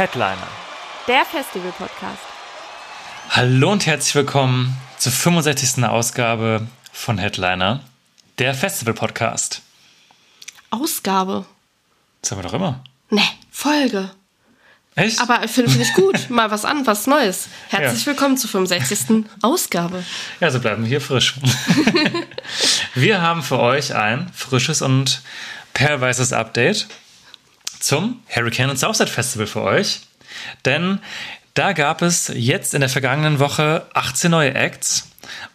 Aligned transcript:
Headliner. 0.00 0.48
Der 1.08 1.26
Festival-Podcast. 1.26 2.22
Hallo 3.28 3.70
und 3.70 3.84
herzlich 3.84 4.14
willkommen 4.14 4.74
zur 4.96 5.12
65. 5.12 5.84
Ausgabe 5.84 6.66
von 6.90 7.18
Headliner, 7.18 7.84
der 8.38 8.54
Festival-Podcast. 8.54 9.60
Ausgabe. 10.70 11.44
Das 12.22 12.30
haben 12.30 12.38
wir 12.38 12.44
doch 12.44 12.54
immer. 12.54 12.82
Ne, 13.10 13.20
Folge. 13.50 14.10
Echt? 14.94 15.20
Aber 15.20 15.46
finde 15.46 15.70
find 15.70 15.84
ich 15.84 15.92
gut. 15.92 16.18
Mal 16.30 16.50
was 16.50 16.64
an, 16.64 16.86
was 16.86 17.06
Neues. 17.06 17.48
Herzlich 17.68 18.00
Ja. 18.00 18.06
willkommen 18.06 18.38
zur 18.38 18.48
65. 18.48 19.26
Ausgabe. 19.42 20.02
ja, 20.40 20.50
so 20.50 20.60
bleiben 20.60 20.84
wir 20.84 20.88
hier 20.88 21.02
frisch. 21.02 21.34
wir 22.94 23.20
haben 23.20 23.42
für 23.42 23.58
euch 23.58 23.94
ein 23.94 24.32
frisches 24.34 24.80
und 24.80 25.20
perlweißes 25.74 26.32
Update 26.32 26.86
zum 27.80 28.20
Hurricane 28.28 28.70
und 28.70 28.78
Southside 28.78 29.10
Festival 29.10 29.46
für 29.46 29.62
euch. 29.62 30.00
Denn 30.64 31.00
da 31.54 31.72
gab 31.72 32.02
es 32.02 32.30
jetzt 32.34 32.74
in 32.74 32.80
der 32.80 32.88
vergangenen 32.88 33.38
Woche 33.40 33.86
18 33.94 34.30
neue 34.30 34.54
Acts 34.54 35.08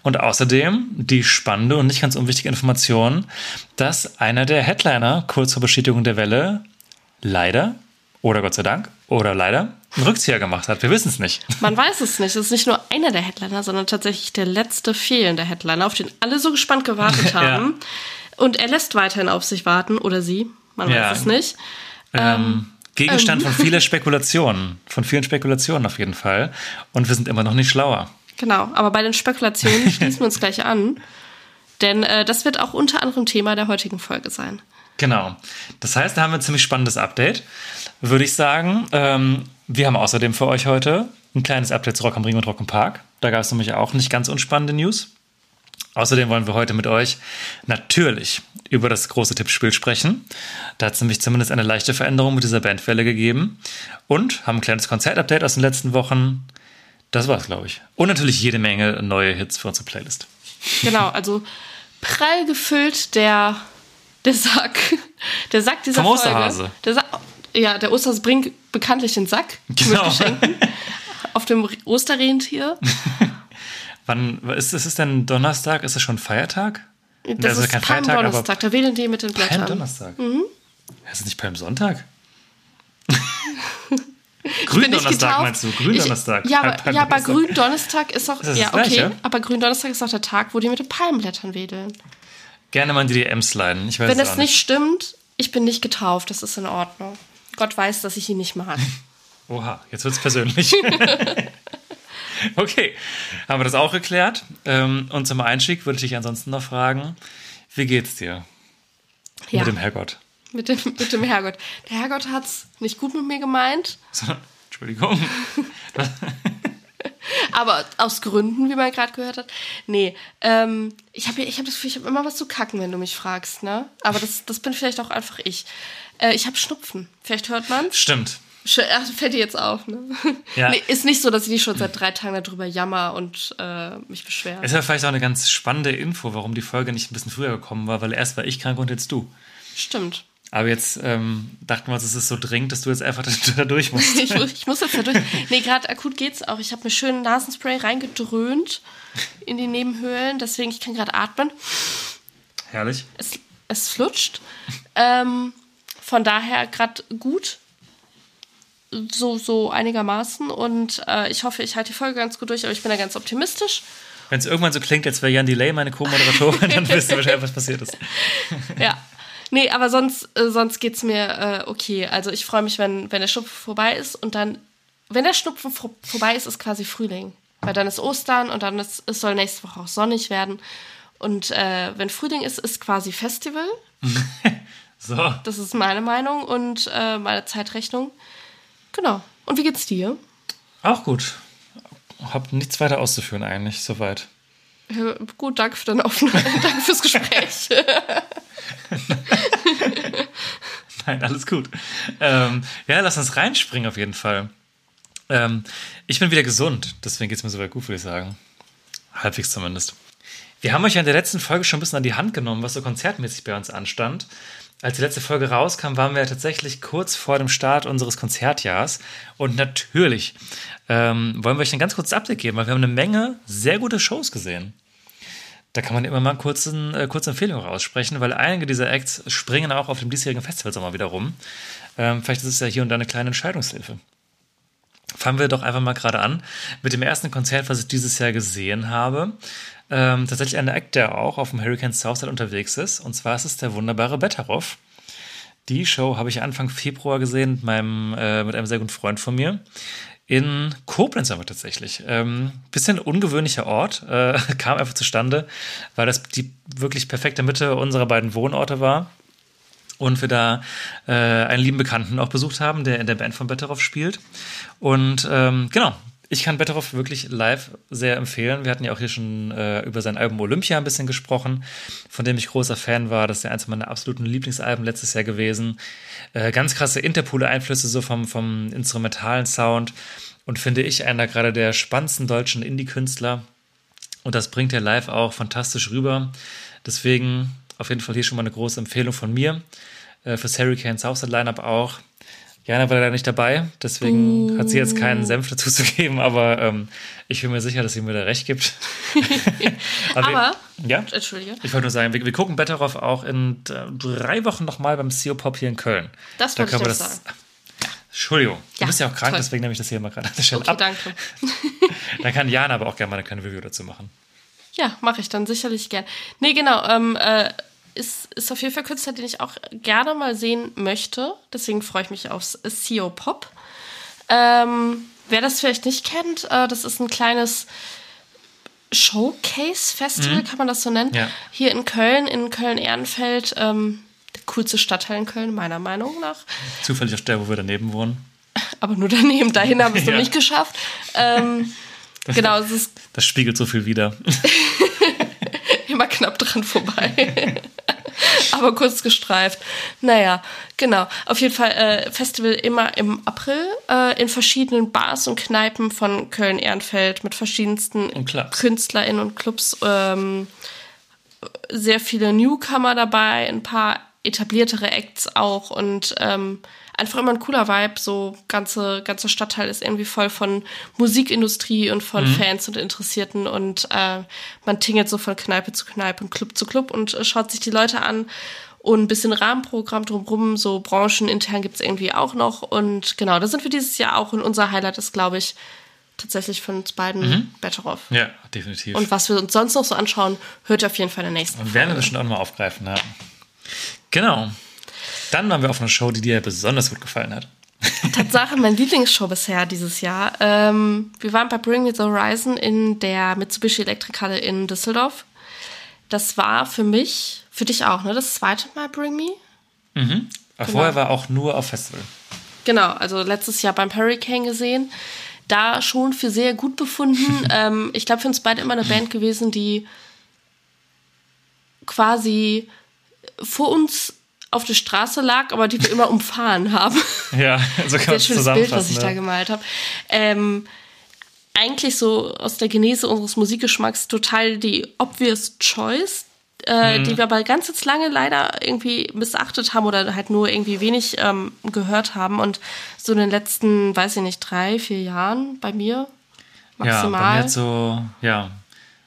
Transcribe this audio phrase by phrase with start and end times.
[0.04, 3.26] und außerdem die spannende und nicht ganz unwichtige Information,
[3.78, 6.64] dass einer der Headliner kurz vor Bestätigung der Welle
[7.22, 7.76] leider
[8.22, 10.82] oder Gott sei Dank oder leider einen Rückzieher gemacht hat.
[10.84, 11.46] Wir wissen es nicht.
[11.62, 12.36] Man weiß es nicht.
[12.36, 16.10] Es ist nicht nur einer der Headliner, sondern tatsächlich der letzte fehlende Headliner, auf den
[16.20, 17.42] alle so gespannt gewartet Ja.
[17.42, 17.76] haben.
[18.38, 19.98] Und er lässt weiterhin auf sich warten.
[19.98, 20.48] Oder sie.
[20.76, 21.12] Man Ja.
[21.12, 21.56] weiß es nicht.
[22.20, 24.80] Ähm, Gegenstand von vieler Spekulationen.
[24.88, 26.52] Von vielen Spekulationen auf jeden Fall.
[26.94, 28.10] Und wir sind immer noch nicht schlauer.
[28.38, 28.70] Genau.
[28.74, 31.00] Aber bei den Spekulationen schließen wir uns gleich an.
[31.82, 34.62] Denn äh, das wird auch unter anderem Thema der heutigen Folge sein.
[34.98, 35.36] Genau.
[35.82, 37.44] Das heißt, da haben wir ein ziemlich spannendes Update,
[38.00, 38.88] würde ich sagen.
[38.94, 42.48] Ähm, wir haben außerdem für euch heute ein kleines Update zu Rock am Ring und
[42.48, 43.02] Rock im Park.
[43.20, 45.15] Da gab es nämlich auch nicht ganz unspannende News.
[45.96, 47.18] Außerdem wollen wir heute mit euch
[47.68, 50.26] natürlich über das große Tippspiel sprechen.
[50.78, 53.60] Da hat es nämlich zumindest eine leichte Veränderung mit dieser Bandwelle gegeben.
[54.08, 56.46] Und haben ein kleines Konzertupdate aus den letzten Wochen.
[57.12, 57.82] Das war's, glaube ich.
[57.96, 60.28] Und natürlich jede Menge neue Hits für unsere Playlist.
[60.82, 61.42] Genau, also
[62.02, 63.56] prall gefüllt der,
[64.26, 64.78] der Sack.
[65.54, 66.20] Der Sack dieser Vom Folge.
[66.30, 66.72] Osterhase.
[66.84, 67.04] Der Sa
[67.54, 70.04] ja, der Osterhase bringt bekanntlich den Sack Genau.
[70.04, 70.56] mit Geschenken
[71.34, 72.78] auf dem Osterrentier.
[74.06, 75.84] Wann ist, ist es denn Donnerstag?
[75.84, 76.82] Ist es schon Feiertag?
[77.24, 79.58] Das Also ist kein Feiertag, Palmdonnerstag, da wählen die mit den Blättern.
[79.60, 80.20] Palmdonnerstag.
[80.20, 80.44] Mhm.
[81.12, 82.04] Ist es nicht Palmsonntag?
[83.08, 83.18] bin
[84.52, 85.72] nicht Gründonnerstag meinst du?
[85.72, 86.46] Gründonnerstag.
[86.46, 87.20] Ich, ja, aber, Palm- ja, aber.
[87.22, 89.12] Gründonnerstag ist auch, Ist ja, okay, Gleiche?
[89.24, 91.92] aber Gründonnerstag ist auch der Tag, wo die mit den Palmblättern wedeln.
[92.72, 93.88] Gerne mal in die DMs sliden.
[93.90, 97.18] Ich weiß Wenn es das nicht stimmt, ich bin nicht getauft, das ist in Ordnung.
[97.56, 98.78] Gott weiß, dass ich ihn nicht mag.
[99.48, 100.76] Oha, jetzt wird es persönlich.
[102.56, 102.96] okay,
[103.48, 104.44] haben wir das auch geklärt.
[104.66, 107.16] Ähm, Und zum Einstieg würde ich dich ansonsten noch fragen,
[107.76, 108.46] wie geht's dir
[109.52, 109.60] Ja.
[109.60, 110.20] mit dem Herrgott?
[110.52, 111.58] Mit dem, mit dem Herrgott.
[111.90, 113.98] Der Herrgott hat's nicht gut mit mir gemeint,
[114.70, 115.20] Entschuldigung.
[117.52, 119.52] aber aus Gründen, wie man gerade gehört hat.
[119.88, 122.92] Nee, ähm, ich habe ich hab das Gefühl, ich habe immer was zu kacken, wenn
[122.92, 123.90] du mich fragst, ne?
[124.04, 125.66] Aber das, das bin vielleicht auch einfach ich.
[126.20, 127.10] Äh, ich habe Schnupfen.
[127.24, 127.98] Vielleicht hört man's.
[127.98, 128.40] Stimmt.
[128.66, 130.00] Ach, fällt dir jetzt auf, ne?
[130.56, 130.70] Ja.
[130.70, 133.98] Nee, ist nicht so, dass ich nicht schon seit drei Tagen darüber jammer und äh,
[134.08, 134.64] mich beschwere.
[134.64, 137.52] Ist ja vielleicht auch eine ganz spannende Info, warum die Folge nicht ein bisschen früher
[137.52, 139.30] gekommen war, weil erst war ich krank und jetzt du.
[139.76, 140.26] Stimmt.
[140.52, 143.24] Aber jetzt ähm, dachten wir uns, es ist so dringend, dass du jetzt einfach
[143.58, 144.16] da durch musst.
[144.16, 145.18] Ich, ich muss jetzt da durch.
[145.50, 146.60] Nee, gerade akut geht's auch.
[146.60, 148.82] Ich habe mir schön Nasenspray reingedröhnt
[149.46, 151.52] in die Nebenhöhlen, deswegen ich kann gerade atmen.
[152.72, 153.06] Herrlich.
[153.18, 154.42] Es, es flutscht.
[154.96, 155.54] Ähm,
[156.02, 157.60] von daher gerade gut.
[159.12, 160.50] So, so einigermaßen.
[160.50, 162.98] Und äh, ich hoffe, ich halte die Folge ganz gut durch, aber ich bin da
[162.98, 163.84] ganz optimistisch.
[164.30, 167.44] Wenn es irgendwann so klingt, als wäre Jan Delay meine Co-Moderatorin, dann wisst ihr wahrscheinlich,
[167.44, 167.98] was passiert ist.
[168.80, 168.98] Ja.
[169.52, 172.08] Nee, aber sonst, äh, sonst geht's mir äh, okay.
[172.08, 174.58] Also ich freue mich, wenn, wenn der Schnupfen vorbei ist und dann,
[175.10, 177.32] wenn der Schnupfen vor, vorbei ist, ist quasi Frühling.
[177.62, 180.60] Weil dann ist Ostern und dann ist, es soll nächste Woche auch sonnig werden.
[181.20, 183.68] Und äh, wenn Frühling ist, ist quasi Festival.
[184.98, 185.34] So.
[185.44, 188.12] Das ist meine Meinung und äh, meine Zeitrechnung.
[188.96, 189.22] Genau.
[189.46, 190.18] Und wie geht's dir?
[190.82, 191.36] Auch gut.
[192.24, 194.28] Hab nichts weiter auszuführen eigentlich, soweit.
[194.90, 196.44] Ja, gut, danke für deine Aufnahme.
[196.62, 197.70] danke fürs Gespräch.
[201.06, 201.70] Nein, alles gut.
[202.20, 204.50] Ähm, ja, lass uns reinspringen auf jeden Fall.
[205.30, 205.64] Ähm,
[206.08, 208.38] ich bin wieder gesund, deswegen geht es mir soweit gut, würde ich sagen.
[209.14, 209.96] Halbwegs zumindest.
[210.62, 212.64] Wir haben euch ja in der letzten Folge schon ein bisschen an die Hand genommen,
[212.64, 214.28] was so konzertmäßig bei uns anstand.
[214.86, 219.00] Als die letzte Folge rauskam, waren wir ja tatsächlich kurz vor dem Start unseres Konzertjahrs.
[219.36, 220.36] Und natürlich
[220.90, 223.80] ähm, wollen wir euch ein ganz kurzes Update geben, weil wir haben eine Menge sehr
[223.80, 224.74] gute Shows gesehen.
[225.74, 229.72] da kann man immer mal kurz eine kurze Empfehlung aussprechen, weil einige dieser Acts springen
[229.72, 231.34] auch auf dem diesjährigen Festivalsommer wieder rum.
[231.98, 233.98] Ähm, vielleicht ist es ja hier und da eine kleine Entscheidungshilfe.
[235.18, 236.44] Fangen wir doch einfach mal gerade an
[236.84, 239.34] mit dem ersten Konzert, was ich dieses Jahr gesehen habe.
[239.90, 243.00] Ähm, tatsächlich ein Act, der auch auf dem Hurricane Southside unterwegs ist.
[243.00, 244.78] Und zwar ist es der wunderbare Betteroff.
[245.70, 249.20] Die Show habe ich Anfang Februar gesehen mit, meinem, äh, mit einem sehr guten Freund
[249.20, 249.60] von mir.
[250.28, 252.04] In Koblenz aber tatsächlich.
[252.08, 255.48] Ähm, bisschen ungewöhnlicher Ort, äh, kam einfach zustande,
[255.96, 259.12] weil das die wirklich perfekte Mitte unserer beiden Wohnorte war.
[259.98, 260.62] Und wir da
[261.08, 264.20] äh, einen lieben Bekannten auch besucht haben, der in der Band von Betteroff spielt.
[264.80, 265.96] Und ähm, genau,
[266.30, 268.66] ich kann Betteroff wirklich live sehr empfehlen.
[268.66, 271.64] Wir hatten ja auch hier schon äh, über sein Album Olympia ein bisschen gesprochen,
[272.10, 273.28] von dem ich großer Fan war.
[273.28, 275.80] Das ist ja eins meiner absoluten Lieblingsalben letztes Jahr gewesen.
[276.34, 279.94] Äh, ganz krasse Interpol-Einflüsse so vom, vom instrumentalen Sound
[280.46, 283.44] und finde ich einer gerade der spannendsten deutschen Indie-Künstler.
[284.24, 286.32] Und das bringt er live auch fantastisch rüber.
[286.86, 289.62] Deswegen auf jeden Fall hier schon mal eine große Empfehlung von mir.
[290.24, 292.00] Äh, fürs Hurricane Southside Lineup auch.
[292.66, 294.60] Jana war leider nicht dabei, deswegen uh.
[294.60, 296.88] hat sie jetzt keinen Senf dazu zu geben, aber ähm,
[297.28, 298.74] ich bin mir sicher, dass sie mir da recht gibt.
[300.16, 301.06] aber, aber wir, ja?
[301.12, 301.56] Entschuldige.
[301.62, 305.36] Ich wollte nur sagen, wir, wir gucken Betteroff auch in drei Wochen nochmal beim CO
[305.36, 306.10] Pop hier in Köln.
[306.40, 307.38] Das da ich das sagen.
[308.10, 309.42] Entschuldigung, ja, du bist ja auch krank, toll.
[309.42, 310.78] deswegen nehme ich das hier mal gerade an der Stelle okay, ab.
[310.78, 311.14] danke.
[312.24, 314.10] dann kann Jana aber auch gerne mal eine kleine Review dazu machen.
[314.74, 316.06] Ja, mache ich dann sicherlich gern.
[316.40, 316.84] Nee, genau.
[316.88, 317.50] Ähm, äh,
[317.96, 321.34] ist, ist auf jeden Fall Künstler, den ich auch gerne mal sehen möchte.
[321.52, 323.50] Deswegen freue ich mich aufs CEO Pop.
[324.30, 327.68] Ähm, wer das vielleicht nicht kennt, äh, das ist ein kleines
[328.92, 330.44] Showcase-Festival, mhm.
[330.44, 331.14] kann man das so nennen.
[331.14, 331.30] Ja.
[331.52, 333.56] Hier in Köln, in Köln-Ehrenfeld.
[333.58, 334.04] Ähm,
[334.36, 336.38] der coolste Stadtteil in Köln, meiner Meinung nach.
[336.84, 338.18] Zufällig auf der, wo wir daneben wohnen.
[338.80, 340.14] Aber nur daneben, dahin haben wir es ja.
[340.14, 340.76] noch nicht geschafft.
[341.14, 341.74] Ähm,
[342.26, 342.92] das, genau, es ist.
[343.14, 344.16] Das spiegelt so viel wider.
[345.96, 347.62] Immer knapp dran vorbei.
[348.52, 349.60] aber kurz gestreift.
[350.02, 350.44] Naja,
[350.76, 351.08] genau.
[351.26, 356.30] Auf jeden Fall äh, Festival immer im April äh, in verschiedenen Bars und Kneipen von
[356.32, 359.78] Köln-Ehrenfeld mit verschiedensten und KünstlerInnen und Clubs.
[359.82, 360.48] Ähm,
[361.70, 366.60] sehr viele Newcomer dabei, ein paar etabliertere Acts auch und ähm,
[366.98, 368.00] einfach immer ein cooler Vibe.
[368.00, 370.64] So ganze ganze Stadtteil ist irgendwie voll von
[370.98, 372.36] Musikindustrie und von mhm.
[372.36, 374.24] Fans und Interessierten und äh,
[374.66, 377.60] man tingelt so von Kneipe zu Kneipe und Club zu Club und äh, schaut sich
[377.60, 378.28] die Leute an
[378.80, 383.64] und ein bisschen Rahmenprogramm drumherum, so branchenintern gibt's irgendwie auch noch und genau, da sind
[383.64, 385.56] wir dieses Jahr auch und unser Highlight ist, glaube ich,
[386.18, 387.56] tatsächlich von uns beiden mhm.
[387.62, 388.02] Better Off.
[388.10, 388.96] Ja, definitiv.
[388.96, 391.42] Und was wir uns sonst noch so anschauen, hört ihr auf jeden Fall in der
[391.42, 392.96] nächsten Und werden wir bestimmt auch nochmal aufgreifen, ja.
[394.12, 394.50] Genau.
[395.32, 397.48] Dann waren wir auf einer Show, die dir besonders gut gefallen hat.
[398.14, 400.34] Tatsache mein Lieblingsshow bisher dieses Jahr.
[400.40, 405.26] Ähm, wir waren bei Bring Me the Horizon in der Mitsubishi Elektrikhalle in Düsseldorf.
[406.10, 408.14] Das war für mich, für dich auch, ne?
[408.14, 409.30] Das zweite Mal Bring Me.
[409.94, 410.30] Mhm.
[410.58, 410.78] Aber genau.
[410.78, 412.02] vorher war auch nur auf Festival.
[412.64, 414.92] Genau, also letztes Jahr beim Hurricane gesehen.
[415.48, 417.48] Da schon für sehr gut befunden.
[417.52, 419.86] ähm, ich glaube, für uns beide immer eine Band gewesen, die
[421.86, 422.68] quasi
[423.42, 424.14] vor uns
[424.56, 426.98] auf der Straße lag, aber die wir immer umfahren haben.
[427.38, 429.02] Ja, so kann man Sehr schönes Bild, was ich ne?
[429.02, 429.62] da gemalt habe.
[430.08, 430.66] Ähm,
[431.54, 436.26] eigentlich so aus der Genese unseres Musikgeschmacks total die obvious choice,
[436.66, 437.04] äh, mhm.
[437.04, 441.18] die wir aber ganz jetzt lange leider irgendwie missachtet haben oder halt nur irgendwie wenig
[441.18, 442.40] ähm, gehört haben.
[442.40, 442.62] Und
[442.98, 446.08] so in den letzten, weiß ich nicht, drei, vier Jahren bei mir
[446.78, 447.04] maximal.
[447.04, 448.52] Ja, bei mir hat so, ja,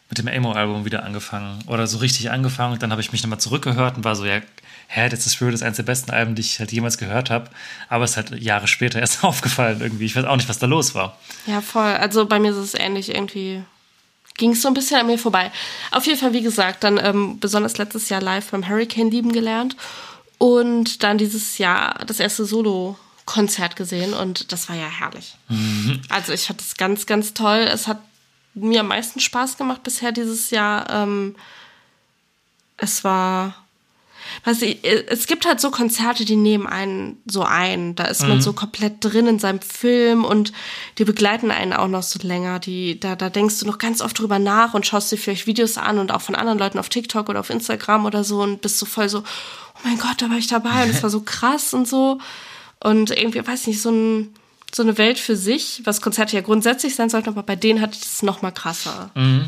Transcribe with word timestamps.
mit 0.08 0.18
dem 0.18 0.26
Emo-Album 0.26 0.84
wieder 0.84 1.04
angefangen 1.04 1.62
oder 1.66 1.86
so 1.86 1.98
richtig 1.98 2.30
angefangen 2.30 2.74
und 2.74 2.82
dann 2.82 2.90
habe 2.90 3.00
ich 3.00 3.12
mich 3.12 3.22
nochmal 3.22 3.40
zurückgehört 3.40 3.96
und 3.96 4.04
war 4.04 4.16
so, 4.16 4.24
ja, 4.24 4.40
hä, 4.88 5.08
That's 5.08 5.24
the 5.24 5.30
Spirit 5.30 5.54
ist 5.54 5.62
eines 5.62 5.76
der 5.76 5.82
besten 5.84 6.10
Alben, 6.10 6.34
die 6.34 6.40
ich 6.40 6.58
halt 6.58 6.72
jemals 6.72 6.98
gehört 6.98 7.30
habe. 7.30 7.50
Aber 7.88 8.04
es 8.04 8.12
ist 8.12 8.16
halt 8.16 8.42
Jahre 8.42 8.66
später 8.66 8.98
erst 9.00 9.22
aufgefallen 9.22 9.80
irgendwie. 9.80 10.06
Ich 10.06 10.16
weiß 10.16 10.24
auch 10.24 10.36
nicht, 10.36 10.48
was 10.48 10.58
da 10.58 10.66
los 10.66 10.94
war. 10.94 11.18
Ja, 11.46 11.60
voll. 11.60 11.92
Also 11.92 12.26
bei 12.26 12.40
mir 12.40 12.50
ist 12.50 12.56
es 12.56 12.74
ähnlich 12.74 13.14
irgendwie. 13.14 13.62
Ging 14.36 14.52
es 14.52 14.62
so 14.62 14.68
ein 14.68 14.74
bisschen 14.74 15.00
an 15.00 15.06
mir 15.06 15.18
vorbei. 15.18 15.50
Auf 15.90 16.06
jeden 16.06 16.18
Fall, 16.18 16.32
wie 16.32 16.42
gesagt, 16.42 16.84
dann 16.84 16.98
ähm, 17.02 17.40
besonders 17.40 17.76
letztes 17.76 18.08
Jahr 18.08 18.22
live 18.22 18.50
beim 18.50 18.68
Hurricane 18.68 19.10
lieben 19.10 19.32
gelernt. 19.32 19.76
Und 20.38 21.02
dann 21.02 21.18
dieses 21.18 21.58
Jahr 21.58 22.04
das 22.06 22.20
erste 22.20 22.44
Solo-Konzert 22.44 23.74
gesehen 23.74 24.14
und 24.14 24.52
das 24.52 24.68
war 24.68 24.76
ja 24.76 24.88
herrlich. 24.88 25.34
Mhm. 25.48 26.00
Also 26.08 26.32
ich 26.32 26.44
fand 26.44 26.60
es 26.60 26.76
ganz, 26.76 27.06
ganz 27.06 27.34
toll. 27.34 27.68
Es 27.68 27.88
hat 27.88 27.98
mir 28.54 28.80
am 28.80 28.88
meisten 28.88 29.18
Spaß 29.18 29.56
gemacht 29.56 29.82
bisher 29.82 30.12
dieses 30.12 30.50
Jahr. 30.50 30.88
Ähm, 30.88 31.34
es 32.76 33.02
war 33.02 33.54
Weißt 34.44 34.62
du, 34.62 34.66
es 34.66 35.26
gibt 35.26 35.46
halt 35.46 35.60
so 35.60 35.70
Konzerte, 35.70 36.24
die 36.24 36.36
nehmen 36.36 36.66
einen 36.66 37.20
so 37.26 37.42
ein. 37.42 37.94
Da 37.94 38.04
ist 38.04 38.22
mhm. 38.22 38.28
man 38.28 38.42
so 38.42 38.52
komplett 38.52 38.96
drin 39.00 39.26
in 39.26 39.38
seinem 39.38 39.60
Film 39.60 40.24
und 40.24 40.52
die 40.98 41.04
begleiten 41.04 41.50
einen 41.50 41.72
auch 41.72 41.88
noch 41.88 42.02
so 42.02 42.18
länger. 42.22 42.58
Die, 42.58 42.98
da, 42.98 43.16
da 43.16 43.30
denkst 43.30 43.58
du 43.60 43.66
noch 43.66 43.78
ganz 43.78 44.00
oft 44.00 44.18
drüber 44.18 44.38
nach 44.38 44.74
und 44.74 44.86
schaust 44.86 45.10
dir 45.12 45.16
vielleicht 45.16 45.46
Videos 45.46 45.78
an 45.78 45.98
und 45.98 46.12
auch 46.12 46.20
von 46.20 46.34
anderen 46.34 46.58
Leuten 46.58 46.78
auf 46.78 46.88
TikTok 46.88 47.28
oder 47.28 47.40
auf 47.40 47.50
Instagram 47.50 48.06
oder 48.06 48.24
so 48.24 48.42
und 48.42 48.60
bist 48.60 48.78
so 48.78 48.86
voll 48.86 49.08
so, 49.08 49.20
oh 49.20 49.80
mein 49.84 49.98
Gott, 49.98 50.20
da 50.20 50.30
war 50.30 50.38
ich 50.38 50.46
dabei 50.46 50.84
und 50.84 50.90
es 50.90 51.02
war 51.02 51.10
so 51.10 51.20
krass 51.24 51.74
und 51.74 51.88
so. 51.88 52.18
Und 52.80 53.10
irgendwie, 53.10 53.44
weiß 53.44 53.66
nicht, 53.66 53.82
so 53.82 53.90
ein, 53.90 54.34
so 54.72 54.82
eine 54.82 54.98
Welt 54.98 55.18
für 55.18 55.36
sich, 55.36 55.82
was 55.84 56.00
Konzerte 56.00 56.36
ja 56.36 56.42
grundsätzlich 56.42 56.94
sein 56.94 57.10
sollten, 57.10 57.30
aber 57.30 57.42
bei 57.42 57.56
denen 57.56 57.80
hat 57.80 57.96
es 57.96 58.22
noch 58.22 58.42
mal 58.42 58.52
krasser. 58.52 59.10
Mhm. 59.14 59.46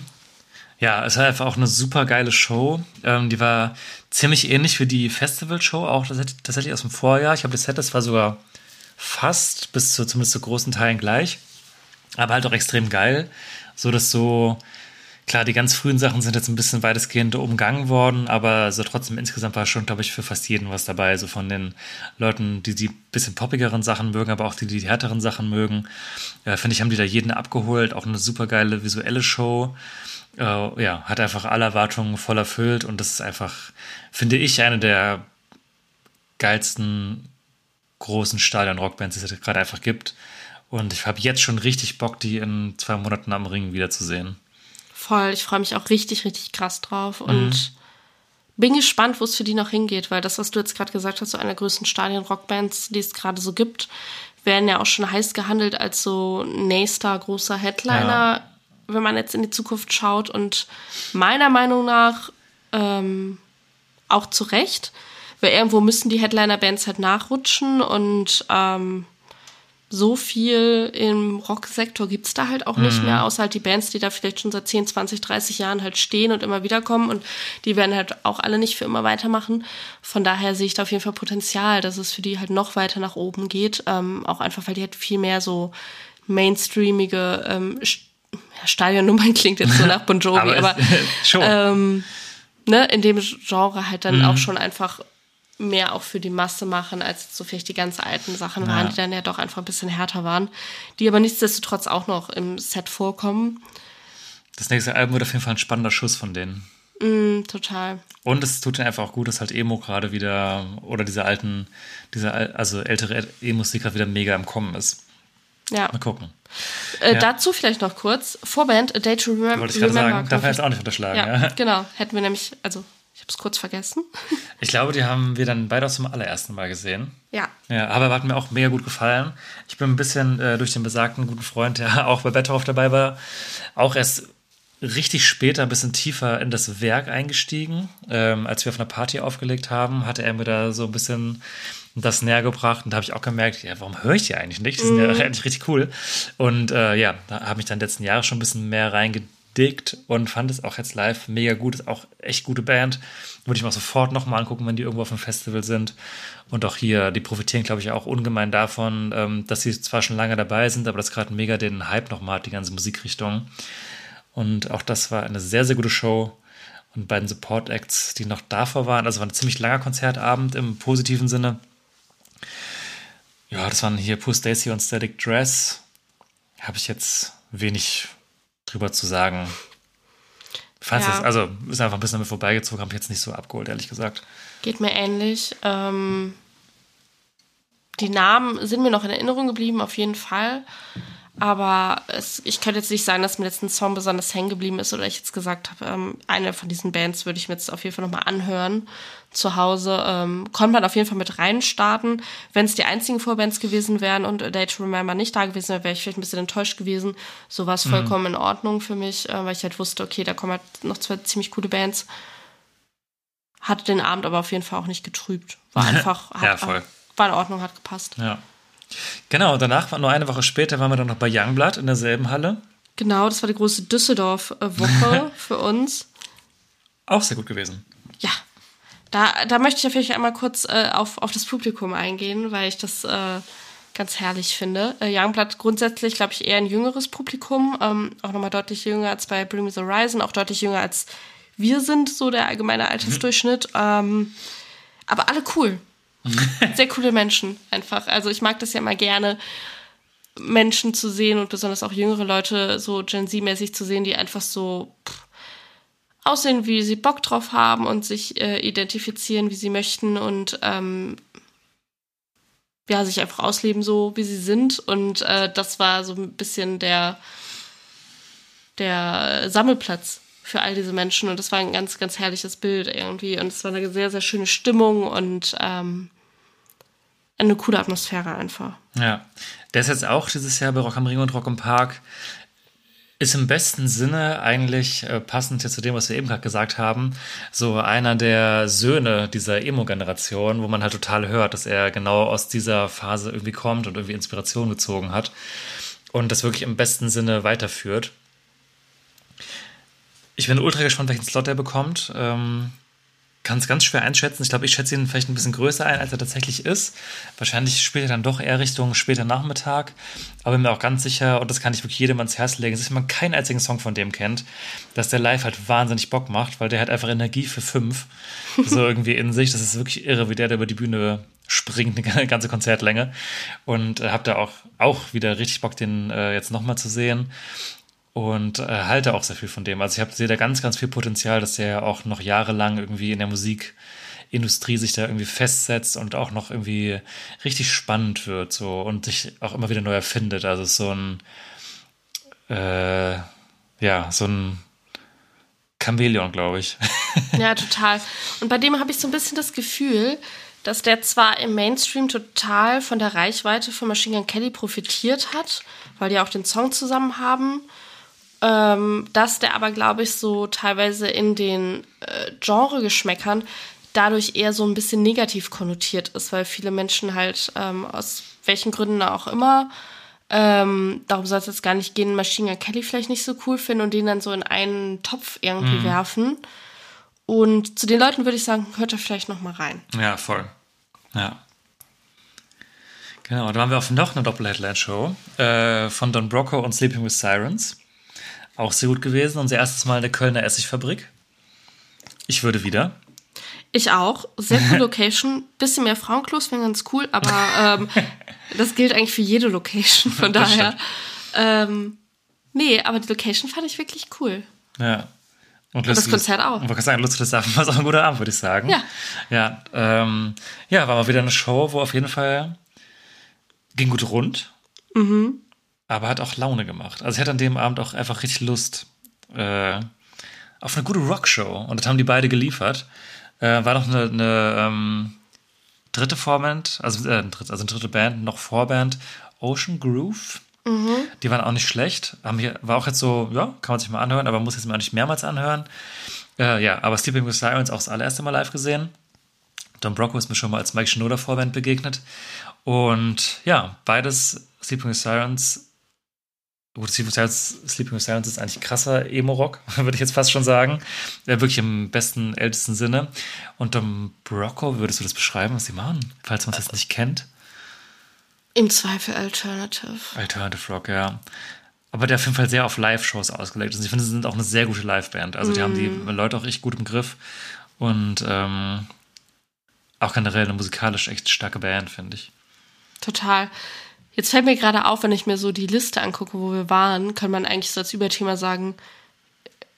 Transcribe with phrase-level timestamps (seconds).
[0.80, 2.82] Ja, es war einfach auch eine super geile Show.
[3.04, 3.74] Ähm, die war
[4.08, 7.34] ziemlich ähnlich wie die Festival-Show, auch tatsächlich aus dem Vorjahr.
[7.34, 8.38] Ich habe das Set, das war sogar
[8.96, 11.38] fast bis zu zumindest zu großen Teilen gleich.
[12.16, 13.30] Aber halt auch extrem geil.
[13.76, 14.58] So dass so
[15.30, 19.16] Klar, die ganz frühen Sachen sind jetzt ein bisschen weitestgehend umgangen worden, aber so trotzdem
[19.16, 21.16] insgesamt war schon, glaube ich, für fast jeden was dabei.
[21.18, 21.72] So von den
[22.18, 25.86] Leuten, die die bisschen poppigeren Sachen mögen, aber auch die, die härteren Sachen mögen.
[26.44, 27.94] Äh, Finde ich, haben die da jeden abgeholt.
[27.94, 29.76] Auch eine super geile visuelle Show.
[30.40, 33.72] Äh, ja, hat einfach alle Erwartungen voll erfüllt und das ist einfach,
[34.10, 35.22] finde ich, eine der
[36.38, 37.28] geilsten
[37.98, 40.14] großen Stadion-Rockbands, die es gerade einfach gibt.
[40.70, 44.36] Und ich habe jetzt schon richtig Bock, die in zwei Monaten am Ring wiederzusehen.
[44.94, 47.54] Voll, ich freue mich auch richtig, richtig krass drauf und Mhm.
[48.56, 51.20] bin gespannt, wo es für die noch hingeht, weil das, was du jetzt gerade gesagt
[51.20, 53.88] hast, so einer der größten Stadien-Rockbands, die es gerade so gibt,
[54.44, 58.42] werden ja auch schon heiß gehandelt als so nächster großer Headliner,
[58.94, 60.66] wenn man jetzt in die Zukunft schaut und
[61.12, 62.30] meiner Meinung nach
[62.72, 63.38] ähm,
[64.08, 64.92] auch zu Recht,
[65.40, 69.06] weil irgendwo müssen die Headliner-Bands halt nachrutschen und ähm,
[69.92, 73.98] so viel im Rocksektor gibt's da halt auch nicht mehr, außer halt die Bands, die
[73.98, 77.24] da vielleicht schon seit 10, 20, 30 Jahren halt stehen und immer wieder kommen und
[77.64, 79.64] die werden halt auch alle nicht für immer weitermachen.
[80.00, 82.76] Von daher sehe ich da auf jeden Fall Potenzial, dass es für die halt noch
[82.76, 83.82] weiter nach oben geht.
[83.86, 85.72] Ähm, auch einfach, weil die halt viel mehr so
[86.28, 88.02] mainstreamige ähm, St-
[88.66, 90.88] Stadionnummern klingt jetzt so nach Bon Jovi, Aber aber, es-
[91.28, 91.42] schon.
[91.44, 92.04] ähm,
[92.66, 94.24] ne, in dem Genre halt dann Mhm.
[94.24, 95.00] auch schon einfach
[95.58, 98.90] mehr auch für die Masse machen, als so vielleicht die ganz alten Sachen waren, Ja.
[98.90, 100.48] die dann ja doch einfach ein bisschen härter waren,
[100.98, 103.62] die aber nichtsdestotrotz auch noch im Set vorkommen.
[104.56, 106.64] Das nächste Album wird auf jeden Fall ein spannender Schuss von denen.
[107.02, 107.98] Mm, total.
[108.24, 111.66] Und es tut ihnen einfach auch gut, dass halt Emo gerade wieder, oder diese alten,
[112.14, 115.04] diese al- also ältere E-Musik gerade wieder mega im Kommen ist.
[115.70, 115.88] Ja.
[115.92, 116.30] Mal gucken.
[117.00, 117.18] Äh, Ja.
[117.20, 118.38] Dazu vielleicht noch kurz.
[118.44, 120.10] Vorband, A Day to Remem Wollte ich gerade Remember.
[120.16, 121.16] sagen, darf man jetzt auch nicht unterschlagen.
[121.16, 121.48] ja, Ja.
[121.54, 121.84] genau.
[121.96, 124.04] Hätten wir nämlich, also ich habe es kurz vergessen.
[124.60, 127.10] Ich glaube, die haben wir dann beide auch zum allerersten Mal gesehen.
[127.32, 127.48] ja.
[127.68, 129.32] Ja, aber hat mir auch mega gut gefallen.
[129.68, 132.90] Ich bin ein bisschen äh, durch den besagten guten Freund, der auch bei Betterhoff dabei
[132.90, 133.18] war,
[133.74, 134.24] auch erst
[134.82, 137.90] richtig später ein bisschen tiefer in das Werk eingestiegen.
[138.08, 141.42] Ähm, als wir auf einer Party aufgelegt haben, hatte er mir da so ein bisschen
[141.94, 144.60] das näher gebracht und da habe ich auch gemerkt, ja, warum höre ich die eigentlich
[144.60, 144.80] nicht?
[144.80, 145.90] Die sind ja eigentlich richtig cool.
[146.36, 150.30] Und äh, ja, da habe ich dann letzten Jahre schon ein bisschen mehr reingedickt und
[150.30, 151.74] fand es auch jetzt live mega gut.
[151.74, 153.00] Ist auch echt gute Band.
[153.44, 155.94] Würde ich mir auch sofort nochmal angucken, wenn die irgendwo auf einem Festival sind.
[156.50, 160.16] Und auch hier, die profitieren, glaube ich, auch ungemein davon, ähm, dass sie zwar schon
[160.16, 163.48] lange dabei sind, aber das gerade mega den Hype nochmal hat, die ganze Musikrichtung.
[164.32, 166.36] Und auch das war eine sehr, sehr gute Show.
[166.96, 171.28] Und beiden Support-Acts, die noch davor waren, also war ein ziemlich langer Konzertabend im positiven
[171.28, 171.60] Sinne.
[173.48, 175.80] Ja, das waren hier Pooh Stacy und Static Dress.
[176.60, 178.08] Habe ich jetzt wenig
[178.66, 179.48] drüber zu sagen.
[180.80, 181.14] Fand's Ja.
[181.14, 183.88] jetzt, also ist einfach ein bisschen damit vorbeigezogen, habe ich jetzt nicht so abgeholt, ehrlich
[183.88, 184.22] gesagt.
[184.62, 185.56] Geht mir ähnlich.
[185.62, 186.34] Ähm,
[187.98, 190.64] die Namen sind mir noch in Erinnerung geblieben, auf jeden Fall.
[191.38, 194.78] Aber es, ich könnte jetzt nicht sagen, dass mir jetzt ein Song besonders hängen geblieben
[194.78, 197.72] ist oder ich jetzt gesagt habe, ähm, eine von diesen Bands würde ich mir jetzt
[197.72, 198.88] auf jeden Fall nochmal anhören
[199.30, 200.02] zu Hause.
[200.06, 202.22] Ähm, konnte man auf jeden Fall mit reinstarten.
[202.52, 205.68] Wenn es die einzigen Vorbands gewesen wären und A Day to Remember nicht da gewesen
[205.70, 207.14] wäre, wäre ich vielleicht ein bisschen enttäuscht gewesen.
[207.48, 210.34] So war es vollkommen in Ordnung für mich, äh, weil ich halt wusste, okay, da
[210.34, 212.06] kommen halt noch zwei ziemlich coole Bands.
[213.60, 215.58] Hat den Abend aber auf jeden Fall auch nicht getrübt.
[215.74, 216.82] War einfach, hat, Ja, voll.
[217.16, 218.16] war in Ordnung, hat gepasst.
[218.18, 218.38] Ja.
[219.28, 222.56] Genau, danach, nur eine Woche später, waren wir dann noch bei Youngblood in derselben Halle.
[222.96, 226.08] Genau, das war die große Düsseldorf-Woche für uns.
[227.06, 227.84] Auch sehr gut gewesen.
[229.10, 232.76] Da, da möchte ich vielleicht einmal kurz äh, auf, auf das Publikum eingehen, weil ich
[232.76, 233.40] das äh,
[233.94, 234.94] ganz herrlich finde.
[235.00, 239.26] Äh, Youngblood grundsätzlich, glaube ich, eher ein jüngeres Publikum, ähm, auch nochmal deutlich jünger als
[239.26, 241.06] bei Bring Me the Horizon, auch deutlich jünger als
[241.56, 243.68] wir sind, so der allgemeine Altersdurchschnitt.
[243.74, 244.34] Ähm,
[245.06, 245.78] aber alle cool.
[246.74, 248.06] Sehr coole Menschen einfach.
[248.06, 249.38] Also ich mag das ja immer gerne,
[250.38, 254.40] Menschen zu sehen und besonders auch jüngere Leute so Gen Z-mäßig zu sehen, die einfach
[254.40, 255.19] so pff,
[256.24, 261.16] aussehen, wie sie Bock drauf haben und sich äh, identifizieren, wie sie möchten und ähm,
[262.88, 264.80] ja, sich einfach ausleben, so wie sie sind.
[264.80, 267.18] Und äh, das war so ein bisschen der,
[268.78, 271.28] der Sammelplatz für all diese Menschen.
[271.28, 273.38] Und das war ein ganz, ganz herrliches Bild irgendwie.
[273.38, 276.10] Und es war eine sehr, sehr schöne Stimmung und ähm,
[277.38, 278.72] eine coole Atmosphäre einfach.
[278.94, 279.24] Ja.
[279.72, 282.00] Der ist jetzt auch dieses Jahr bei Rock am Ring und Rock im Park.
[283.20, 286.78] Ist im besten Sinne eigentlich äh, passend jetzt zu dem, was wir eben gerade gesagt
[286.78, 287.14] haben,
[287.52, 292.48] so einer der Söhne dieser Emo-Generation, wo man halt total hört, dass er genau aus
[292.48, 295.32] dieser Phase irgendwie kommt und irgendwie Inspiration gezogen hat
[296.12, 298.10] und das wirklich im besten Sinne weiterführt.
[300.36, 302.12] Ich bin ultra gespannt, welchen Slot er bekommt.
[302.16, 302.72] Ähm,
[303.42, 304.42] kann es ganz schwer einschätzen.
[304.42, 306.94] Ich glaube, ich schätze ihn vielleicht ein bisschen größer ein, als er tatsächlich ist.
[307.38, 309.92] Wahrscheinlich spielt er dann doch eher Richtung später Nachmittag.
[310.44, 312.76] Aber bin mir auch ganz sicher, und das kann ich wirklich jedem ans Herz legen,
[312.76, 314.44] dass man keinen einzigen Song von dem kennt,
[314.94, 318.06] dass der live halt wahnsinnig Bock macht, weil der hat einfach Energie für fünf.
[318.66, 319.52] so irgendwie in sich.
[319.52, 323.12] Das ist wirklich irre, wie der da über die Bühne springt, eine ganze Konzertlänge.
[323.64, 327.30] Und äh, habe da auch, auch wieder richtig Bock, den äh, jetzt nochmal zu sehen
[328.12, 329.80] und äh, halte auch sehr viel von dem.
[329.80, 333.18] Also ich sehe da ganz, ganz viel Potenzial, dass der auch noch jahrelang irgendwie in
[333.18, 337.00] der Musikindustrie sich da irgendwie festsetzt und auch noch irgendwie
[337.44, 340.44] richtig spannend wird so und sich auch immer wieder neu erfindet.
[340.44, 341.22] Also so ein
[342.48, 343.18] äh,
[343.80, 344.58] ja, so ein
[345.82, 346.76] Chamäleon, glaube ich.
[347.38, 348.00] ja, total.
[348.40, 350.18] Und bei dem habe ich so ein bisschen das Gefühl,
[350.62, 355.62] dass der zwar im Mainstream total von der Reichweite von Machine Gun Kelly profitiert hat,
[355.98, 357.62] weil die auch den Song zusammen haben
[358.42, 363.44] ähm, dass der aber, glaube ich, so teilweise in den äh, Genregeschmäckern
[363.92, 368.70] dadurch eher so ein bisschen negativ konnotiert ist, weil viele Menschen halt ähm, aus welchen
[368.70, 369.70] Gründen auch immer,
[370.30, 373.58] ähm, darum soll es jetzt gar nicht gehen, Machine Gun Kelly vielleicht nicht so cool
[373.58, 375.84] finden und den dann so in einen Topf irgendwie mhm.
[375.84, 376.38] werfen.
[377.26, 379.82] Und zu den Leuten würde ich sagen, hört da vielleicht noch mal rein.
[379.98, 380.48] Ja, voll.
[381.14, 381.40] Ja.
[383.24, 387.18] Genau, da haben wir auf noch eine Doppel-Headline-Show äh, von Don Brocco und Sleeping with
[387.18, 387.76] Sirens.
[388.60, 389.38] Auch sehr gut gewesen.
[389.38, 391.08] Unser erstes Mal in der Kölner Essigfabrik.
[392.26, 392.94] Ich würde wieder.
[393.72, 394.28] Ich auch.
[394.36, 395.44] Sehr cool Location.
[395.56, 397.88] Bisschen mehr Frauenklos wäre ganz cool, aber ähm,
[398.58, 400.12] das gilt eigentlich für jede Location.
[400.12, 400.76] Von daher.
[401.34, 401.96] Ähm,
[402.52, 404.42] nee, aber die Location fand ich wirklich cool.
[404.78, 405.08] Ja.
[405.72, 406.60] Und, und das Konzert auch.
[406.60, 408.68] Und man kann sagen, lustiges Abend war auch ein guter Abend, würde ich sagen.
[408.68, 408.82] Ja.
[409.30, 410.34] Ja, ähm,
[410.68, 412.58] ja, war mal wieder eine Show, wo auf jeden Fall
[413.74, 414.52] ging gut rund.
[414.94, 415.44] Mhm
[415.90, 417.02] aber hat auch Laune gemacht.
[417.02, 418.86] Also ich hatte an dem Abend auch einfach richtig Lust
[419.34, 419.80] äh,
[420.60, 422.86] auf eine gute Rockshow und das haben die beide geliefert.
[423.40, 425.14] Äh, war noch eine, eine ähm,
[425.90, 428.98] dritte Vorband, also, äh, also eine dritte Band, noch Vorband,
[429.40, 430.40] Ocean Groove.
[430.64, 430.96] Mhm.
[431.24, 432.18] Die waren auch nicht schlecht.
[432.22, 434.66] Haben hier, war auch jetzt so, ja, kann man sich mal anhören, aber muss jetzt
[434.66, 435.64] mal nicht mehrmals anhören.
[436.38, 438.90] Äh, ja, aber Sleeping with Sirens auch das allererste Mal live gesehen.
[439.80, 442.00] Don Brocco ist mir schon mal als Mike Schnoder Vorband begegnet.
[442.62, 445.69] Und ja, beides Sleeping with Sirens
[446.74, 450.78] Gut, Sleeping with Silence ist eigentlich krasser Emo-Rock, würde ich jetzt fast schon sagen.
[451.26, 453.08] Ja, wirklich im besten, ältesten Sinne.
[453.58, 456.88] Und Dom Brocco, würdest du das beschreiben, was sie machen, falls man es jetzt nicht
[456.88, 457.26] kennt?
[458.54, 459.98] Im Zweifel Alternative.
[460.14, 461.18] Alternative Rock, ja.
[461.92, 463.82] Aber der auf jeden Fall sehr auf Live-Shows ausgelegt ist.
[463.82, 465.36] Ich finde, sie sind auch eine sehr gute Live-Band.
[465.36, 465.62] Also, die mm.
[465.62, 466.08] haben die mm.
[466.10, 467.16] Leute auch echt gut im Griff.
[467.78, 468.86] Und ähm,
[469.98, 472.30] auch generell eine musikalisch echt starke Band, finde ich.
[473.00, 473.50] Total.
[474.20, 477.14] Jetzt fällt mir gerade auf, wenn ich mir so die Liste angucke, wo wir waren,
[477.14, 478.74] kann man eigentlich so als Überthema sagen,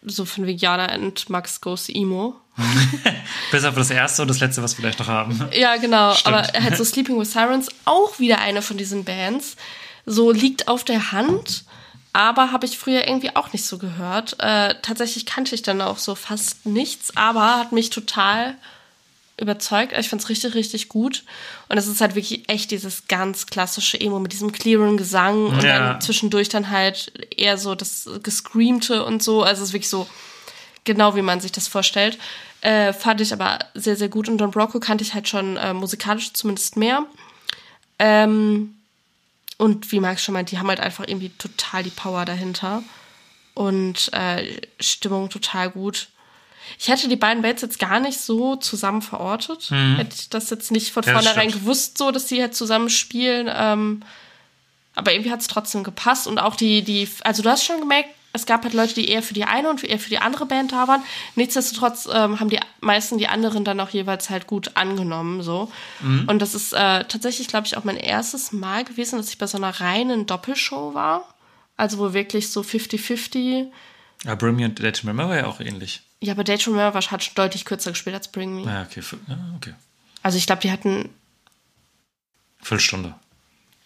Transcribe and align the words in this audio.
so 0.03 0.25
von 0.25 0.49
Veganer 0.49 0.99
und 0.99 1.31
Max 1.31 1.61
Goes 1.61 1.89
Emo. 1.89 2.35
Bis 3.53 3.65
auf 3.65 3.77
das 3.77 3.91
erste 3.91 4.23
und 4.23 4.27
das 4.27 4.41
letzte, 4.41 4.61
was 4.61 4.73
wir 4.73 4.83
vielleicht 4.83 4.99
noch 4.99 5.07
haben. 5.07 5.49
Ja, 5.53 5.77
genau. 5.77 6.13
Stimmt. 6.15 6.35
Aber 6.35 6.61
halt 6.61 6.77
so 6.77 6.83
Sleeping 6.83 7.21
with 7.21 7.31
Sirens, 7.31 7.69
auch 7.85 8.19
wieder 8.19 8.41
eine 8.41 8.63
von 8.63 8.77
diesen 8.77 9.05
Bands. 9.05 9.55
So 10.07 10.33
liegt 10.33 10.67
auf 10.67 10.83
der 10.83 11.13
Hand, 11.13 11.63
aber 12.13 12.51
habe 12.51 12.67
ich 12.67 12.77
früher 12.77 13.07
irgendwie 13.07 13.37
auch 13.37 13.53
nicht 13.53 13.65
so 13.65 13.79
gehört. 13.79 14.41
Äh, 14.41 14.75
tatsächlich 14.83 15.25
kannte 15.25 15.55
ich 15.55 15.63
dann 15.63 15.81
auch 15.81 15.99
so 15.99 16.17
fast 16.17 16.67
nichts, 16.67 17.17
aber 17.17 17.59
hat 17.59 17.71
mich 17.71 17.91
total 17.91 18.57
überzeugt. 19.43 19.93
Ich 19.99 20.09
fand 20.09 20.23
es 20.23 20.29
richtig, 20.29 20.55
richtig 20.55 20.89
gut. 20.89 21.25
Und 21.69 21.77
es 21.77 21.87
ist 21.87 22.01
halt 22.01 22.15
wirklich 22.15 22.49
echt 22.49 22.71
dieses 22.71 23.09
ganz 23.09 23.47
klassische 23.47 24.01
Emo 24.01 24.19
mit 24.19 24.33
diesem 24.33 24.53
clearen 24.53 24.97
Gesang 24.97 25.47
und 25.47 25.63
ja. 25.63 25.79
dann 25.79 26.01
zwischendurch 26.01 26.49
dann 26.49 26.71
halt 26.71 27.13
eher 27.37 27.59
so 27.59 27.75
das 27.75 28.09
Gescreamte 28.23 29.05
und 29.05 29.23
so. 29.23 29.43
Also 29.43 29.63
es 29.63 29.69
ist 29.69 29.73
wirklich 29.75 29.91
so 29.91 30.07
genau, 30.85 31.15
wie 31.17 31.23
man 31.23 31.41
sich 31.41 31.53
das 31.53 31.69
vorstellt. 31.69 32.19
Äh, 32.63 32.93
fand 32.93 33.21
ich 33.21 33.33
aber 33.33 33.59
sehr, 33.75 33.97
sehr 33.97 34.09
gut. 34.09 34.29
Und 34.29 34.39
Don 34.39 34.53
Brocco 34.53 34.81
kannte 34.81 35.05
ich 35.05 35.15
halt 35.15 35.29
schon 35.29 35.57
äh, 35.57 35.75
musikalisch 35.75 36.33
zumindest 36.33 36.77
mehr. 36.77 37.05
Ähm, 37.99 38.77
und 39.59 39.93
wie 39.93 40.01
Max 40.01 40.23
schon 40.23 40.33
meint, 40.33 40.51
die 40.51 40.59
haben 40.59 40.69
halt 40.69 40.81
einfach 40.81 41.07
irgendwie 41.07 41.31
total 41.31 41.83
die 41.83 41.91
Power 41.91 42.25
dahinter. 42.25 42.83
Und 43.55 44.11
äh, 44.13 44.61
Stimmung 44.81 45.29
total 45.29 45.71
gut. 45.71 46.09
Ich 46.79 46.89
hätte 46.89 47.09
die 47.09 47.17
beiden 47.17 47.43
Bands 47.43 47.63
jetzt 47.63 47.79
gar 47.79 48.01
nicht 48.01 48.21
so 48.21 48.57
zusammen 48.57 49.03
verortet. 49.03 49.71
Mhm. 49.71 49.97
Hätte 49.97 50.17
ich 50.19 50.29
das 50.31 50.51
jetzt 50.51 50.71
nicht 50.71 50.93
von 50.93 51.03
ja, 51.05 51.13
vornherein 51.13 51.51
gewusst, 51.51 51.99
so 51.99 52.11
dass 52.11 52.29
sie 52.29 52.41
halt 52.41 52.55
zusammen 52.55 52.91
spielen. 52.91 53.51
Ähm, 53.53 54.03
aber 54.95 55.13
irgendwie 55.13 55.31
hat 55.31 55.41
es 55.41 55.49
trotzdem 55.49 55.85
gepasst. 55.85 56.27
Und 56.27 56.39
auch 56.39 56.57
die, 56.57 56.83
die, 56.83 57.09
also 57.25 57.43
du 57.43 57.51
hast 57.51 57.65
schon 57.65 57.81
gemerkt, 57.81 58.11
es 58.35 58.47
gab 58.47 58.63
halt 58.65 58.73
Leute, 58.73 58.95
die 58.95 59.09
eher 59.09 59.23
für 59.23 59.35
die 59.35 59.45
eine 59.45 59.69
und 59.69 59.85
eher 59.85 59.99
für 59.99 60.09
die 60.09 60.19
andere 60.19 60.47
Band 60.47 60.73
da 60.73 60.89
waren. 60.89 61.03
Nichtsdestotrotz 61.35 62.09
ähm, 62.11 62.41
haben 62.41 62.49
die 62.49 62.59
meisten 62.81 63.19
die 63.19 63.29
anderen 63.29 63.65
dann 63.65 63.79
auch 63.81 63.91
jeweils 63.91 64.31
halt 64.31 64.47
gut 64.47 64.73
angenommen. 64.75 65.43
so. 65.43 65.71
Mhm. 66.01 66.25
Und 66.29 66.41
das 66.41 66.55
ist 66.55 66.73
äh, 66.73 67.05
tatsächlich, 67.05 67.49
glaube 67.49 67.67
ich, 67.67 67.77
auch 67.77 67.85
mein 67.85 67.99
erstes 67.99 68.53
Mal 68.53 68.85
gewesen, 68.85 69.19
dass 69.19 69.29
ich 69.29 69.39
bei 69.39 69.47
so 69.47 69.59
einer 69.59 69.81
reinen 69.81 70.27
Doppelshow 70.27 70.95
war. 70.95 71.29
Also 71.77 71.99
wo 71.99 72.15
wirklich 72.15 72.51
so 72.51 72.63
50-50. 72.63 73.67
Ja, 74.25 74.33
and 74.33 74.79
Let 74.79 75.03
Remember 75.03 75.29
war 75.29 75.37
ja 75.37 75.47
auch 75.47 75.61
ähnlich. 75.61 76.03
Ja, 76.23 76.35
aber 76.35 76.45
Date 76.45 76.69
Remember 76.69 76.95
hat 76.95 77.25
schon 77.25 77.35
deutlich 77.35 77.65
kürzer 77.65 77.91
gespielt 77.91 78.15
als 78.15 78.29
Bring 78.29 78.55
Me. 78.55 78.63
Ja, 78.63 78.83
okay. 78.83 79.03
Ja, 79.27 79.39
okay. 79.57 79.75
Also 80.23 80.39
ich 80.39 80.47
glaube, 80.47 80.63
die 80.63 80.71
hatten. 80.71 81.11
Viertelstunde. 82.61 83.15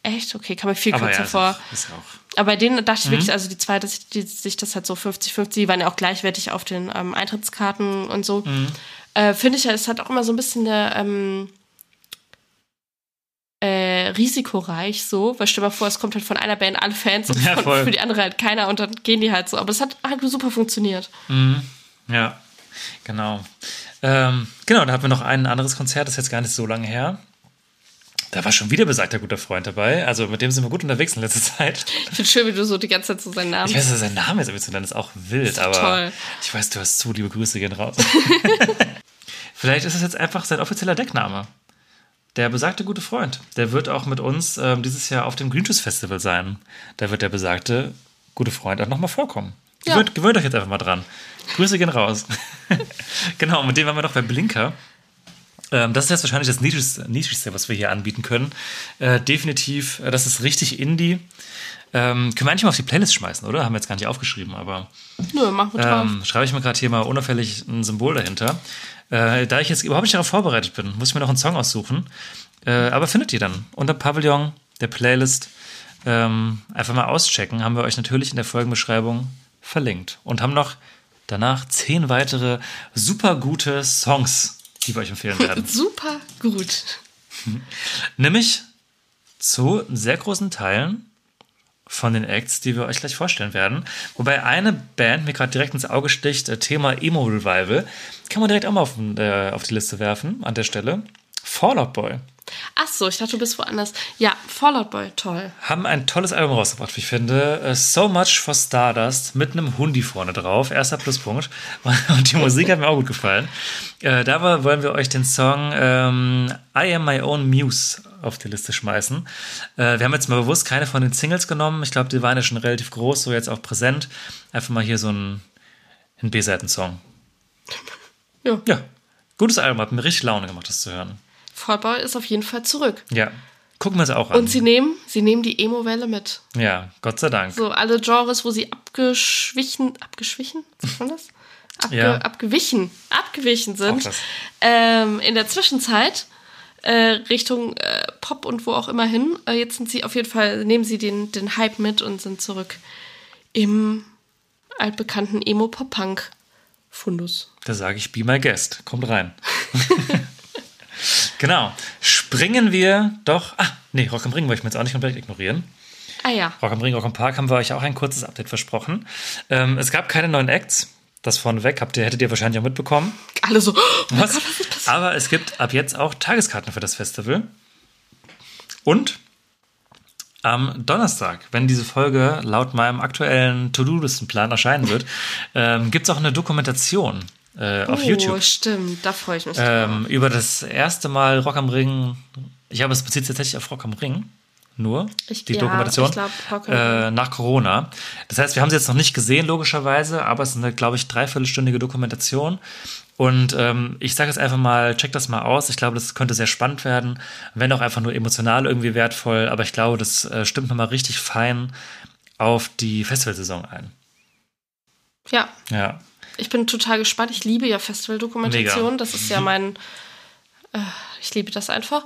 Echt? 0.03 0.35
Okay, 0.35 0.55
kam 0.55 0.69
mir 0.69 0.77
viel 0.77 0.93
aber 0.93 1.07
kürzer 1.07 1.23
ja, 1.23 1.27
vor. 1.27 1.59
Ist 1.73 1.87
auch. 1.87 2.39
Aber 2.39 2.53
bei 2.53 2.57
denen 2.57 2.85
dachte 2.85 3.01
ich 3.01 3.07
mhm. 3.07 3.11
wirklich, 3.13 3.33
also 3.33 3.49
die 3.49 3.57
zwei, 3.57 3.79
dass 3.79 3.95
ich, 3.95 4.09
die, 4.11 4.21
sich 4.21 4.59
das 4.59 4.75
halt 4.75 4.85
so 4.85 4.93
50-50, 4.93 5.55
die 5.55 5.67
waren 5.67 5.81
ja 5.81 5.89
auch 5.89 5.97
gleichwertig 5.97 6.51
auf 6.51 6.65
den 6.67 6.93
ähm, 6.95 7.15
Eintrittskarten 7.15 8.07
und 8.07 8.27
so. 8.27 8.43
Mhm. 8.45 8.67
Äh, 9.15 9.33
Finde 9.33 9.57
ich 9.57 9.65
ja, 9.65 9.73
es 9.73 9.89
hat 9.89 9.99
auch 10.01 10.11
immer 10.11 10.23
so 10.23 10.33
ein 10.33 10.37
bisschen 10.37 10.69
eine. 10.69 10.95
Ähm, 10.95 11.49
äh, 13.61 14.09
risikoreich 14.09 15.05
so, 15.05 15.35
weil 15.39 15.47
stell 15.47 15.63
dir 15.63 15.69
mal 15.69 15.75
vor, 15.75 15.89
es 15.89 15.99
kommt 15.99 16.15
halt 16.15 16.25
von 16.25 16.37
einer 16.37 16.57
Band 16.57 16.81
alle 16.81 16.95
Fans 16.95 17.31
und 17.31 17.43
ja, 17.43 17.57
für 17.57 17.91
die 17.91 18.01
andere 18.01 18.21
halt 18.21 18.37
keiner 18.37 18.69
und 18.69 18.81
dann 18.81 18.95
gehen 18.97 19.23
die 19.23 19.33
halt 19.33 19.49
so. 19.49 19.57
Aber 19.57 19.71
es 19.71 19.81
hat 19.81 19.97
halt 20.07 20.21
super 20.21 20.51
funktioniert. 20.51 21.09
Mhm. 21.29 21.63
Ja, 22.09 22.39
genau. 23.05 23.45
Ähm, 24.03 24.47
genau, 24.67 24.85
da 24.85 24.93
hatten 24.93 25.03
wir 25.03 25.09
noch 25.09 25.23
ein 25.23 25.47
anderes 25.47 25.77
Konzert, 25.77 26.09
das 26.09 26.15
ist 26.15 26.19
jetzt 26.19 26.31
gar 26.31 26.41
nicht 26.41 26.53
so 26.53 26.67
lange 26.67 26.87
her. 26.87 27.19
Da 28.33 28.45
war 28.45 28.53
schon 28.53 28.71
wieder 28.71 28.85
besagter 28.85 29.19
guter 29.19 29.39
Freund 29.39 29.67
dabei. 29.67 30.07
Also 30.07 30.27
mit 30.27 30.43
dem 30.43 30.51
sind 30.51 30.65
wir 30.65 30.71
gut 30.71 30.83
unterwegs 30.83 31.15
in 31.15 31.23
letzter 31.23 31.41
Zeit. 31.41 31.87
Ich 32.11 32.17
finde 32.17 32.31
schön, 32.31 32.47
wie 32.47 32.53
du 32.53 32.65
so 32.65 32.77
die 32.77 32.89
ganze 32.89 33.09
Zeit 33.09 33.23
so 33.23 33.33
seinen 33.33 33.51
Namen. 33.51 33.71
Ich 33.71 33.77
weiß, 33.77 33.89
dass 33.89 34.01
sein 34.01 34.15
Name 34.15 34.43
ist, 34.43 34.49
aber 34.49 34.59
zu 34.59 34.73
nennen 34.73 34.85
ist 34.85 34.95
auch 34.95 35.11
wild. 35.15 35.59
aber 35.59 35.73
toll. 35.73 36.13
ich 36.43 36.53
weiß, 36.53 36.71
du 36.71 36.81
hast 36.81 36.99
zu, 36.99 37.13
liebe 37.13 37.29
Grüße 37.29 37.59
gehen 37.61 37.73
raus. 37.73 37.97
Vielleicht 39.55 39.87
ist 39.87 39.95
es 39.95 40.03
jetzt 40.03 40.17
einfach 40.17 40.45
sein 40.45 40.61
offizieller 40.61 40.95
Deckname. 40.95 41.47
Der 42.35 42.51
besagte 42.51 42.85
gute 42.85 43.01
Freund. 43.01 43.41
Der 43.57 43.73
wird 43.73 43.89
auch 43.89 44.05
mit 44.05 44.21
uns 44.21 44.59
ähm, 44.59 44.83
dieses 44.83 45.09
Jahr 45.09 45.25
auf 45.25 45.37
dem 45.37 45.49
Green 45.49 45.65
Juice 45.65 45.81
Festival 45.81 46.21
sein. 46.21 46.59
Da 46.99 47.11
wird 47.11 47.23
der 47.23 47.31
besagte 47.31 47.95
gute 48.35 48.51
Freund 48.51 48.83
auch 48.83 48.89
nochmal 48.89 49.09
vorkommen. 49.09 49.55
Ja. 49.87 49.95
Gewöhnt, 49.95 50.15
gewöhnt 50.15 50.37
euch 50.37 50.45
jetzt 50.45 50.55
einfach 50.55 50.69
mal 50.69 50.77
dran. 50.79 51.05
Grüße 51.55 51.79
gehen 51.79 51.89
raus. 51.89 52.27
genau, 53.39 53.63
mit 53.63 53.77
dem 53.77 53.87
waren 53.87 53.97
wir 53.97 54.03
noch 54.03 54.13
bei 54.13 54.23
Blinker. 54.23 54.73
Ähm, 55.73 55.93
das 55.93 56.05
ist 56.05 56.11
jetzt 56.11 56.25
wahrscheinlich 56.25 56.49
das 56.49 56.61
niedrigste, 56.61 57.11
niedrigste 57.11 57.53
was 57.55 57.69
wir 57.69 57.77
hier 57.77 57.91
anbieten 57.91 58.23
können. 58.23 58.53
Äh, 58.99 59.21
definitiv, 59.21 60.01
äh, 60.01 60.11
das 60.11 60.27
ist 60.27 60.43
richtig 60.43 60.79
Indie. 60.79 61.19
Ähm, 61.93 62.35
können 62.35 62.47
wir 62.47 62.51
eigentlich 62.51 62.65
mal 62.65 62.71
auf 62.71 62.77
die 62.77 62.83
Playlist 62.83 63.15
schmeißen, 63.15 63.49
oder? 63.49 63.65
Haben 63.65 63.73
wir 63.73 63.79
jetzt 63.79 63.89
gar 63.89 63.95
nicht 63.97 64.07
aufgeschrieben, 64.07 64.55
aber 64.55 64.89
Nö, 65.33 65.51
mach 65.51 65.73
mit 65.73 65.83
drauf. 65.85 66.05
ähm, 66.05 66.25
schreibe 66.25 66.45
ich 66.45 66.53
mir 66.53 66.61
gerade 66.61 66.79
hier 66.79 66.91
mal 66.91 67.01
unauffällig 67.01 67.65
ein 67.69 67.85
Symbol 67.85 68.15
dahinter. 68.15 68.59
Äh, 69.11 69.47
da 69.47 69.61
ich 69.61 69.69
jetzt 69.69 69.85
überhaupt 69.85 70.03
nicht 70.03 70.15
darauf 70.15 70.27
vorbereitet 70.27 70.75
bin, 70.75 70.93
muss 70.99 71.09
ich 71.09 71.15
mir 71.15 71.21
noch 71.21 71.29
einen 71.29 71.39
Song 71.39 71.57
aussuchen. 71.57 72.07
Äh, 72.65 72.91
aber 72.91 73.07
findet 73.07 73.33
ihr 73.33 73.39
dann 73.39 73.65
unter 73.75 73.95
Pavillon 73.95 74.53
der 74.81 74.89
Playlist. 74.89 75.49
Ähm, 76.05 76.63
einfach 76.75 76.95
mal 76.95 77.05
auschecken. 77.07 77.65
Haben 77.65 77.77
wir 77.77 77.83
euch 77.83 77.97
natürlich 77.97 78.31
in 78.31 78.37
der 78.37 78.45
Folgenbeschreibung 78.45 79.29
verlinkt. 79.61 80.19
Und 80.23 80.41
haben 80.41 80.55
noch 80.55 80.77
danach 81.27 81.67
zehn 81.67 82.09
weitere 82.09 82.59
super 82.95 83.37
gute 83.37 83.85
Songs, 83.85 84.59
die 84.87 84.95
wir 84.95 85.03
euch 85.03 85.11
empfehlen 85.11 85.39
werden. 85.39 85.65
Super 85.69 86.21
gut. 86.39 87.01
Nämlich 88.17 88.63
zu 89.39 89.85
sehr 89.93 90.17
großen 90.17 90.51
Teilen 90.51 91.11
von 91.87 92.15
den 92.15 92.25
Acts, 92.25 92.61
die 92.61 92.75
wir 92.75 92.87
euch 92.87 92.99
gleich 92.99 93.15
vorstellen 93.15 93.55
werden. 93.55 93.85
Wobei 94.17 94.43
eine 94.43 94.73
Band 94.73 95.25
mir 95.25 95.33
gerade 95.33 95.53
direkt 95.53 95.75
ins 95.75 95.85
Auge 95.85 96.09
sticht, 96.09 96.49
äh, 96.49 96.59
Thema 96.59 97.01
Emo 97.01 97.25
Revival, 97.25 97.87
kann 98.29 98.41
man 98.41 98.49
direkt 98.49 98.67
auch 98.67 98.73
mal 98.73 98.81
auf, 98.81 98.95
äh, 98.99 99.51
auf 99.51 99.63
die 99.63 99.75
Liste 99.75 99.99
werfen 99.99 100.43
an 100.45 100.55
der 100.55 100.65
Stelle. 100.65 101.03
Fallout 101.43 101.93
Boy 101.93 102.19
Ach 102.75 102.87
so, 102.87 103.09
ich 103.09 103.17
dachte, 103.19 103.33
du 103.33 103.39
bist 103.39 103.59
woanders. 103.59 103.93
Ja, 104.19 104.35
Fallout 104.47 104.91
Boy, 104.91 105.11
toll. 105.17 105.51
haben 105.63 105.85
ein 105.87 106.07
tolles 106.07 106.33
Album 106.33 106.57
rausgebracht, 106.57 106.95
wie 106.97 107.01
ich 107.01 107.07
finde. 107.07 107.61
Äh, 107.61 107.75
So 107.75 108.09
Much 108.09 108.39
for 108.41 108.55
Stardust 108.55 109.35
mit 109.35 109.53
einem 109.53 109.77
Hundi 109.79 110.03
vorne 110.03 110.33
drauf. 110.33 110.71
Erster 110.71 110.97
Pluspunkt. 110.97 111.51
Und 112.09 112.31
die 112.31 112.37
Musik 112.37 112.71
hat 112.71 112.79
mir 112.79 112.87
auch 112.89 112.97
gut 112.97 113.07
gefallen. 113.07 113.49
Äh, 114.01 114.25
dabei 114.25 114.63
wollen 114.63 114.83
wir 114.83 114.93
euch 114.93 115.09
den 115.09 115.25
Song 115.25 115.73
ähm, 115.75 116.53
I 116.77 116.95
Am 116.95 117.05
My 117.05 117.21
Own 117.21 117.49
Muse 117.51 118.03
auf 118.23 118.39
die 118.39 118.49
Liste 118.49 118.73
schmeißen. 118.73 119.27
Äh, 119.77 119.99
wir 119.99 120.05
haben 120.05 120.13
jetzt 120.15 120.29
mal 120.29 120.41
bewusst 120.41 120.65
keine 120.67 120.87
von 120.87 121.03
den 121.03 121.13
Singles 121.13 121.49
genommen. 121.49 121.83
Ich 121.83 121.91
glaube, 121.91 122.09
die 122.09 122.23
waren 122.23 122.37
ja 122.37 122.43
schon 122.43 122.57
relativ 122.59 122.91
groß, 122.91 123.23
so 123.25 123.33
jetzt 123.33 123.49
auch 123.49 123.61
präsent. 123.63 124.09
Einfach 124.53 124.71
mal 124.71 124.83
hier 124.85 124.99
so 124.99 125.11
ein, 125.11 125.41
ein 126.23 126.31
B-Seiten-Song. 126.31 127.01
Ja. 128.45 128.61
Ja, 128.67 128.81
gutes 129.39 129.59
Album. 129.59 129.81
Hat 129.81 129.93
mir 129.93 130.05
richtig 130.05 130.23
Laune 130.23 130.47
gemacht, 130.47 130.69
das 130.69 130.81
zu 130.83 130.93
hören. 130.93 131.19
Boy 131.81 132.03
ist 132.03 132.17
auf 132.17 132.25
jeden 132.27 132.43
Fall 132.43 132.63
zurück. 132.65 133.03
Ja, 133.11 133.31
gucken 133.79 133.99
wir 133.99 134.03
es 134.05 134.11
auch 134.11 134.31
an. 134.31 134.39
Und 134.39 134.49
sie 134.49 134.61
nehmen, 134.61 134.95
sie 135.07 135.23
nehmen 135.23 135.43
die 135.43 135.59
Emo-Welle 135.65 136.07
mit. 136.07 136.41
ja, 136.57 136.91
Gott 137.03 137.19
sei 137.21 137.29
Dank. 137.31 137.55
So 137.55 137.71
alle 137.71 138.01
Genres, 138.01 138.45
wo 138.45 138.51
sie 138.51 138.71
abgeschwichen, 138.73 139.95
abgeschwichen, 140.01 140.65
sagt 140.79 141.01
man 141.01 141.09
das? 141.11 141.29
Abge, 141.79 141.97
Ja. 141.97 142.17
Abgewichen, 142.19 142.91
abgewichen 143.11 143.77
sind. 143.77 144.09
Ähm, 144.63 145.21
in 145.21 145.35
der 145.35 145.47
Zwischenzeit 145.47 146.25
äh, 146.83 147.19
Richtung 147.29 147.77
äh, 147.77 148.07
Pop 148.23 148.47
und 148.47 148.65
wo 148.67 148.73
auch 148.73 148.89
immer 148.89 149.05
hin. 149.05 149.39
Äh, 149.47 149.59
jetzt 149.59 149.77
sind 149.77 149.91
sie 149.91 150.03
auf 150.05 150.15
jeden 150.15 150.29
Fall, 150.29 150.65
nehmen 150.65 150.85
sie 150.85 150.97
den, 150.99 151.33
den 151.33 151.57
Hype 151.59 151.79
mit 151.79 152.01
und 152.01 152.23
sind 152.23 152.41
zurück 152.41 152.77
im 153.53 154.05
altbekannten 154.79 155.43
Emo-Pop-Punk-Fundus. 155.43 157.53
Da 157.65 157.75
sage 157.75 157.99
ich, 157.99 158.11
be 158.13 158.25
my 158.25 158.39
guest. 158.41 158.81
Kommt 158.87 159.07
rein. 159.09 159.35
genau. 161.39 161.73
Springen 162.01 162.73
wir 162.73 163.13
doch. 163.25 163.55
Ah, 163.59 163.67
nee, 163.93 164.09
Rock 164.09 164.27
am 164.27 164.33
Ring 164.33 164.49
wollte 164.49 164.61
ich 164.61 164.65
mir 164.65 164.69
jetzt 164.69 164.77
auch 164.77 164.83
nicht 164.83 164.93
komplett 164.93 165.17
ignorieren. 165.17 165.65
Ah 166.23 166.31
ja. 166.31 166.53
Rock 166.61 166.73
am 166.73 166.81
Ring, 166.81 166.95
Rock 166.95 167.05
am 167.05 167.13
Park 167.13 167.37
haben 167.37 167.51
wir 167.51 167.57
euch 167.57 167.73
auch 167.73 167.83
ein 167.83 167.95
kurzes 167.95 168.25
Update 168.25 168.49
versprochen. 168.49 169.07
Ähm, 169.51 169.79
es 169.79 169.91
gab 169.91 170.09
keine 170.09 170.29
neuen 170.29 170.49
Acts. 170.49 170.93
Das 171.23 171.39
vorneweg 171.39 171.81
habt 171.81 171.97
ihr, 171.97 172.05
hättet 172.05 172.23
ihr 172.23 172.31
wahrscheinlich 172.31 172.61
auch 172.61 172.65
mitbekommen. 172.65 173.13
Alle 173.43 173.61
so, 173.61 173.73
oh 173.73 174.05
Was? 174.11 174.35
Gott, 174.35 174.43
was 174.49 174.61
ist? 174.61 174.89
Aber 174.89 175.15
es 175.15 175.29
gibt 175.29 175.61
ab 175.61 175.73
jetzt 175.73 175.99
auch 175.99 176.15
Tageskarten 176.15 176.73
für 176.73 176.81
das 176.81 176.95
Festival. 176.95 177.43
Und 178.85 179.19
am 180.43 180.87
Donnerstag, 180.87 181.41
wenn 181.51 181.67
diese 181.67 181.85
Folge 181.85 182.41
laut 182.45 182.75
meinem 182.75 183.01
aktuellen 183.01 183.73
To-Do-Listenplan 183.73 184.53
erscheinen 184.53 184.89
wird, 184.89 185.05
ähm, 185.55 185.91
gibt 185.91 186.09
es 186.09 186.11
auch 186.15 186.19
eine 186.19 186.33
Dokumentation 186.33 187.25
äh, 187.59 187.85
auf 187.85 188.01
oh, 188.03 188.07
YouTube. 188.09 188.43
stimmt, 188.43 189.05
da 189.05 189.13
freue 189.13 189.39
ich 189.39 189.47
mich 189.47 189.57
drauf. 189.57 189.67
Ähm, 189.69 190.07
über 190.07 190.29
das 190.31 190.63
erste 190.63 191.09
Mal 191.09 191.39
Rock 191.41 191.57
am 191.57 191.69
Ring. 191.69 192.17
Ich 192.69 192.83
habe 192.83 192.93
es 192.93 193.03
bezieht 193.03 193.25
sich 193.25 193.29
tatsächlich 193.37 193.57
auf 193.57 193.71
Rock 193.71 193.85
am 193.85 193.93
Ring. 193.95 194.29
Nur 194.79 195.07
Ich- 195.29 195.47
die 195.47 195.55
ja, 195.55 195.61
Dokumentation 195.61 196.07
ich 196.07 196.13
glaub, 196.13 196.31
Rock 196.51 196.69
äh, 196.69 197.11
nach 197.11 197.31
Corona. 197.31 197.91
Das 198.29 198.37
heißt, 198.39 198.57
wir 198.57 198.63
haben 198.63 198.69
sie 198.69 198.77
jetzt 198.77 198.89
noch 198.89 198.95
nicht 198.95 199.15
gesehen, 199.15 199.47
logischerweise, 199.47 200.25
aber 200.27 200.43
es 200.43 200.51
ist 200.51 200.57
eine, 200.59 200.73
glaube 200.73 200.97
ich, 200.97 201.09
dreiviertelstündige 201.09 201.79
Dokumentation. 201.79 202.59
Und 203.17 203.55
ähm, 203.59 203.97
ich 204.01 204.15
sage 204.15 204.29
jetzt 204.29 204.37
einfach 204.39 204.59
mal, 204.59 204.95
check 204.95 205.13
das 205.13 205.29
mal 205.29 205.41
aus. 205.41 205.71
Ich 205.71 205.77
glaube, 205.79 205.95
das 205.95 206.15
könnte 206.15 206.35
sehr 206.35 206.47
spannend 206.47 206.85
werden. 206.85 207.19
Wenn 207.55 207.73
auch 207.73 207.81
einfach 207.81 208.03
nur 208.03 208.15
emotional 208.15 208.67
irgendwie 208.67 208.93
wertvoll. 208.93 209.49
Aber 209.49 209.63
ich 209.63 209.73
glaube, 209.73 209.97
das 209.97 210.27
äh, 210.27 210.45
stimmt 210.45 210.69
nochmal 210.69 210.89
richtig 210.89 211.19
fein 211.19 211.73
auf 212.37 212.69
die 212.79 213.05
Festivalsaison 213.05 213.65
ein. 213.65 213.91
Ja, 215.31 215.49
Ja. 215.71 215.99
Ich 216.37 216.49
bin 216.49 216.67
total 216.67 216.99
gespannt. 216.99 217.31
Ich 217.31 217.45
liebe 217.45 217.67
ja 217.67 217.79
Festivaldokumentation. 217.79 218.99
Das 218.99 219.15
ist 219.15 219.29
ja 219.29 219.41
mein. 219.41 219.77
Äh, 220.73 220.79
ich 221.21 221.35
liebe 221.35 221.51
das 221.51 221.71
einfach. 221.71 222.05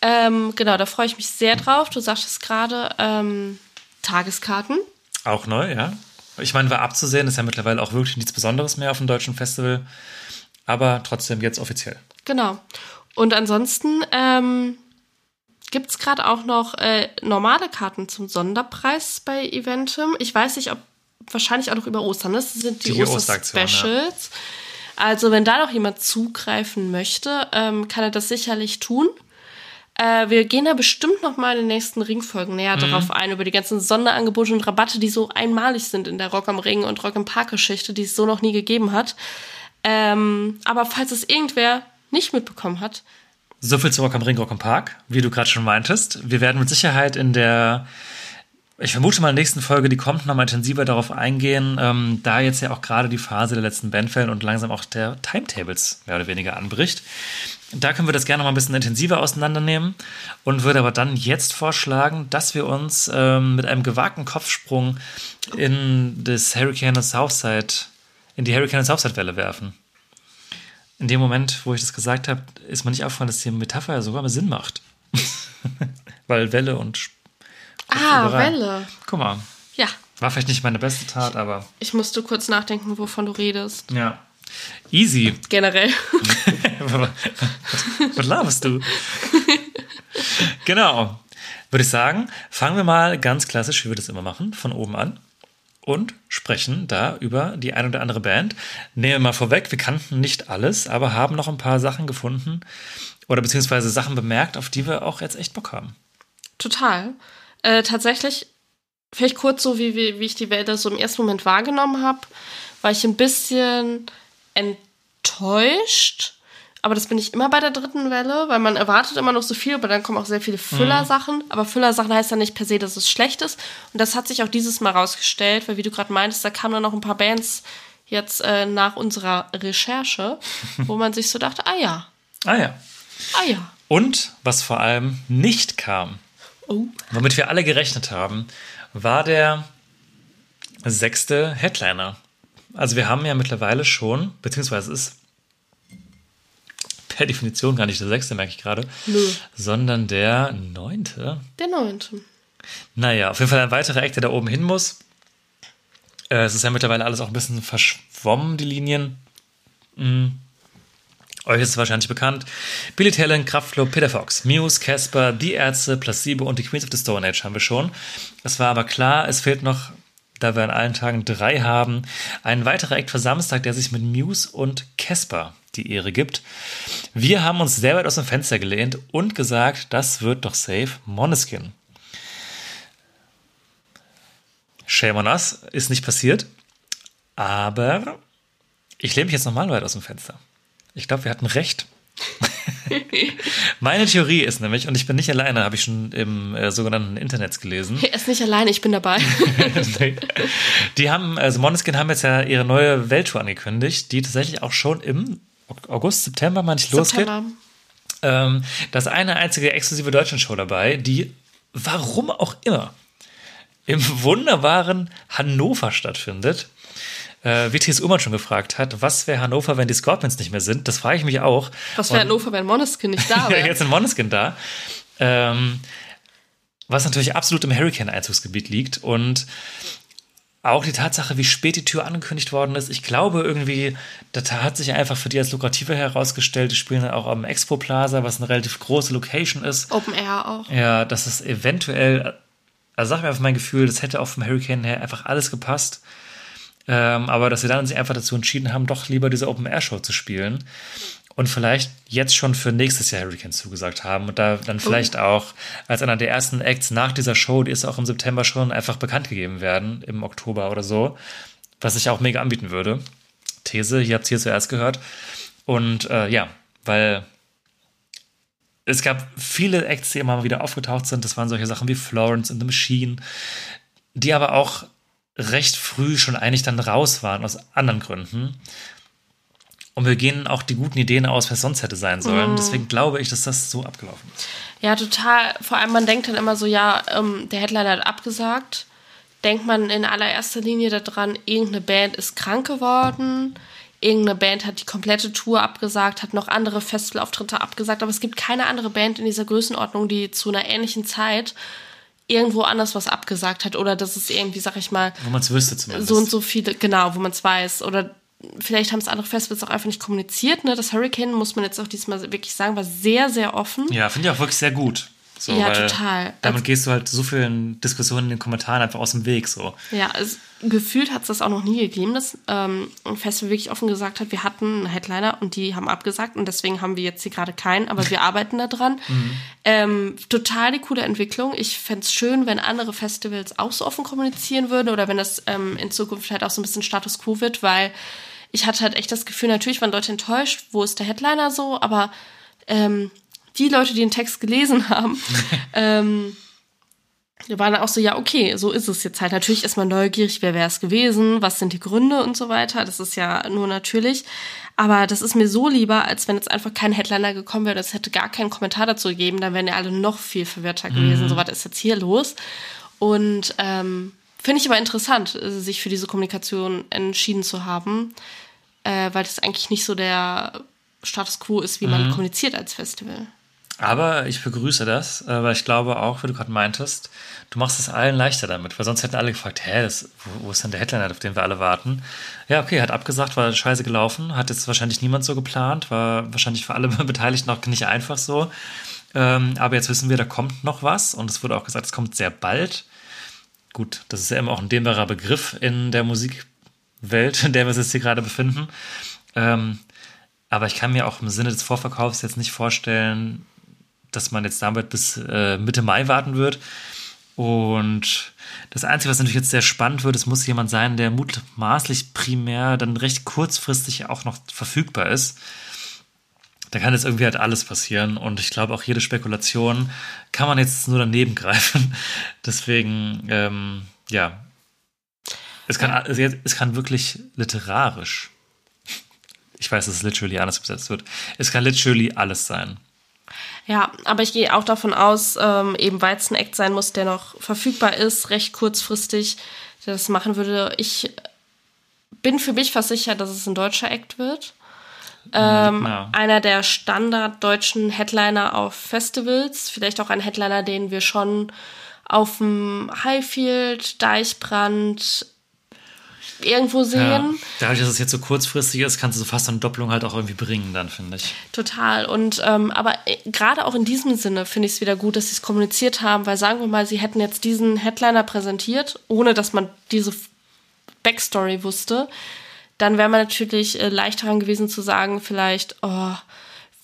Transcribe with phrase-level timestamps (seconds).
[0.00, 1.90] Ähm, genau, da freue ich mich sehr drauf.
[1.90, 3.58] Du sagtest gerade ähm,
[4.02, 4.78] Tageskarten.
[5.24, 5.92] Auch neu, ja.
[6.38, 9.34] Ich meine, war abzusehen, ist ja mittlerweile auch wirklich nichts Besonderes mehr auf dem deutschen
[9.34, 9.84] Festival.
[10.66, 11.96] Aber trotzdem jetzt offiziell.
[12.24, 12.58] Genau.
[13.14, 14.78] Und ansonsten ähm,
[15.70, 20.14] gibt es gerade auch noch äh, normale Karten zum Sonderpreis bei Eventim.
[20.18, 20.78] Ich weiß nicht, ob
[21.30, 22.32] wahrscheinlich auch noch über Ostern.
[22.32, 24.30] Das sind die, Die Oster-Specials.
[24.96, 29.08] Also, wenn da noch jemand zugreifen möchte, ähm, kann er das sicherlich tun.
[29.94, 32.80] Äh, wir gehen da bestimmt noch mal in den nächsten Ringfolgen näher Mhm.
[32.80, 36.48] darauf ein, über die ganzen Sonderangebote und Rabatte, die so einmalig sind in der Rock
[36.48, 39.14] am Ring und Rock am Park Geschichte, die es so noch nie gegeben hat.
[39.84, 43.02] Ähm, aber falls es irgendwer nicht mitbekommen hat,
[43.60, 46.20] So viel zu Rock am Ring, Rock am Park, wie du gerade schon meintest.
[46.30, 47.86] Wir werden mit Sicherheit in der,
[48.80, 52.38] ich vermute mal in der nächsten Folge, die kommt, nochmal intensiver darauf eingehen, ähm, da
[52.40, 56.16] jetzt ja auch gerade die Phase der letzten Bandfällen und langsam auch der Timetables mehr
[56.16, 57.02] oder weniger anbricht.
[57.72, 59.94] Da können wir das gerne noch mal ein bisschen intensiver auseinandernehmen
[60.44, 64.96] und würde aber dann jetzt vorschlagen, dass wir uns ähm, mit einem gewagten Kopfsprung
[65.56, 67.74] in das Hurricane Southside,
[68.36, 69.74] in die Hurricane Southside Welle werfen.
[71.00, 73.94] In dem Moment, wo ich das gesagt habe, ist mir nicht aufgefallen, dass die Metapher
[73.94, 74.82] ja sogar mal Sinn macht.
[76.26, 77.17] Weil Welle und Sp-
[77.88, 78.30] Ah.
[78.32, 78.86] Welle.
[79.06, 79.38] Guck mal,
[79.76, 79.86] Ja,
[80.20, 83.90] war vielleicht nicht meine beste Tat, aber ich musste kurz nachdenken, wovon du redest.
[83.90, 84.18] ja.
[84.90, 85.34] Easy.
[85.50, 85.90] Generell.
[88.16, 88.80] Was laberst du?
[90.64, 91.20] genau.
[91.70, 94.96] Würde ich sagen, fangen wir mal ganz klassisch, wie wir das immer machen, von oben
[94.96, 95.20] an
[95.82, 98.54] und sprechen da über die ein oder andere Band.
[98.94, 102.60] Nehmen wir mal vorweg, wir kannten nicht alles, aber haben noch ein paar Sachen gefunden
[103.28, 105.94] oder beziehungsweise Sachen bemerkt, auf die wir auch jetzt echt Bock haben.
[106.56, 107.10] Total.
[107.62, 108.46] Äh, tatsächlich,
[109.12, 112.20] vielleicht kurz so, wie, wie, wie ich die Welle so im ersten Moment wahrgenommen habe,
[112.82, 114.06] war ich ein bisschen
[114.54, 116.34] enttäuscht.
[116.80, 119.54] Aber das bin ich immer bei der dritten Welle, weil man erwartet immer noch so
[119.54, 121.42] viel, aber dann kommen auch sehr viele Füllersachen.
[121.48, 123.58] Aber Füllersachen heißt ja nicht per se, dass es schlecht ist.
[123.92, 126.74] Und das hat sich auch dieses Mal rausgestellt, weil wie du gerade meintest, da kamen
[126.74, 127.64] dann noch ein paar Bands
[128.06, 130.38] jetzt äh, nach unserer Recherche,
[130.78, 132.06] wo man sich so dachte, ah ja,
[132.46, 132.74] Ah ja.
[133.34, 133.72] ah ja.
[133.88, 136.18] Und was vor allem nicht kam,
[136.68, 136.84] Oh.
[137.12, 138.46] womit wir alle gerechnet haben,
[138.92, 139.64] war der
[140.84, 142.16] sechste Headliner.
[142.74, 145.16] Also wir haben ja mittlerweile schon, beziehungsweise es ist
[147.08, 149.18] per Definition gar nicht der sechste, merke ich gerade, Nö.
[149.56, 151.40] sondern der neunte.
[151.58, 152.20] Der neunte.
[152.94, 154.98] Naja, auf jeden Fall ein weiterer Eck, der da oben hin muss.
[156.28, 159.16] Äh, es ist ja mittlerweile alles auch ein bisschen verschwommen, die Linien.
[159.96, 160.28] Mm.
[161.48, 162.44] Euch ist es wahrscheinlich bekannt.
[162.94, 166.98] Billy Talent, Kraftklub, Peter Fox, Muse, Casper, Die Ärzte, Placebo und die Queens of the
[166.98, 167.90] Stone Age haben wir schon.
[168.44, 169.90] Es war aber klar, es fehlt noch,
[170.40, 172.02] da wir an allen Tagen drei haben,
[172.42, 176.42] ein weiterer Act für Samstag, der sich mit Muse und Casper die Ehre gibt.
[177.14, 180.98] Wir haben uns sehr weit aus dem Fenster gelehnt und gesagt, das wird doch safe
[181.06, 181.72] Moneskin.
[184.84, 186.44] Shame on us, ist nicht passiert.
[187.36, 188.18] Aber
[188.98, 190.38] ich lehne mich jetzt nochmal weit aus dem Fenster.
[190.98, 191.86] Ich glaube, wir hatten recht.
[193.80, 197.16] Meine Theorie ist nämlich, und ich bin nicht alleine, habe ich schon im äh, sogenannten
[197.16, 197.98] Internet gelesen.
[198.02, 199.18] Er ist nicht alleine, ich bin dabei.
[200.98, 205.00] Die haben, also Måneskin haben jetzt ja ihre neue Welttour angekündigt, die tatsächlich auch schon
[205.00, 205.40] im
[205.86, 207.28] August, September, meine ich, losgeht.
[208.22, 211.32] Ähm, da ist eine einzige exklusive Deutschland-Show dabei, die,
[211.72, 212.94] warum auch immer,
[213.86, 216.68] im wunderbaren Hannover stattfindet.
[217.42, 218.00] Äh, wie T.S.
[218.00, 220.88] Ullmann schon gefragt hat, was wäre Hannover, wenn die Scorpions nicht mehr sind?
[220.88, 221.70] Das frage ich mich auch.
[221.96, 223.66] Was wäre Hannover, wenn Moneskin nicht da wäre?
[223.66, 224.56] jetzt in Moneskin da.
[225.20, 225.80] Ähm,
[226.88, 228.98] was natürlich absolut im Hurricane-Einzugsgebiet liegt.
[228.98, 229.46] Und
[230.62, 232.90] auch die Tatsache, wie spät die Tür angekündigt worden ist.
[232.90, 233.96] Ich glaube irgendwie,
[234.32, 236.72] das hat sich einfach für die als lukrativer herausgestellt.
[236.72, 239.92] Die spielen dann auch am Expo Plaza, was eine relativ große Location ist.
[239.92, 240.70] Open Air auch.
[240.70, 242.34] Ja, das ist eventuell,
[242.96, 246.02] also sag mir einfach mein Gefühl, das hätte auch vom Hurricane her einfach alles gepasst.
[246.88, 250.12] Ähm, aber dass sie dann sich einfach dazu entschieden haben, doch lieber diese Open-Air-Show zu
[250.12, 250.64] spielen
[251.38, 255.54] und vielleicht jetzt schon für nächstes Jahr Hurricane zugesagt haben und da dann vielleicht auch
[255.86, 258.96] als einer der ersten Acts nach dieser Show, die ist auch im September schon, einfach
[258.96, 261.16] bekannt gegeben werden, im Oktober oder so,
[261.80, 263.00] was ich auch mega anbieten würde.
[263.62, 264.98] These, hier habt ihr zuerst gehört.
[265.64, 266.48] Und äh, ja,
[266.84, 267.24] weil
[268.84, 271.24] es gab viele Acts, die immer wieder aufgetaucht sind.
[271.24, 273.16] Das waren solche Sachen wie Florence and the Machine,
[274.14, 274.86] die aber auch
[275.38, 278.56] recht früh schon eigentlich dann raus waren aus anderen Gründen.
[279.94, 282.54] Und wir gehen auch die guten Ideen aus, was sonst hätte sein sollen.
[282.54, 284.46] Deswegen glaube ich, dass das so abgelaufen ist.
[284.80, 285.54] Ja, total.
[285.60, 288.86] Vor allem, man denkt dann immer so, ja, ähm, der Headliner hat abgesagt.
[289.42, 293.54] Denkt man in allererster Linie daran, irgendeine Band ist krank geworden.
[294.00, 298.02] Irgendeine Band hat die komplette Tour abgesagt, hat noch andere Festivalauftritte abgesagt.
[298.02, 301.56] Aber es gibt keine andere Band in dieser Größenordnung, die zu einer ähnlichen Zeit
[302.28, 303.74] irgendwo anders was abgesagt hat.
[303.74, 306.08] Oder dass es irgendwie, sag ich mal, Wo man es wüsste zumindest.
[306.08, 307.82] so und so viele, genau, wo man es weiß.
[307.82, 308.14] Oder
[308.60, 310.62] vielleicht haben es andere Festivals auch einfach nicht kommuniziert.
[310.62, 310.76] Ne?
[310.76, 313.90] Das Hurricane, muss man jetzt auch diesmal wirklich sagen, war sehr, sehr offen.
[313.92, 315.10] Ja, finde ich auch wirklich sehr gut.
[315.38, 316.34] So, Ja, total.
[316.42, 319.48] Damit Also- gehst du halt so vielen Diskussionen in den Kommentaren einfach aus dem Weg.
[319.48, 319.74] So.
[319.90, 323.70] Ja, es, gefühlt hat es das auch noch nie gegeben, dass ähm, ein Festival wirklich
[323.70, 327.04] offen gesagt hat, wir hatten einen Headliner und die haben abgesagt und deswegen haben wir
[327.04, 328.98] jetzt hier gerade keinen, aber wir arbeiten da dran.
[329.64, 331.52] Ähm, total die coole Entwicklung.
[331.56, 335.42] Ich fände es schön, wenn andere Festivals auch so offen kommunizieren würden oder wenn das
[335.46, 337.92] ähm, in Zukunft halt auch so ein bisschen Status quo wird, weil
[338.50, 341.80] ich hatte halt echt das Gefühl, natürlich waren Leute enttäuscht, wo ist der Headliner so,
[341.80, 342.10] aber
[342.66, 343.10] ähm,
[343.58, 345.20] die Leute, die den Text gelesen haben,
[345.72, 346.36] ähm,
[347.56, 349.32] waren auch so, ja, okay, so ist es jetzt halt.
[349.32, 352.84] Natürlich ist man neugierig, wer wäre es gewesen, was sind die Gründe und so weiter.
[352.84, 354.24] Das ist ja nur natürlich.
[354.76, 357.94] Aber das ist mir so lieber, als wenn jetzt einfach kein Headliner gekommen wäre, es
[357.94, 361.28] hätte gar keinen Kommentar dazu gegeben, dann wären ja alle noch viel verwirrter gewesen.
[361.28, 362.36] So, was ist jetzt hier los?
[362.98, 368.14] Und ähm, finde ich aber interessant, äh, sich für diese Kommunikation entschieden zu haben,
[368.84, 370.64] äh, weil das eigentlich nicht so der
[371.02, 373.26] Status quo ist, wie man kommuniziert als Festival.
[373.80, 377.10] Aber ich begrüße das, äh, weil ich glaube auch, wie du gerade meintest,
[377.50, 380.08] du machst es allen leichter damit, weil sonst hätten alle gefragt, hä, das,
[380.40, 382.02] wo, ist denn der Headliner, auf den wir alle warten?
[382.48, 386.66] Ja, okay, hat abgesagt, war scheiße gelaufen, hat jetzt wahrscheinlich niemand so geplant, war wahrscheinlich
[386.66, 388.50] für alle Beteiligten auch nicht einfach so.
[389.14, 391.92] Ähm, aber jetzt wissen wir, da kommt noch was und es wurde auch gesagt, es
[391.92, 392.84] kommt sehr bald.
[393.72, 397.68] Gut, das ist ja immer auch ein dehnbarer Begriff in der Musikwelt, in der wir
[397.68, 398.66] uns jetzt hier gerade befinden.
[399.36, 399.78] Ähm,
[400.50, 403.46] aber ich kann mir auch im Sinne des Vorverkaufs jetzt nicht vorstellen,
[404.18, 406.58] dass man jetzt damit bis äh, Mitte Mai warten wird.
[407.38, 408.32] Und
[408.70, 412.76] das Einzige, was natürlich jetzt sehr spannend wird, es muss jemand sein, der mutmaßlich primär
[412.76, 415.38] dann recht kurzfristig auch noch verfügbar ist.
[416.72, 419.88] da kann jetzt irgendwie halt alles passieren und ich glaube auch jede Spekulation
[420.32, 421.94] kann man jetzt nur daneben greifen.
[422.44, 424.44] Deswegen, ähm, ja,
[425.68, 428.30] es kann, also es kann wirklich literarisch,
[429.60, 431.04] ich weiß, dass es literally anders übersetzt wird,
[431.36, 432.78] es kann literally alles sein.
[433.68, 436.94] Ja, aber ich gehe auch davon aus, ähm, eben weil es ein Act sein muss,
[436.94, 439.36] der noch verfügbar ist, recht kurzfristig,
[439.84, 440.72] der das machen würde.
[440.78, 441.12] Ich
[442.22, 444.54] bin für mich fast sicher, dass es ein deutscher Act wird.
[445.34, 446.08] Ähm, Ja.
[446.12, 451.52] Einer der standarddeutschen Headliner auf Festivals, vielleicht auch ein Headliner, den wir schon
[452.06, 455.26] auf dem Highfield, Deichbrand
[456.40, 456.84] irgendwo Ja.
[456.84, 457.38] sehen.
[457.60, 460.14] Dadurch, dass es jetzt so kurzfristig ist, kannst du so fast eine Doppelung halt auch
[460.14, 461.34] irgendwie bringen, dann finde ich.
[461.52, 462.06] Total.
[462.06, 465.26] Und ähm, aber äh, gerade auch in diesem Sinne finde ich es wieder gut, dass
[465.26, 469.34] sie es kommuniziert haben, weil sagen wir mal, sie hätten jetzt diesen Headliner präsentiert, ohne
[469.34, 470.12] dass man diese
[471.02, 472.08] Backstory wusste,
[472.78, 476.12] dann wäre man natürlich äh, leicht daran gewesen zu sagen, vielleicht, oh,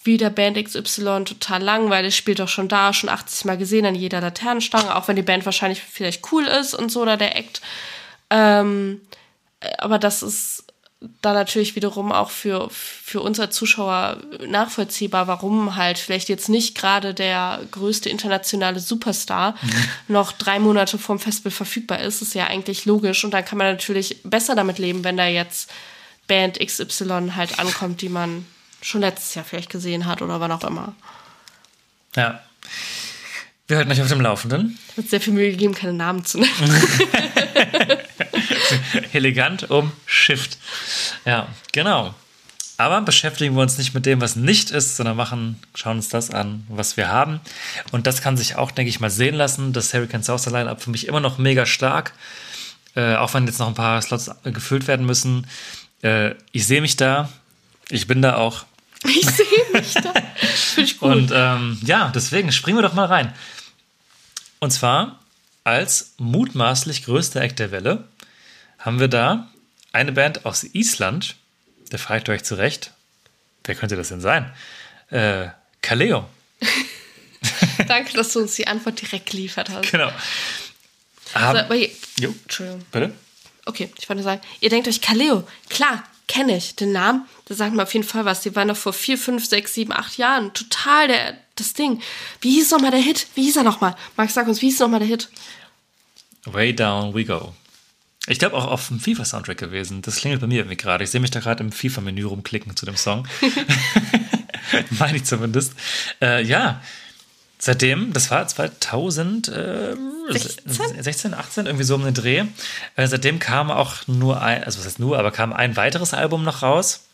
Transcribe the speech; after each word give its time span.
wieder 0.03 0.29
Band 0.29 0.63
XY 0.63 1.25
total 1.25 1.63
langweilig, 1.63 2.15
spielt 2.17 2.39
doch 2.39 2.49
schon 2.49 2.69
da, 2.69 2.93
schon 2.93 3.09
80 3.09 3.47
Mal 3.47 3.57
gesehen 3.57 3.87
an 3.87 3.95
jeder 3.95 4.21
Laternenstange, 4.21 4.95
auch 4.95 5.09
wenn 5.09 5.17
die 5.17 5.23
Band 5.23 5.47
wahrscheinlich 5.47 5.81
vielleicht 5.81 6.31
cool 6.33 6.45
ist 6.45 6.75
und 6.75 6.91
so 6.93 7.03
oder 7.03 7.17
der 7.17 7.37
Act. 7.39 7.63
Ähm, 8.29 9.01
aber 9.79 9.99
das 9.99 10.23
ist 10.23 10.65
dann 11.23 11.35
natürlich 11.35 11.77
wiederum 11.77 12.13
auch 12.13 12.31
für, 12.31 12.69
für 12.71 13.21
uns 13.21 13.39
als 13.41 13.55
Zuschauer 13.55 14.19
nachvollziehbar, 14.47 15.27
warum 15.27 15.77
halt 15.77 15.99
vielleicht 15.99 16.29
jetzt 16.29 16.49
nicht 16.49 16.77
gerade 16.77 17.15
der 17.15 17.61
größte 17.71 18.09
internationale 18.09 18.81
Superstar 18.81 19.55
noch 20.09 20.33
drei 20.33 20.59
Monate 20.59 20.99
vorm 20.99 21.19
Festival 21.19 21.53
verfügbar 21.53 22.01
ist, 22.01 22.23
ist 22.23 22.35
ja 22.35 22.47
eigentlich 22.47 22.85
logisch. 22.87 23.25
Und 23.25 23.33
dann 23.33 23.45
kann 23.45 23.59
man 23.59 23.73
natürlich 23.73 24.23
besser 24.23 24.55
damit 24.55 24.79
leben, 24.79 25.05
wenn 25.05 25.17
da 25.17 25.27
jetzt 25.27 25.71
Band 26.27 26.59
XY 26.59 27.33
halt 27.37 27.59
ankommt, 27.59 28.01
die 28.01 28.09
man 28.09 28.47
schon 28.81 29.01
letztes 29.01 29.35
Jahr 29.35 29.45
vielleicht 29.45 29.71
gesehen 29.71 30.07
hat 30.07 30.23
oder 30.23 30.41
wann 30.41 30.53
auch 30.53 30.65
immer. 30.65 30.95
Ja. 32.17 32.41
Wir 33.67 33.79
halten 33.79 33.91
euch 33.91 34.03
auf 34.03 34.09
dem 34.09 34.21
Laufenden. 34.21 34.79
Es 34.91 34.97
wird 34.99 35.11
sehr 35.11 35.21
viel 35.21 35.33
Mühe 35.33 35.51
gegeben, 35.51 35.75
keine 35.75 35.95
Namen 35.95 36.25
zu 36.25 36.39
nennen. 36.39 36.53
Elegant 39.13 39.71
um 39.71 39.93
Shift. 40.07 40.59
Ja, 41.25 41.49
genau. 41.73 42.15
Aber 42.77 43.01
beschäftigen 43.03 43.55
wir 43.55 43.63
uns 43.63 43.79
nicht 43.79 43.95
mit 43.95 44.05
dem, 44.05 44.21
was 44.21 44.35
nicht 44.35 44.71
ist, 44.71 44.97
sondern 44.97 45.17
machen, 45.17 45.63
schauen 45.75 45.99
uns 45.99 46.09
das 46.09 46.31
an, 46.31 46.65
was 46.69 46.97
wir 46.97 47.09
haben. 47.09 47.41
Und 47.93 48.07
das 48.07 48.21
kann 48.21 48.37
sich 48.37 48.57
auch, 48.57 48.73
denke 48.73 48.89
ich 48.89 48.99
mal, 48.99 49.11
sehen 49.11 49.37
lassen. 49.37 49.73
Das 49.73 49.95
Hurricane 49.95 50.25
South 50.25 50.47
Line-Up 50.47 50.83
für 50.83 50.91
mich 50.91 51.07
immer 51.07 51.21
noch 51.21 51.39
mega 51.39 51.67
stark. 51.67 52.15
Äh, 52.97 53.15
auch 53.17 53.33
wenn 53.35 53.47
jetzt 53.47 53.61
noch 53.61 53.69
ein 53.69 53.75
paar 53.75 54.03
Slots 54.03 54.31
gefüllt 54.45 54.89
werden 54.89 55.07
müssen. 55.07 55.47
Äh, 56.03 56.35
ich 56.51 56.67
sehe 56.67 56.81
mich 56.81 56.97
da. 56.97 57.29
Ich 57.91 58.07
bin 58.07 58.23
da 58.23 58.37
auch. 58.37 58.65
Ich 59.07 59.27
sehe 59.27 59.47
mich 59.73 59.95
da. 59.95 60.13
Finde 60.41 60.91
ich 60.91 60.99
gut. 60.99 61.11
Und 61.11 61.33
ähm, 61.35 61.79
ja, 61.85 62.11
deswegen 62.15 62.51
springen 62.53 62.79
wir 62.79 62.83
doch 62.83 62.95
mal 62.95 63.05
rein. 63.05 63.35
Und 64.61 64.71
zwar 64.71 65.21
als 65.63 66.15
mutmaßlich 66.19 67.05
größter 67.05 67.43
Act 67.43 67.59
der 67.59 67.71
Welle 67.71 68.05
haben 68.85 69.01
wir 69.01 69.09
da 69.09 69.49
eine 69.93 70.13
Band 70.13 70.45
aus 70.45 70.63
Island. 70.63 71.37
Da 71.89 71.99
fragt 71.99 72.29
ihr 72.29 72.35
euch 72.35 72.45
zurecht, 72.45 72.93
wer 73.65 73.75
könnte 73.75 73.97
das 73.97 74.09
denn 74.11 74.21
sein? 74.21 74.53
Äh, 75.11 75.49
Kaleo. 75.81 76.29
Danke, 77.89 78.13
dass 78.15 78.33
du 78.33 78.41
uns 78.41 78.55
die 78.57 78.67
Antwort 78.67 79.01
direkt 79.01 79.31
geliefert 79.31 79.71
hast. 79.71 79.91
Genau. 79.91 80.11
So, 81.33 81.39
aber 81.39 81.75
hier, 81.75 81.91
jo, 82.21 82.35
Entschuldigung. 82.43 82.85
bitte? 82.93 83.13
Okay, 83.65 83.91
ich 83.99 84.09
wollte 84.09 84.23
nur 84.23 84.31
sagen, 84.31 84.43
ihr 84.61 84.69
denkt 84.69 84.87
euch, 84.87 85.01
Kaleo, 85.01 85.47
klar, 85.71 86.05
kenne 86.29 86.57
ich. 86.57 86.77
Den 86.77 86.93
Namen, 86.93 87.27
da 87.47 87.55
sagt 87.55 87.75
mir 87.75 87.83
auf 87.83 87.95
jeden 87.95 88.07
Fall 88.07 88.25
was. 88.25 88.43
Die 88.43 88.55
waren 88.55 88.69
doch 88.69 88.77
vor 88.77 88.93
vier, 88.93 89.17
fünf, 89.17 89.47
sechs, 89.47 89.75
sieben, 89.75 89.93
acht 89.93 90.19
Jahren 90.19 90.53
total 90.53 91.09
der, 91.09 91.37
das 91.57 91.73
Ding. 91.73 92.03
Wie 92.43 92.53
hieß 92.53 92.71
nochmal 92.73 92.91
der 92.91 93.01
Hit? 93.01 93.27
Wie 93.35 93.45
hieß 93.45 93.57
er 93.57 93.63
nochmal? 93.63 93.97
Max, 94.17 94.35
sag 94.35 94.47
uns, 94.47 94.61
wie 94.61 94.67
hieß 94.67 94.81
nochmal 94.81 95.01
der 95.01 95.09
Hit? 95.09 95.29
Way 96.45 96.75
Down 96.75 97.15
We 97.15 97.25
Go. 97.25 97.55
Ich 98.27 98.39
glaube 98.39 98.57
auch 98.57 98.67
auf 98.67 98.89
dem 98.89 99.01
FIFA-Soundtrack 99.01 99.59
gewesen. 99.59 100.01
Das 100.01 100.17
klingelt 100.17 100.41
bei 100.41 100.47
mir 100.47 100.59
irgendwie 100.59 100.77
gerade. 100.77 101.05
Ich 101.05 101.11
sehe 101.11 101.21
mich 101.21 101.31
da 101.31 101.41
gerade 101.41 101.63
im 101.63 101.73
FIFA-Menü 101.73 102.25
rumklicken 102.25 102.75
zu 102.75 102.87
dem 102.87 102.97
Song. 102.97 103.29
Meine 104.99 105.17
ich 105.17 105.25
zumindest. 105.25 105.75
Äh, 106.21 106.43
ja, 106.43 106.81
seitdem, 107.59 108.13
das 108.13 108.31
war 108.31 108.47
2000, 108.47 109.49
äh, 109.49 109.97
16? 110.31 111.03
16, 111.03 111.35
18, 111.35 111.67
irgendwie 111.67 111.85
so 111.85 111.95
um 111.95 112.05
den 112.05 112.15
Dreh. 112.15 112.45
Äh, 112.97 113.07
seitdem 113.07 113.39
kam 113.39 113.71
auch 113.71 114.07
nur 114.07 114.41
ein, 114.43 114.65
also 114.65 114.79
was 114.79 114.87
heißt 114.87 115.01
nur, 115.01 115.19
aber 115.19 115.31
kam 115.31 115.53
ein 115.53 115.77
weiteres 115.77 116.15
Album 116.15 116.45
noch 116.45 116.63
raus. 116.63 117.05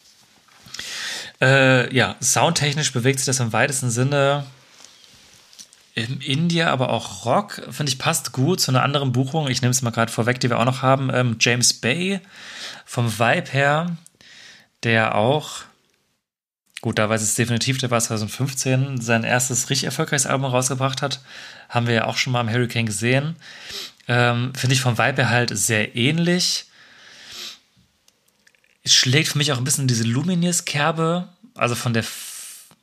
Äh, 1.41 1.93
ja, 1.95 2.17
soundtechnisch 2.21 2.93
bewegt 2.93 3.19
sich 3.19 3.27
das 3.27 3.41
im 3.41 3.53
weitesten 3.53 3.91
Sinne 3.91 4.45
Indie, 5.95 6.63
aber 6.63 6.91
auch 6.91 7.25
Rock, 7.25 7.63
finde 7.71 7.91
ich, 7.91 7.99
passt 7.99 8.33
gut 8.33 8.61
zu 8.61 8.71
einer 8.71 8.83
anderen 8.83 9.13
Buchung. 9.13 9.49
Ich 9.49 9.61
nehme 9.61 9.73
es 9.73 9.83
mal 9.83 9.91
gerade 9.91 10.13
vorweg, 10.13 10.39
die 10.41 10.49
wir 10.49 10.59
auch 10.59 10.65
noch 10.65 10.83
haben. 10.83 11.11
Ähm, 11.13 11.37
James 11.41 11.75
Bay 11.75 12.21
vom 12.85 13.19
Vibe 13.19 13.51
her, 13.51 13.97
der 14.85 15.17
auch, 15.17 15.63
gut, 16.81 16.99
da 16.99 17.09
weiß 17.09 17.23
es 17.23 17.35
definitiv, 17.35 17.79
der 17.79 17.91
war 17.91 18.01
2015, 18.01 19.01
sein 19.01 19.25
erstes 19.25 19.69
richtig 19.69 19.87
erfolgreiches 19.87 20.27
Album 20.27 20.47
rausgebracht 20.47 21.03
hat. 21.03 21.21
Haben 21.69 21.87
wir 21.87 21.95
ja 21.95 22.05
auch 22.07 22.17
schon 22.17 22.33
mal 22.33 22.41
im 22.41 22.51
Hurricane 22.51 22.87
gesehen. 22.87 23.37
Ähm, 24.07 24.53
finde 24.55 24.75
ich 24.75 24.81
vom 24.81 24.97
Vibe 24.97 25.23
her 25.23 25.31
halt 25.31 25.57
sehr 25.57 25.97
ähnlich. 25.97 26.67
Schlägt 28.85 29.29
für 29.29 29.39
mich 29.39 29.53
auch 29.53 29.59
ein 29.59 29.65
bisschen 29.65 29.89
diese 29.89 30.05
Luminous-Kerbe, 30.05 31.29
also 31.55 31.75
von 31.75 31.93
der 31.93 32.05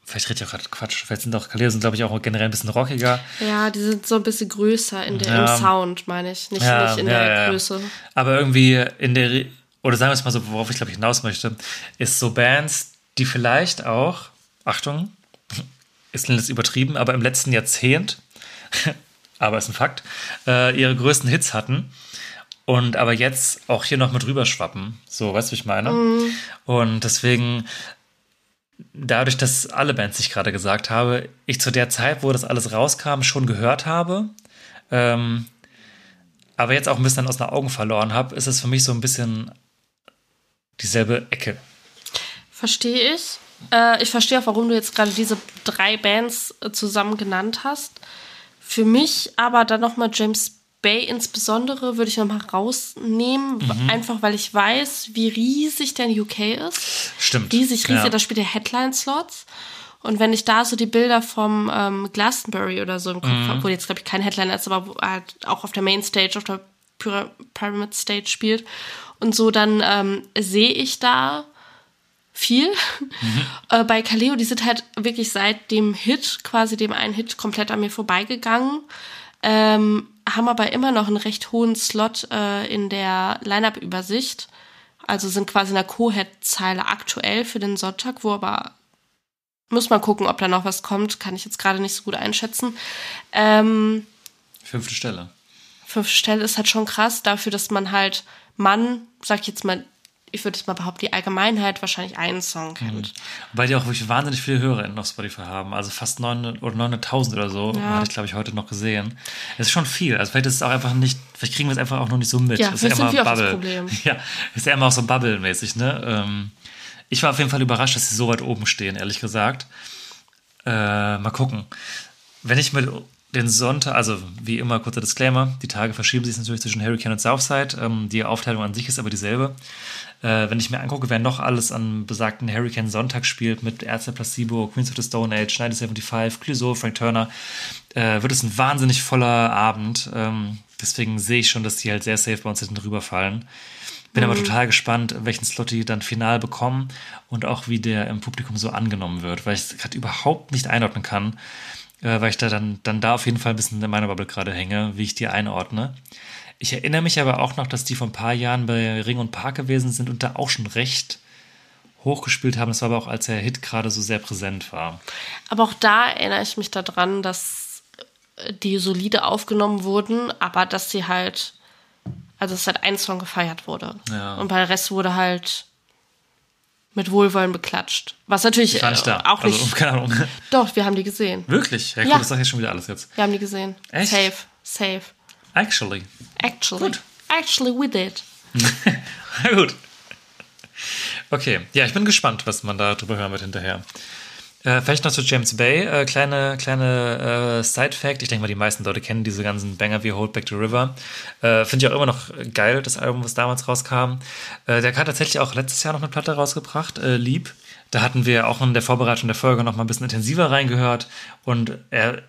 Vielleicht 0.09 0.29
rede 0.29 0.41
ich 0.41 0.47
auch 0.47 0.51
gerade 0.51 0.63
Quatsch. 0.71 1.03
Vielleicht 1.05 1.23
sind 1.23 1.35
auch 1.35 1.49
Kaleo 1.49 1.69
sind, 1.69 1.81
glaube 1.81 1.97
ich, 1.97 2.03
auch 2.05 2.21
generell 2.21 2.45
ein 2.47 2.51
bisschen 2.51 2.69
rockiger. 2.69 3.19
Ja, 3.41 3.69
die 3.69 3.81
sind 3.81 4.07
so 4.07 4.15
ein 4.15 4.23
bisschen 4.23 4.47
größer 4.47 5.05
in 5.05 5.19
der, 5.19 5.27
Ja. 5.27 5.55
im 5.55 5.61
Sound, 5.61 6.07
meine 6.07 6.31
ich. 6.31 6.49
Nicht, 6.49 6.63
Ja, 6.63 6.85
nicht 6.95 6.99
in 6.99 7.07
ja, 7.07 7.25
der. 7.25 7.49
Größe. 7.49 7.81
Aber 8.15 8.39
irgendwie 8.39 8.85
in 8.99 9.13
der, 9.15 9.45
oder 9.83 9.97
sagen 9.97 10.09
wir 10.09 10.13
es 10.13 10.23
mal 10.23 10.31
so, 10.31 10.47
worauf 10.47 10.69
ich 10.69 10.77
glaube 10.77 10.91
ich 10.91 10.95
hinaus 10.95 11.23
möchte, 11.23 11.57
ist 11.97 12.19
so 12.19 12.31
Bands, 12.31 12.93
die 13.17 13.25
vielleicht 13.25 13.85
auch, 13.85 14.29
Achtung, 14.63 15.11
ist 16.13 16.29
jetzt 16.29 16.47
übertrieben, 16.47 16.95
aber 16.95 17.13
im 17.13 17.21
letzten 17.21 17.51
Jahrzehnt, 17.51 18.17
aber 19.39 19.57
ist 19.57 19.67
ein 19.67 19.73
Fakt, 19.73 20.03
äh, 20.47 20.73
ihre 20.79 20.95
größten 20.95 21.29
Hits 21.29 21.53
hatten 21.53 21.91
und 22.63 22.95
aber 22.95 23.11
jetzt 23.11 23.59
auch 23.67 23.83
hier 23.83 23.97
noch 23.97 24.13
mit 24.13 24.25
rüberschwappen. 24.25 24.97
So, 25.09 25.33
weißt 25.33 25.49
du, 25.49 25.51
wie 25.51 25.55
ich 25.59 25.65
meine? 25.65 25.91
Und 26.65 27.01
deswegen, 27.03 27.65
dadurch, 28.93 29.37
dass 29.37 29.67
alle 29.67 29.93
Bands, 29.93 30.17
die 30.17 30.23
ich 30.23 30.29
gerade 30.29 30.51
gesagt 30.51 30.89
habe, 30.89 31.29
ich 31.45 31.59
zu 31.59 31.71
der 31.71 31.89
Zeit, 31.89 32.23
wo 32.23 32.31
das 32.31 32.43
alles 32.43 32.71
rauskam, 32.71 33.21
schon 33.21 33.45
gehört 33.45 33.85
habe, 33.85 34.29
ähm, 34.91 35.45
aber 36.55 36.73
jetzt 36.73 36.89
auch 36.89 36.97
ein 36.97 37.03
bisschen 37.03 37.27
aus 37.27 37.37
den 37.37 37.47
Augen 37.47 37.69
verloren 37.69 38.13
habe, 38.13 38.35
ist 38.35 38.47
es 38.47 38.61
für 38.61 38.67
mich 38.67 38.83
so 38.83 38.91
ein 38.91 39.01
bisschen 39.01 39.51
dieselbe 40.81 41.27
Ecke. 41.29 41.57
Verstehe 42.51 43.13
ich. 43.13 43.39
Äh, 43.71 44.01
ich 44.01 44.09
verstehe 44.09 44.39
auch, 44.39 44.47
warum 44.47 44.69
du 44.69 44.75
jetzt 44.75 44.95
gerade 44.95 45.11
diese 45.11 45.37
drei 45.63 45.97
Bands 45.97 46.55
äh, 46.61 46.71
zusammen 46.71 47.17
genannt 47.17 47.63
hast. 47.63 47.99
Für 48.59 48.85
mich 48.85 49.31
aber 49.37 49.65
dann 49.65 49.81
nochmal 49.81 50.09
James 50.11 50.56
Bay 50.87 51.03
insbesondere 51.03 51.97
würde 51.97 52.09
ich 52.09 52.17
nochmal 52.17 52.39
rausnehmen, 52.53 53.57
Mhm. 53.57 53.89
einfach 53.89 54.21
weil 54.21 54.33
ich 54.35 54.53
weiß, 54.53 55.09
wie 55.13 55.27
riesig 55.27 55.93
der 55.95 56.07
UK 56.09 56.53
ist. 56.67 57.11
Stimmt. 57.19 57.51
Riesig, 57.51 57.87
riesig, 57.89 58.03
Ja. 58.03 58.09
da 58.09 58.19
spielt 58.19 58.37
er 58.37 58.45
Headline-Slots. 58.53 59.45
Und 60.03 60.19
wenn 60.19 60.31
ich 60.31 60.45
da 60.45 60.63
so 60.63 60.75
die 60.77 60.85
Bilder 60.85 61.21
vom 61.21 61.69
ähm, 61.73 62.09
Glastonbury 62.13 62.81
oder 62.81 62.99
so 62.99 63.11
im 63.11 63.19
Kopf 63.21 63.31
Mhm. 63.31 63.47
habe, 63.49 63.63
wo 63.63 63.67
jetzt, 63.67 63.87
glaube 63.87 63.99
ich, 63.99 64.05
kein 64.05 64.21
Headliner 64.21 64.55
ist, 64.55 64.67
aber 64.67 64.95
er 65.01 65.11
halt 65.11 65.35
auch 65.45 65.63
auf 65.65 65.71
der 65.73 65.83
Mainstage, 65.83 66.37
auf 66.37 66.43
der 66.45 66.61
Pyra- 67.01 67.29
Pyramid 67.53 67.93
Stage 67.93 68.27
spielt 68.27 68.65
und 69.19 69.35
so, 69.35 69.51
dann 69.51 69.81
ähm, 69.83 70.21
sehe 70.39 70.71
ich 70.71 70.99
da 70.99 71.43
viel. 72.33 72.69
Äh, 73.69 73.83
bei 73.83 74.01
Kaleo, 74.01 74.35
die 74.37 74.45
sind 74.45 74.63
halt 74.63 74.85
wirklich 74.95 75.31
seit 75.33 75.71
dem 75.71 75.93
Hit, 75.93 76.39
quasi 76.43 76.77
dem 76.77 76.93
einen 76.93 77.13
Hit, 77.13 77.35
komplett 77.35 77.69
an 77.71 77.81
mir 77.81 77.89
vorbeigegangen. 77.91 78.79
Ähm, 79.43 80.07
haben 80.27 80.49
aber 80.49 80.73
immer 80.73 80.91
noch 80.91 81.07
einen 81.07 81.17
recht 81.17 81.51
hohen 81.51 81.75
Slot 81.75 82.27
äh, 82.31 82.65
in 82.67 82.89
der 82.89 83.39
Line-Up-Übersicht. 83.43 84.47
Also 85.05 85.29
sind 85.29 85.47
quasi 85.49 85.69
in 85.69 85.75
der 85.75 85.83
Co-Head-Zeile 85.85 86.85
aktuell 86.87 87.45
für 87.45 87.59
den 87.59 87.77
Sonntag, 87.77 88.23
wo 88.23 88.31
aber 88.33 88.73
Muss 89.69 89.89
mal 89.89 89.99
gucken, 89.99 90.27
ob 90.27 90.37
da 90.37 90.47
noch 90.47 90.65
was 90.65 90.81
kommt. 90.81 91.19
Kann 91.19 91.35
ich 91.35 91.45
jetzt 91.45 91.59
gerade 91.59 91.79
nicht 91.79 91.93
so 91.93 92.03
gut 92.03 92.15
einschätzen. 92.15 92.77
Ähm, 93.31 94.07
Fünfte 94.63 94.93
Stelle. 94.95 95.29
fünfte 95.85 96.13
Stelle 96.13 96.43
ist 96.43 96.57
halt 96.57 96.67
schon 96.67 96.85
krass 96.85 97.23
dafür, 97.23 97.51
dass 97.51 97.69
man 97.69 97.91
halt 97.91 98.23
Mann, 98.57 99.07
sag 99.23 99.41
ich 99.41 99.47
jetzt 99.47 99.63
mal, 99.63 99.85
ich 100.31 100.43
würde 100.43 100.57
jetzt 100.57 100.67
mal 100.67 100.73
behaupten, 100.73 100.99
die 100.99 101.13
Allgemeinheit 101.13 101.81
wahrscheinlich 101.81 102.17
einen 102.17 102.41
Song 102.41 102.73
kennt. 102.73 103.13
Weil 103.53 103.67
die 103.67 103.75
auch 103.75 103.85
wirklich 103.85 104.07
wahnsinnig 104.09 104.41
viele 104.41 104.59
HörerInnen 104.59 104.97
auf 104.99 105.07
Spotify 105.07 105.43
haben. 105.43 105.73
Also 105.73 105.89
fast 105.89 106.19
900 106.19 106.61
oder 106.61 106.75
900.000 106.75 107.33
oder 107.33 107.49
so. 107.49 107.71
Ja. 107.73 107.95
Hatte 107.95 108.07
ich, 108.09 108.13
glaube 108.13 108.27
ich, 108.27 108.33
heute 108.33 108.53
noch 108.53 108.67
gesehen. 108.67 109.17
Das 109.57 109.67
ist 109.67 109.71
schon 109.71 109.85
viel. 109.85 110.17
Also 110.17 110.31
vielleicht 110.31 110.47
ist 110.47 110.55
es 110.55 110.61
auch 110.61 110.69
einfach 110.69 110.93
nicht, 110.93 111.17
vielleicht 111.33 111.55
kriegen 111.55 111.69
wir 111.69 111.73
es 111.73 111.77
einfach 111.77 111.99
auch 111.99 112.09
noch 112.09 112.17
nicht 112.17 112.29
so 112.29 112.39
mit. 112.39 112.59
Ja, 112.59 112.69
ist 112.69 112.81
vielleicht 112.81 112.97
ja 112.97 113.09
immer 113.09 113.21
auch 113.21 113.23
das 113.25 113.39
Bubble. 113.39 113.51
Problem. 113.51 113.87
Ja, 114.03 114.17
ist 114.53 114.65
ja 114.65 114.73
immer 114.73 114.87
auch 114.87 114.91
so 114.91 115.03
Bubble-mäßig, 115.03 115.75
ne? 115.77 116.03
Ähm, 116.05 116.51
ich 117.09 117.23
war 117.23 117.29
auf 117.29 117.37
jeden 117.37 117.49
Fall 117.49 117.61
überrascht, 117.61 117.95
dass 117.95 118.09
sie 118.09 118.15
so 118.15 118.27
weit 118.27 118.41
oben 118.41 118.65
stehen, 118.65 118.97
ehrlich 118.97 119.21
gesagt. 119.21 119.65
Äh, 120.65 121.17
mal 121.17 121.31
gucken. 121.31 121.65
Wenn 122.43 122.57
ich 122.57 122.73
mir 122.73 123.01
den 123.35 123.49
Sonntag, 123.49 123.95
also 123.95 124.17
wie 124.41 124.57
immer, 124.57 124.79
kurzer 124.79 125.01
Disclaimer, 125.01 125.57
die 125.61 125.67
Tage 125.67 125.93
verschieben 125.93 126.23
sich 126.23 126.37
natürlich 126.37 126.61
zwischen 126.61 126.81
Hurricane 126.81 127.11
und 127.11 127.21
Southside. 127.21 127.77
Ähm, 127.79 128.07
die 128.09 128.23
Aufteilung 128.23 128.63
an 128.63 128.73
sich 128.73 128.87
ist 128.87 128.99
aber 128.99 129.09
dieselbe. 129.09 129.53
Äh, 130.23 130.49
wenn 130.49 130.59
ich 130.59 130.69
mir 130.69 130.79
angucke, 130.79 131.09
wer 131.09 131.19
noch 131.19 131.39
alles 131.39 131.71
an 131.71 132.05
besagten 132.05 132.51
Hurricane 132.51 132.89
Sonntag 132.89 133.25
spielt, 133.25 133.63
mit 133.63 133.83
Ärzte 133.83 134.13
Placebo, 134.13 134.67
Queens 134.67 134.89
of 134.89 134.95
the 134.95 135.03
Stone 135.03 135.35
Age, 135.35 135.53
Schneider 135.53 135.75
75, 135.75 136.39
Clouseau, 136.39 136.73
Frank 136.73 136.95
Turner, 136.95 137.29
äh, 137.95 138.21
wird 138.21 138.31
es 138.31 138.43
ein 138.43 138.57
wahnsinnig 138.57 139.03
voller 139.03 139.51
Abend. 139.51 140.09
Ähm, 140.15 140.59
deswegen 140.81 141.19
sehe 141.19 141.39
ich 141.39 141.49
schon, 141.49 141.63
dass 141.63 141.77
die 141.77 141.91
halt 141.91 142.03
sehr 142.03 142.17
safe 142.17 142.37
bei 142.37 142.49
uns 142.49 142.59
hinten 142.59 142.77
rüberfallen. 142.77 143.45
Bin 144.13 144.23
aber 144.23 144.35
total 144.35 144.65
gespannt, 144.65 145.13
welchen 145.23 145.45
Slot 145.45 145.69
die 145.69 145.85
dann 145.85 146.01
final 146.01 146.39
bekommen 146.39 146.87
und 147.27 147.45
auch 147.45 147.67
wie 147.67 147.79
der 147.79 148.07
im 148.07 148.19
Publikum 148.19 148.57
so 148.57 148.71
angenommen 148.71 149.21
wird, 149.21 149.45
weil 149.45 149.53
ich 149.53 149.61
es 149.61 149.77
gerade 149.77 149.95
überhaupt 149.95 150.53
nicht 150.53 150.65
einordnen 150.65 151.03
kann, 151.03 151.37
äh, 152.01 152.21
weil 152.21 152.29
ich 152.29 152.37
da 152.37 152.49
dann, 152.49 152.79
dann 152.83 153.01
da 153.01 153.15
auf 153.15 153.25
jeden 153.25 153.37
Fall 153.37 153.53
ein 153.53 153.55
bisschen 153.55 153.81
in 153.81 153.89
meiner 153.89 154.07
Bubble 154.07 154.25
gerade 154.25 154.53
hänge, 154.53 154.93
wie 154.95 155.03
ich 155.03 155.15
die 155.15 155.27
einordne. 155.27 155.95
Ich 156.59 156.73
erinnere 156.73 157.01
mich 157.01 157.19
aber 157.19 157.39
auch 157.39 157.55
noch, 157.57 157.67
dass 157.67 157.83
die 157.83 157.95
vor 157.95 158.07
ein 158.07 158.13
paar 158.13 158.33
Jahren 158.33 158.65
bei 158.65 159.01
Ring 159.01 159.19
und 159.19 159.31
Park 159.31 159.55
gewesen 159.55 159.91
sind 159.91 160.09
und 160.09 160.23
da 160.23 160.31
auch 160.35 160.49
schon 160.49 160.67
recht 160.67 161.19
hoch 162.03 162.23
gespielt 162.23 162.57
haben. 162.57 162.69
Das 162.69 162.81
war 162.81 162.87
aber 162.89 162.97
auch, 162.97 163.07
als 163.07 163.27
der 163.27 163.39
Hit 163.39 163.61
gerade 163.61 163.91
so 163.91 164.01
sehr 164.01 164.19
präsent 164.19 164.71
war. 164.71 164.99
Aber 165.49 165.63
auch 165.63 165.73
da 165.73 166.09
erinnere 166.09 166.41
ich 166.41 166.57
mich 166.57 166.71
daran, 166.71 167.21
dass 167.21 167.83
die 168.63 168.77
solide 168.79 169.23
aufgenommen 169.23 169.83
wurden, 169.83 170.31
aber 170.39 170.65
dass 170.65 170.89
sie 170.89 171.05
halt, 171.05 171.53
also 172.39 172.55
dass 172.55 172.67
halt 172.67 172.83
ein 172.83 172.97
Song 172.97 173.19
gefeiert 173.19 173.67
wurde. 173.67 173.95
Ja. 174.09 174.35
Und 174.35 174.47
bei 174.47 174.57
der 174.57 174.69
Rest 174.69 174.89
wurde 174.89 175.15
halt 175.15 175.66
mit 176.97 177.11
Wohlwollen 177.11 177.53
beklatscht. 177.53 178.15
Was 178.27 178.43
natürlich 178.43 178.75
Ich 178.75 178.81
war 178.81 178.91
nicht 178.91 179.07
da. 179.07 179.19
äh, 179.19 179.23
auch 179.25 179.43
nicht. 179.45 179.61
Also, 179.61 179.75
keine 179.75 179.91
Ahnung. 179.93 180.13
Doch, 180.51 180.75
wir 180.75 180.83
haben 180.83 180.95
die 180.95 181.03
gesehen. 181.03 181.45
Wirklich? 181.47 181.95
Ja, 181.95 182.03
cool, 182.03 182.09
Ja. 182.11 182.17
das 182.17 182.27
sag 182.27 182.39
ich 182.41 182.47
schon 182.49 182.59
wieder 182.59 182.71
alles 182.71 182.87
jetzt. 182.87 183.15
Wir 183.15 183.23
haben 183.23 183.31
die 183.31 183.39
gesehen. 183.39 183.75
Echt? 183.91 184.11
Safe, 184.11 184.33
safe. 184.63 185.01
Actually. 185.53 186.03
Actually. 186.43 186.81
Gut. 186.83 186.99
Actually 187.29 187.71
we 187.71 187.87
did. 187.87 188.21
Na 189.43 189.51
gut. 189.53 189.73
Okay, 191.29 191.61
ja, 191.73 191.85
ich 191.85 191.93
bin 191.93 192.05
gespannt, 192.05 192.45
was 192.45 192.63
man 192.63 192.77
da 192.77 192.95
drüber 192.95 193.17
hören 193.17 193.31
wird 193.31 193.41
hinterher. 193.41 193.81
Äh, 194.67 194.81
vielleicht 194.81 195.05
noch 195.05 195.13
zu 195.13 195.21
James 195.21 195.55
Bay, 195.55 195.85
äh, 195.85 196.03
kleine, 196.03 196.57
kleine 196.59 197.59
äh, 197.59 197.63
Side-Fact. 197.63 198.21
Ich 198.21 198.27
denke 198.27 198.41
mal, 198.41 198.49
die 198.49 198.55
meisten 198.55 198.83
Leute 198.83 198.99
kennen 198.99 199.23
diese 199.23 199.41
ganzen 199.41 199.77
Banger 199.77 200.03
wie 200.03 200.11
Hold 200.11 200.33
Back 200.33 200.49
the 200.49 200.55
River. 200.55 200.93
Äh, 201.41 201.63
Finde 201.63 201.85
ich 201.85 201.89
auch 201.89 201.95
immer 201.95 202.05
noch 202.05 202.31
geil, 202.53 202.81
das 202.81 202.97
Album, 202.97 203.23
was 203.23 203.33
damals 203.33 203.65
rauskam. 203.69 204.19
Äh, 204.65 204.81
der 204.81 204.93
hat 204.93 205.05
tatsächlich 205.05 205.39
auch 205.39 205.55
letztes 205.55 205.83
Jahr 205.83 205.93
noch 205.93 206.01
eine 206.01 206.09
Platte 206.09 206.33
rausgebracht, 206.33 206.97
äh, 206.97 207.15
Lieb. 207.15 207.53
Da 207.91 208.01
hatten 208.01 208.25
wir 208.25 208.47
auch 208.47 208.59
in 208.59 208.73
der 208.73 208.83
Vorbereitung 208.83 209.29
der 209.29 209.35
Folge 209.35 209.63
noch 209.63 209.77
mal 209.77 209.85
ein 209.85 209.87
bisschen 209.87 210.03
intensiver 210.03 210.51
reingehört 210.51 211.07
und 211.45 211.77
er 211.89 212.23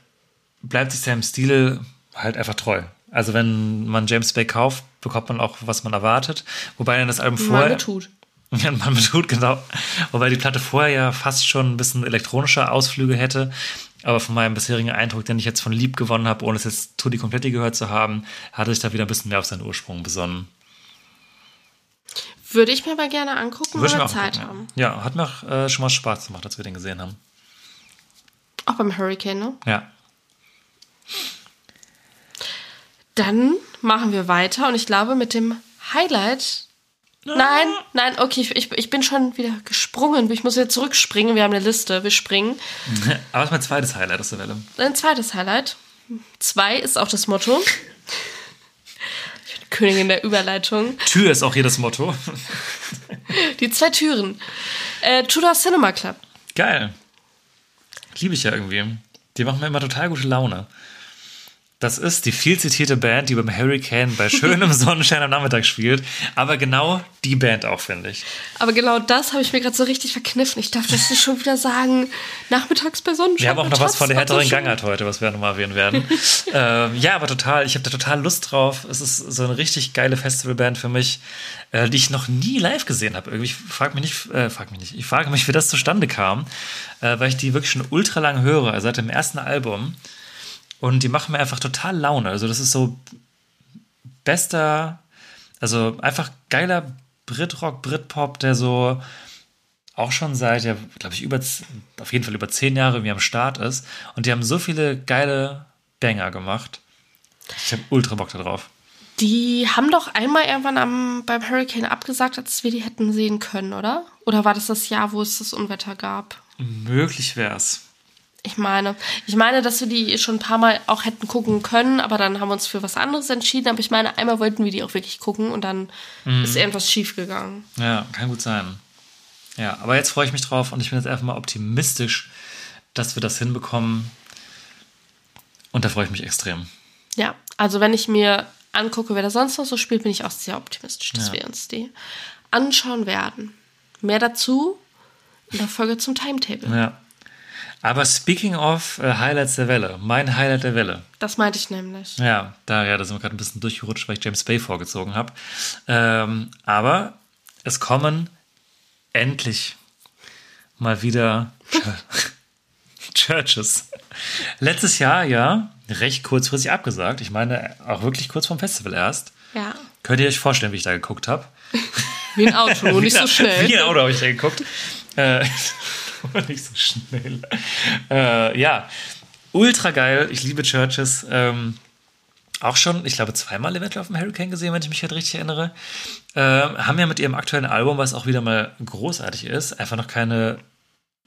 bleibt 0.62 0.92
sich 0.92 1.00
seinem 1.00 1.24
Stil 1.24 1.80
halt 2.14 2.36
einfach 2.36 2.54
treu. 2.54 2.82
Also 3.10 3.34
wenn 3.34 3.88
man 3.88 4.06
James 4.06 4.32
Bay 4.32 4.44
kauft, 4.44 4.84
bekommt 5.00 5.28
man 5.28 5.40
auch, 5.40 5.56
was 5.62 5.82
man 5.82 5.92
erwartet. 5.92 6.44
Wobei 6.76 6.98
dann 6.98 7.08
das 7.08 7.18
Album 7.18 7.36
vorher... 7.36 7.78
Tut. 7.78 8.10
Ja, 8.56 8.70
man 8.70 8.96
tut, 8.96 9.28
genau. 9.28 9.62
Wobei 10.10 10.30
die 10.30 10.36
Platte 10.36 10.58
vorher 10.58 10.90
ja 10.90 11.12
fast 11.12 11.46
schon 11.46 11.72
ein 11.72 11.76
bisschen 11.76 12.04
elektronische 12.04 12.70
Ausflüge 12.70 13.14
hätte. 13.14 13.52
Aber 14.04 14.20
von 14.20 14.34
meinem 14.34 14.54
bisherigen 14.54 14.90
Eindruck, 14.90 15.24
den 15.26 15.38
ich 15.38 15.44
jetzt 15.44 15.60
von 15.60 15.72
Lieb 15.72 15.96
gewonnen 15.96 16.26
habe, 16.26 16.44
ohne 16.44 16.56
es 16.56 16.64
jetzt 16.64 16.96
Tutti 16.96 17.18
Kompletti 17.18 17.50
gehört 17.50 17.74
zu 17.74 17.90
haben, 17.90 18.24
hatte 18.52 18.70
ich 18.72 18.78
da 18.78 18.92
wieder 18.92 19.04
ein 19.04 19.08
bisschen 19.08 19.28
mehr 19.28 19.38
auf 19.40 19.44
seinen 19.44 19.62
Ursprung 19.62 20.02
besonnen. 20.02 20.48
Würde 22.50 22.72
ich 22.72 22.86
mir 22.86 22.92
aber 22.92 23.08
gerne 23.08 23.36
angucken, 23.36 23.80
Würde 23.80 23.92
wenn 23.92 24.00
wir 24.00 24.06
Zeit 24.06 24.34
gucken, 24.34 24.48
haben. 24.48 24.68
Ja, 24.76 24.94
Ja, 24.94 25.04
hat 25.04 25.14
mir 25.14 25.24
auch 25.24 25.42
äh, 25.42 25.68
schon 25.68 25.82
mal 25.82 25.90
Spaß 25.90 26.28
gemacht, 26.28 26.46
als 26.46 26.56
wir 26.56 26.64
den 26.64 26.74
gesehen 26.74 27.00
haben. 27.00 27.16
Auch 28.64 28.76
beim 28.76 28.96
Hurricane, 28.96 29.38
ne? 29.38 29.52
Ja. 29.66 29.90
Dann 33.14 33.54
machen 33.82 34.12
wir 34.12 34.28
weiter 34.28 34.68
und 34.68 34.74
ich 34.74 34.86
glaube 34.86 35.14
mit 35.16 35.34
dem 35.34 35.56
Highlight. 35.92 36.67
Nein, 37.24 37.66
nein, 37.92 38.18
okay, 38.18 38.40
ich, 38.40 38.72
ich, 38.72 38.90
bin 38.90 39.02
schon 39.02 39.36
wieder 39.36 39.52
gesprungen. 39.64 40.30
Ich 40.30 40.44
muss 40.44 40.56
wieder 40.56 40.68
zurückspringen. 40.68 41.34
Wir 41.34 41.42
haben 41.42 41.52
eine 41.52 41.64
Liste. 41.64 42.02
Wir 42.04 42.10
springen. 42.10 42.58
Aber 43.32 43.42
das 43.42 43.44
ist 43.44 43.50
mein 43.50 43.62
zweites 43.62 43.94
Highlight 43.96 44.20
aus 44.20 44.30
der 44.30 44.38
Welle. 44.38 44.56
Ein 44.78 44.94
zweites 44.94 45.34
Highlight. 45.34 45.76
Zwei 46.38 46.76
ist 46.76 46.96
auch 46.96 47.08
das 47.08 47.26
Motto. 47.26 47.60
Ich 49.46 49.58
bin 49.58 49.70
Königin 49.70 50.08
der 50.08 50.24
Überleitung. 50.24 50.96
Tür 50.98 51.30
ist 51.30 51.42
auch 51.42 51.54
hier 51.54 51.62
das 51.62 51.78
Motto. 51.78 52.14
Die 53.60 53.70
zwei 53.70 53.90
Türen. 53.90 54.40
Äh, 55.02 55.24
Tudor 55.24 55.52
Cinema 55.52 55.92
Club. 55.92 56.16
Geil. 56.54 56.94
Liebe 58.18 58.34
ich 58.34 58.44
ja 58.44 58.52
irgendwie. 58.52 58.96
Die 59.36 59.44
machen 59.44 59.60
mir 59.60 59.66
immer 59.66 59.80
total 59.80 60.08
gute 60.08 60.26
Laune. 60.26 60.66
Das 61.80 61.96
ist 61.96 62.26
die 62.26 62.32
viel 62.32 62.58
zitierte 62.58 62.96
Band, 62.96 63.28
die 63.28 63.36
beim 63.36 63.56
Hurricane 63.56 64.12
bei 64.16 64.28
schönem 64.28 64.72
Sonnenschein 64.72 65.22
am 65.22 65.30
Nachmittag 65.30 65.64
spielt. 65.64 66.02
Aber 66.34 66.56
genau 66.56 67.00
die 67.22 67.36
Band 67.36 67.66
auch, 67.66 67.78
finde 67.78 68.10
ich. 68.10 68.24
Aber 68.58 68.72
genau 68.72 68.98
das 68.98 69.32
habe 69.32 69.42
ich 69.42 69.52
mir 69.52 69.60
gerade 69.60 69.76
so 69.76 69.84
richtig 69.84 70.12
verkniffen. 70.12 70.58
Ich 70.58 70.72
darf 70.72 70.88
das 70.88 71.16
schon 71.16 71.38
wieder 71.38 71.56
sagen. 71.56 72.08
Nachmittags 72.50 73.00
bei 73.00 73.14
Sonnenschein. 73.14 73.44
Wir 73.44 73.50
haben 73.50 73.58
auch 73.60 73.68
noch 73.68 73.78
was 73.78 73.94
von 73.94 74.08
der 74.08 74.18
härteren. 74.18 74.48
Gangart 74.48 74.82
heute, 74.82 75.06
was 75.06 75.20
wir 75.20 75.30
nochmal 75.30 75.52
erwähnen 75.52 75.76
werden. 75.76 76.02
ähm, 76.52 76.96
ja, 76.96 77.14
aber 77.14 77.28
total. 77.28 77.64
Ich 77.64 77.76
habe 77.76 77.84
da 77.84 77.90
total 77.90 78.22
Lust 78.22 78.50
drauf. 78.50 78.84
Es 78.90 79.00
ist 79.00 79.18
so 79.18 79.44
eine 79.44 79.56
richtig 79.56 79.92
geile 79.92 80.16
Festivalband 80.16 80.78
für 80.78 80.88
mich, 80.88 81.20
äh, 81.70 81.88
die 81.88 81.96
ich 81.96 82.10
noch 82.10 82.26
nie 82.26 82.58
live 82.58 82.86
gesehen 82.86 83.14
habe. 83.14 83.30
Irgendwie, 83.30 83.52
ich 83.52 83.54
frage 83.54 83.94
mich 83.94 84.02
nicht, 84.02 84.34
äh, 84.34 84.50
frag 84.50 84.72
mich 84.72 84.80
nicht. 84.80 84.94
Ich 84.96 85.06
frage 85.06 85.30
mich, 85.30 85.46
wie 85.46 85.52
das 85.52 85.68
zustande 85.68 86.08
kam, 86.08 86.44
äh, 87.02 87.20
weil 87.20 87.28
ich 87.28 87.36
die 87.36 87.54
wirklich 87.54 87.70
schon 87.70 87.84
ultra 87.90 88.18
lang 88.18 88.42
höre, 88.42 88.72
also 88.72 88.88
seit 88.88 88.96
dem 88.96 89.10
ersten 89.10 89.38
Album. 89.38 89.94
Und 90.80 91.02
die 91.02 91.08
machen 91.08 91.32
mir 91.32 91.38
einfach 91.38 91.60
total 91.60 91.96
Laune. 91.96 92.28
Also 92.28 92.46
das 92.46 92.60
ist 92.60 92.70
so 92.70 92.98
bester, 94.24 94.98
also 95.60 95.96
einfach 96.00 96.30
geiler 96.50 96.96
Britrock, 97.26 97.82
Britpop, 97.82 98.38
der 98.38 98.54
so 98.54 99.00
auch 99.94 100.12
schon 100.12 100.36
seit, 100.36 100.64
ja, 100.64 100.76
glaube 100.98 101.14
ich, 101.14 101.22
über, 101.22 101.40
auf 102.00 102.12
jeden 102.12 102.24
Fall 102.24 102.34
über 102.34 102.48
zehn 102.48 102.76
Jahre 102.76 102.98
irgendwie 102.98 103.10
am 103.10 103.20
Start 103.20 103.58
ist. 103.58 103.84
Und 104.14 104.26
die 104.26 104.32
haben 104.32 104.44
so 104.44 104.58
viele 104.58 104.96
geile 104.96 105.66
Banger 105.98 106.30
gemacht. 106.30 106.80
Ich 107.56 107.72
habe 107.72 107.82
ultra 107.90 108.14
Bock 108.14 108.28
da 108.30 108.38
drauf. 108.38 108.70
Die 109.18 109.66
haben 109.68 109.90
doch 109.90 110.14
einmal 110.14 110.44
irgendwann 110.44 110.78
am, 110.78 111.24
beim 111.26 111.48
Hurricane 111.48 111.86
abgesagt, 111.86 112.38
als 112.38 112.62
wir 112.62 112.70
die 112.70 112.82
hätten 112.82 113.12
sehen 113.12 113.40
können, 113.40 113.72
oder? 113.72 114.06
Oder 114.24 114.44
war 114.44 114.54
das 114.54 114.66
das 114.66 114.88
Jahr, 114.88 115.10
wo 115.10 115.20
es 115.20 115.38
das 115.38 115.52
Unwetter 115.52 115.96
gab? 115.96 116.40
Möglich 116.58 117.36
wär's. 117.36 117.87
Ich 118.48 118.56
meine, 118.58 118.96
ich 119.26 119.36
meine, 119.36 119.62
dass 119.62 119.80
wir 119.80 119.86
die 119.88 120.16
schon 120.18 120.36
ein 120.36 120.40
paar 120.40 120.58
Mal 120.58 120.80
auch 120.86 121.04
hätten 121.04 121.28
gucken 121.28 121.62
können, 121.62 122.00
aber 122.00 122.18
dann 122.18 122.40
haben 122.40 122.48
wir 122.48 122.54
uns 122.54 122.66
für 122.66 122.82
was 122.82 122.96
anderes 122.96 123.28
entschieden. 123.30 123.68
Aber 123.68 123.78
ich 123.78 123.90
meine, 123.90 124.16
einmal 124.18 124.38
wollten 124.38 124.64
wir 124.64 124.72
die 124.72 124.82
auch 124.82 124.94
wirklich 124.94 125.20
gucken 125.20 125.50
und 125.50 125.62
dann 125.62 125.90
ist 126.42 126.56
irgendwas 126.56 126.90
schiefgegangen. 126.90 127.64
Ja, 127.76 128.06
kann 128.12 128.28
gut 128.28 128.40
sein. 128.40 128.76
Ja, 129.56 129.78
aber 129.82 129.96
jetzt 129.96 130.10
freue 130.10 130.26
ich 130.26 130.32
mich 130.32 130.42
drauf 130.42 130.72
und 130.72 130.80
ich 130.80 130.90
bin 130.90 130.98
jetzt 130.98 131.06
einfach 131.06 131.24
mal 131.24 131.36
optimistisch, 131.36 132.30
dass 132.94 133.16
wir 133.16 133.20
das 133.20 133.38
hinbekommen. 133.38 134.10
Und 135.72 135.84
da 135.84 135.88
freue 135.88 136.04
ich 136.06 136.10
mich 136.10 136.22
extrem. 136.22 136.66
Ja, 137.16 137.34
also 137.56 137.80
wenn 137.80 137.92
ich 137.92 138.08
mir 138.08 138.46
angucke, 138.72 139.14
wer 139.14 139.22
da 139.22 139.30
sonst 139.30 139.58
noch 139.58 139.64
so 139.66 139.76
spielt, 139.76 140.02
bin 140.04 140.12
ich 140.12 140.24
auch 140.24 140.30
sehr 140.30 140.56
optimistisch, 140.56 141.12
dass 141.12 141.28
Ja. 141.28 141.32
wir 141.34 141.44
uns 141.46 141.68
die 141.68 141.90
anschauen 142.50 143.06
werden. 143.06 143.54
Mehr 144.00 144.18
dazu 144.18 144.78
in 145.50 145.58
der 145.58 145.68
Folge 145.68 145.98
zum 145.98 146.14
Timetable. 146.14 146.68
Ja. 146.74 147.00
Aber 147.80 148.04
speaking 148.04 148.56
of 148.56 148.98
äh, 148.98 149.14
Highlights 149.14 149.54
der 149.56 149.68
Welle, 149.68 149.98
mein 150.00 150.36
Highlight 150.36 150.64
der 150.64 150.74
Welle. 150.74 151.02
Das 151.20 151.36
meinte 151.36 151.58
ich 151.58 151.70
nämlich. 151.70 152.18
Ja, 152.18 152.54
da, 152.66 152.84
ja, 152.84 152.96
da 152.96 153.04
sind 153.04 153.16
wir 153.16 153.20
gerade 153.20 153.34
ein 153.34 153.38
bisschen 153.38 153.60
durchgerutscht, 153.60 154.08
weil 154.08 154.18
ich 154.18 154.24
James 154.24 154.42
Bay 154.42 154.58
vorgezogen 154.58 155.14
habe. 155.14 155.32
Ähm, 155.86 156.50
aber 156.64 157.14
es 157.64 157.78
kommen 157.78 158.30
endlich 159.12 159.76
mal 160.78 161.02
wieder 161.02 161.52
Churches. 163.14 163.88
Letztes 164.58 164.98
Jahr 164.98 165.24
ja 165.24 165.70
recht 165.88 166.24
kurzfristig 166.24 166.70
abgesagt. 166.70 167.20
Ich 167.20 167.30
meine, 167.30 167.76
auch 167.86 168.02
wirklich 168.02 168.28
kurz 168.28 168.46
vorm 168.46 168.58
Festival 168.58 168.94
erst. 168.94 169.32
Ja. 169.54 169.74
Könnt 170.02 170.20
ihr 170.20 170.28
euch 170.28 170.38
vorstellen, 170.38 170.72
wie 170.72 170.76
ich 170.76 170.82
da 170.82 170.92
geguckt 170.92 171.28
habe? 171.28 171.44
Wie 172.36 172.46
ein 172.46 172.54
Auto, 172.54 172.88
nur 172.88 173.00
nicht 173.00 173.16
so 173.16 173.24
Wie 173.24 173.28
schnell. 173.28 173.66
ein 173.66 173.82
Auto 173.82 174.00
habe 174.00 174.10
ich 174.10 174.20
da 174.20 174.26
geguckt. 174.26 174.62
Nicht 176.48 176.64
so 176.64 176.74
schnell. 176.74 177.40
Äh, 178.10 178.58
ja, 178.58 178.88
ultra 179.52 179.90
geil. 179.90 180.28
Ich 180.30 180.42
liebe 180.42 180.62
Churches. 180.62 181.26
Ähm, 181.30 181.74
auch 182.60 182.76
schon, 182.76 183.06
ich 183.06 183.14
glaube, 183.14 183.34
zweimal 183.34 183.76
eventuell 183.76 184.00
auf 184.00 184.08
dem 184.08 184.18
Hurricane 184.18 184.50
gesehen, 184.50 184.72
wenn 184.72 184.82
ich 184.82 184.88
mich 184.88 185.02
halt 185.02 185.12
richtig 185.12 185.36
erinnere. 185.36 185.72
Äh, 186.34 186.40
haben 186.40 186.98
ja 186.98 187.06
mit 187.06 187.20
ihrem 187.20 187.34
aktuellen 187.34 187.66
Album, 187.66 187.98
was 187.98 188.14
auch 188.14 188.26
wieder 188.26 188.40
mal 188.40 188.74
großartig 188.84 189.44
ist, 189.44 189.78
einfach 189.78 189.96
noch 189.96 190.08
keine 190.08 190.58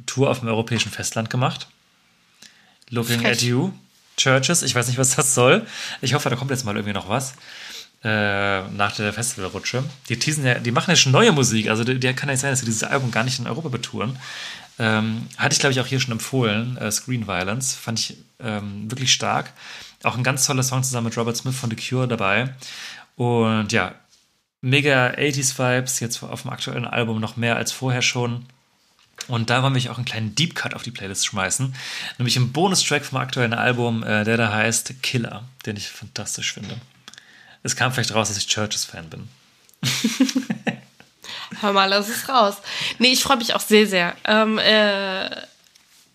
Tour 0.06 0.30
auf 0.30 0.40
dem 0.40 0.50
europäischen 0.50 0.92
Festland 0.92 1.30
gemacht. 1.30 1.68
Looking 2.90 3.22
Frech. 3.22 3.38
at 3.38 3.42
You, 3.42 3.72
Churches. 4.18 4.64
Ich 4.64 4.76
weiß 4.76 4.88
nicht, 4.88 4.98
was 4.98 5.16
das 5.16 5.34
soll. 5.34 5.66
Ich 6.02 6.14
hoffe, 6.14 6.30
da 6.30 6.36
kommt 6.36 6.52
jetzt 6.52 6.66
mal 6.66 6.76
irgendwie 6.76 6.94
noch 6.94 7.08
was. 7.08 7.34
Äh, 8.04 8.68
nach 8.70 8.96
der 8.96 9.14
Festivalrutsche. 9.14 9.84
Die 10.10 10.18
teasen 10.18 10.44
ja, 10.44 10.56
die 10.56 10.72
machen 10.72 10.90
ja 10.90 10.96
schon 10.96 11.12
neue 11.12 11.32
Musik. 11.32 11.70
Also 11.70 11.84
die 11.84 12.00
kann 12.14 12.30
ja 12.30 12.34
nicht 12.34 12.42
sein, 12.42 12.50
dass 12.50 12.60
sie 12.60 12.66
dieses 12.66 12.84
Album 12.84 13.12
gar 13.12 13.24
nicht 13.24 13.40
in 13.40 13.48
Europa 13.48 13.70
betouren. 13.70 14.18
Ähm, 14.80 15.28
hatte 15.38 15.54
ich, 15.54 15.60
glaube 15.60 15.74
ich, 15.74 15.80
auch 15.80 15.86
hier 15.86 16.00
schon 16.00 16.12
empfohlen. 16.14 16.78
Äh, 16.78 16.92
Screen 16.92 17.28
Violence. 17.28 17.76
Fand 17.76 18.00
ich 18.00 18.18
ähm, 18.40 18.90
wirklich 18.90 19.14
stark. 19.14 19.54
Auch 20.04 20.18
ein 20.18 20.24
ganz 20.24 20.46
toller 20.46 20.64
Song 20.64 20.84
zusammen 20.84 21.06
mit 21.06 21.18
Robert 21.18 21.38
Smith 21.38 21.56
von 21.56 21.70
The 21.70 21.76
Cure 21.76 22.08
dabei. 22.08 22.54
Und 23.16 23.72
ja, 23.72 23.94
mega 24.62 25.08
80s 25.10 25.58
Vibes. 25.58 26.00
Jetzt 26.00 26.24
auf 26.24 26.42
dem 26.44 26.52
aktuellen 26.52 26.86
Album 26.86 27.20
noch 27.20 27.38
mehr 27.38 27.58
als 27.58 27.72
vorher 27.72 28.02
schon. 28.02 28.46
Und 29.28 29.50
da 29.50 29.62
wollen 29.62 29.76
wir 29.76 29.92
auch 29.92 29.98
einen 29.98 30.06
kleinen 30.06 30.36
Deep 30.36 30.56
Cut 30.56 30.74
auf 30.74 30.84
die 30.84 30.92
Playlist 30.92 31.26
schmeißen. 31.28 31.76
Nämlich 32.18 32.38
einen 32.38 32.52
Bonustrack 32.52 33.06
vom 33.06 33.20
aktuellen 33.20 33.54
Album, 33.54 34.04
äh, 34.04 34.24
der 34.24 34.38
da 34.38 34.52
heißt 34.52 35.04
Killer, 35.04 35.44
den 35.66 35.78
ich 35.78 35.88
fantastisch 35.88 36.54
finde. 36.54 36.76
Es 37.64 37.76
kam 37.76 37.92
vielleicht 37.92 38.16
raus, 38.16 38.30
dass 38.30 38.38
ich 38.38 38.48
Churches-Fan 38.48 39.10
bin. 39.10 39.28
Hör 41.62 41.74
mal, 41.74 41.86
lass 41.86 42.10
es 42.10 42.28
raus. 42.28 42.56
Nee, 43.00 43.14
ich 43.14 43.24
freue 43.24 43.38
mich 43.38 43.54
auch 43.54 43.60
sehr, 43.62 43.88
sehr. 43.88 44.16
Ähm, 44.26 44.58
äh, 44.58 45.30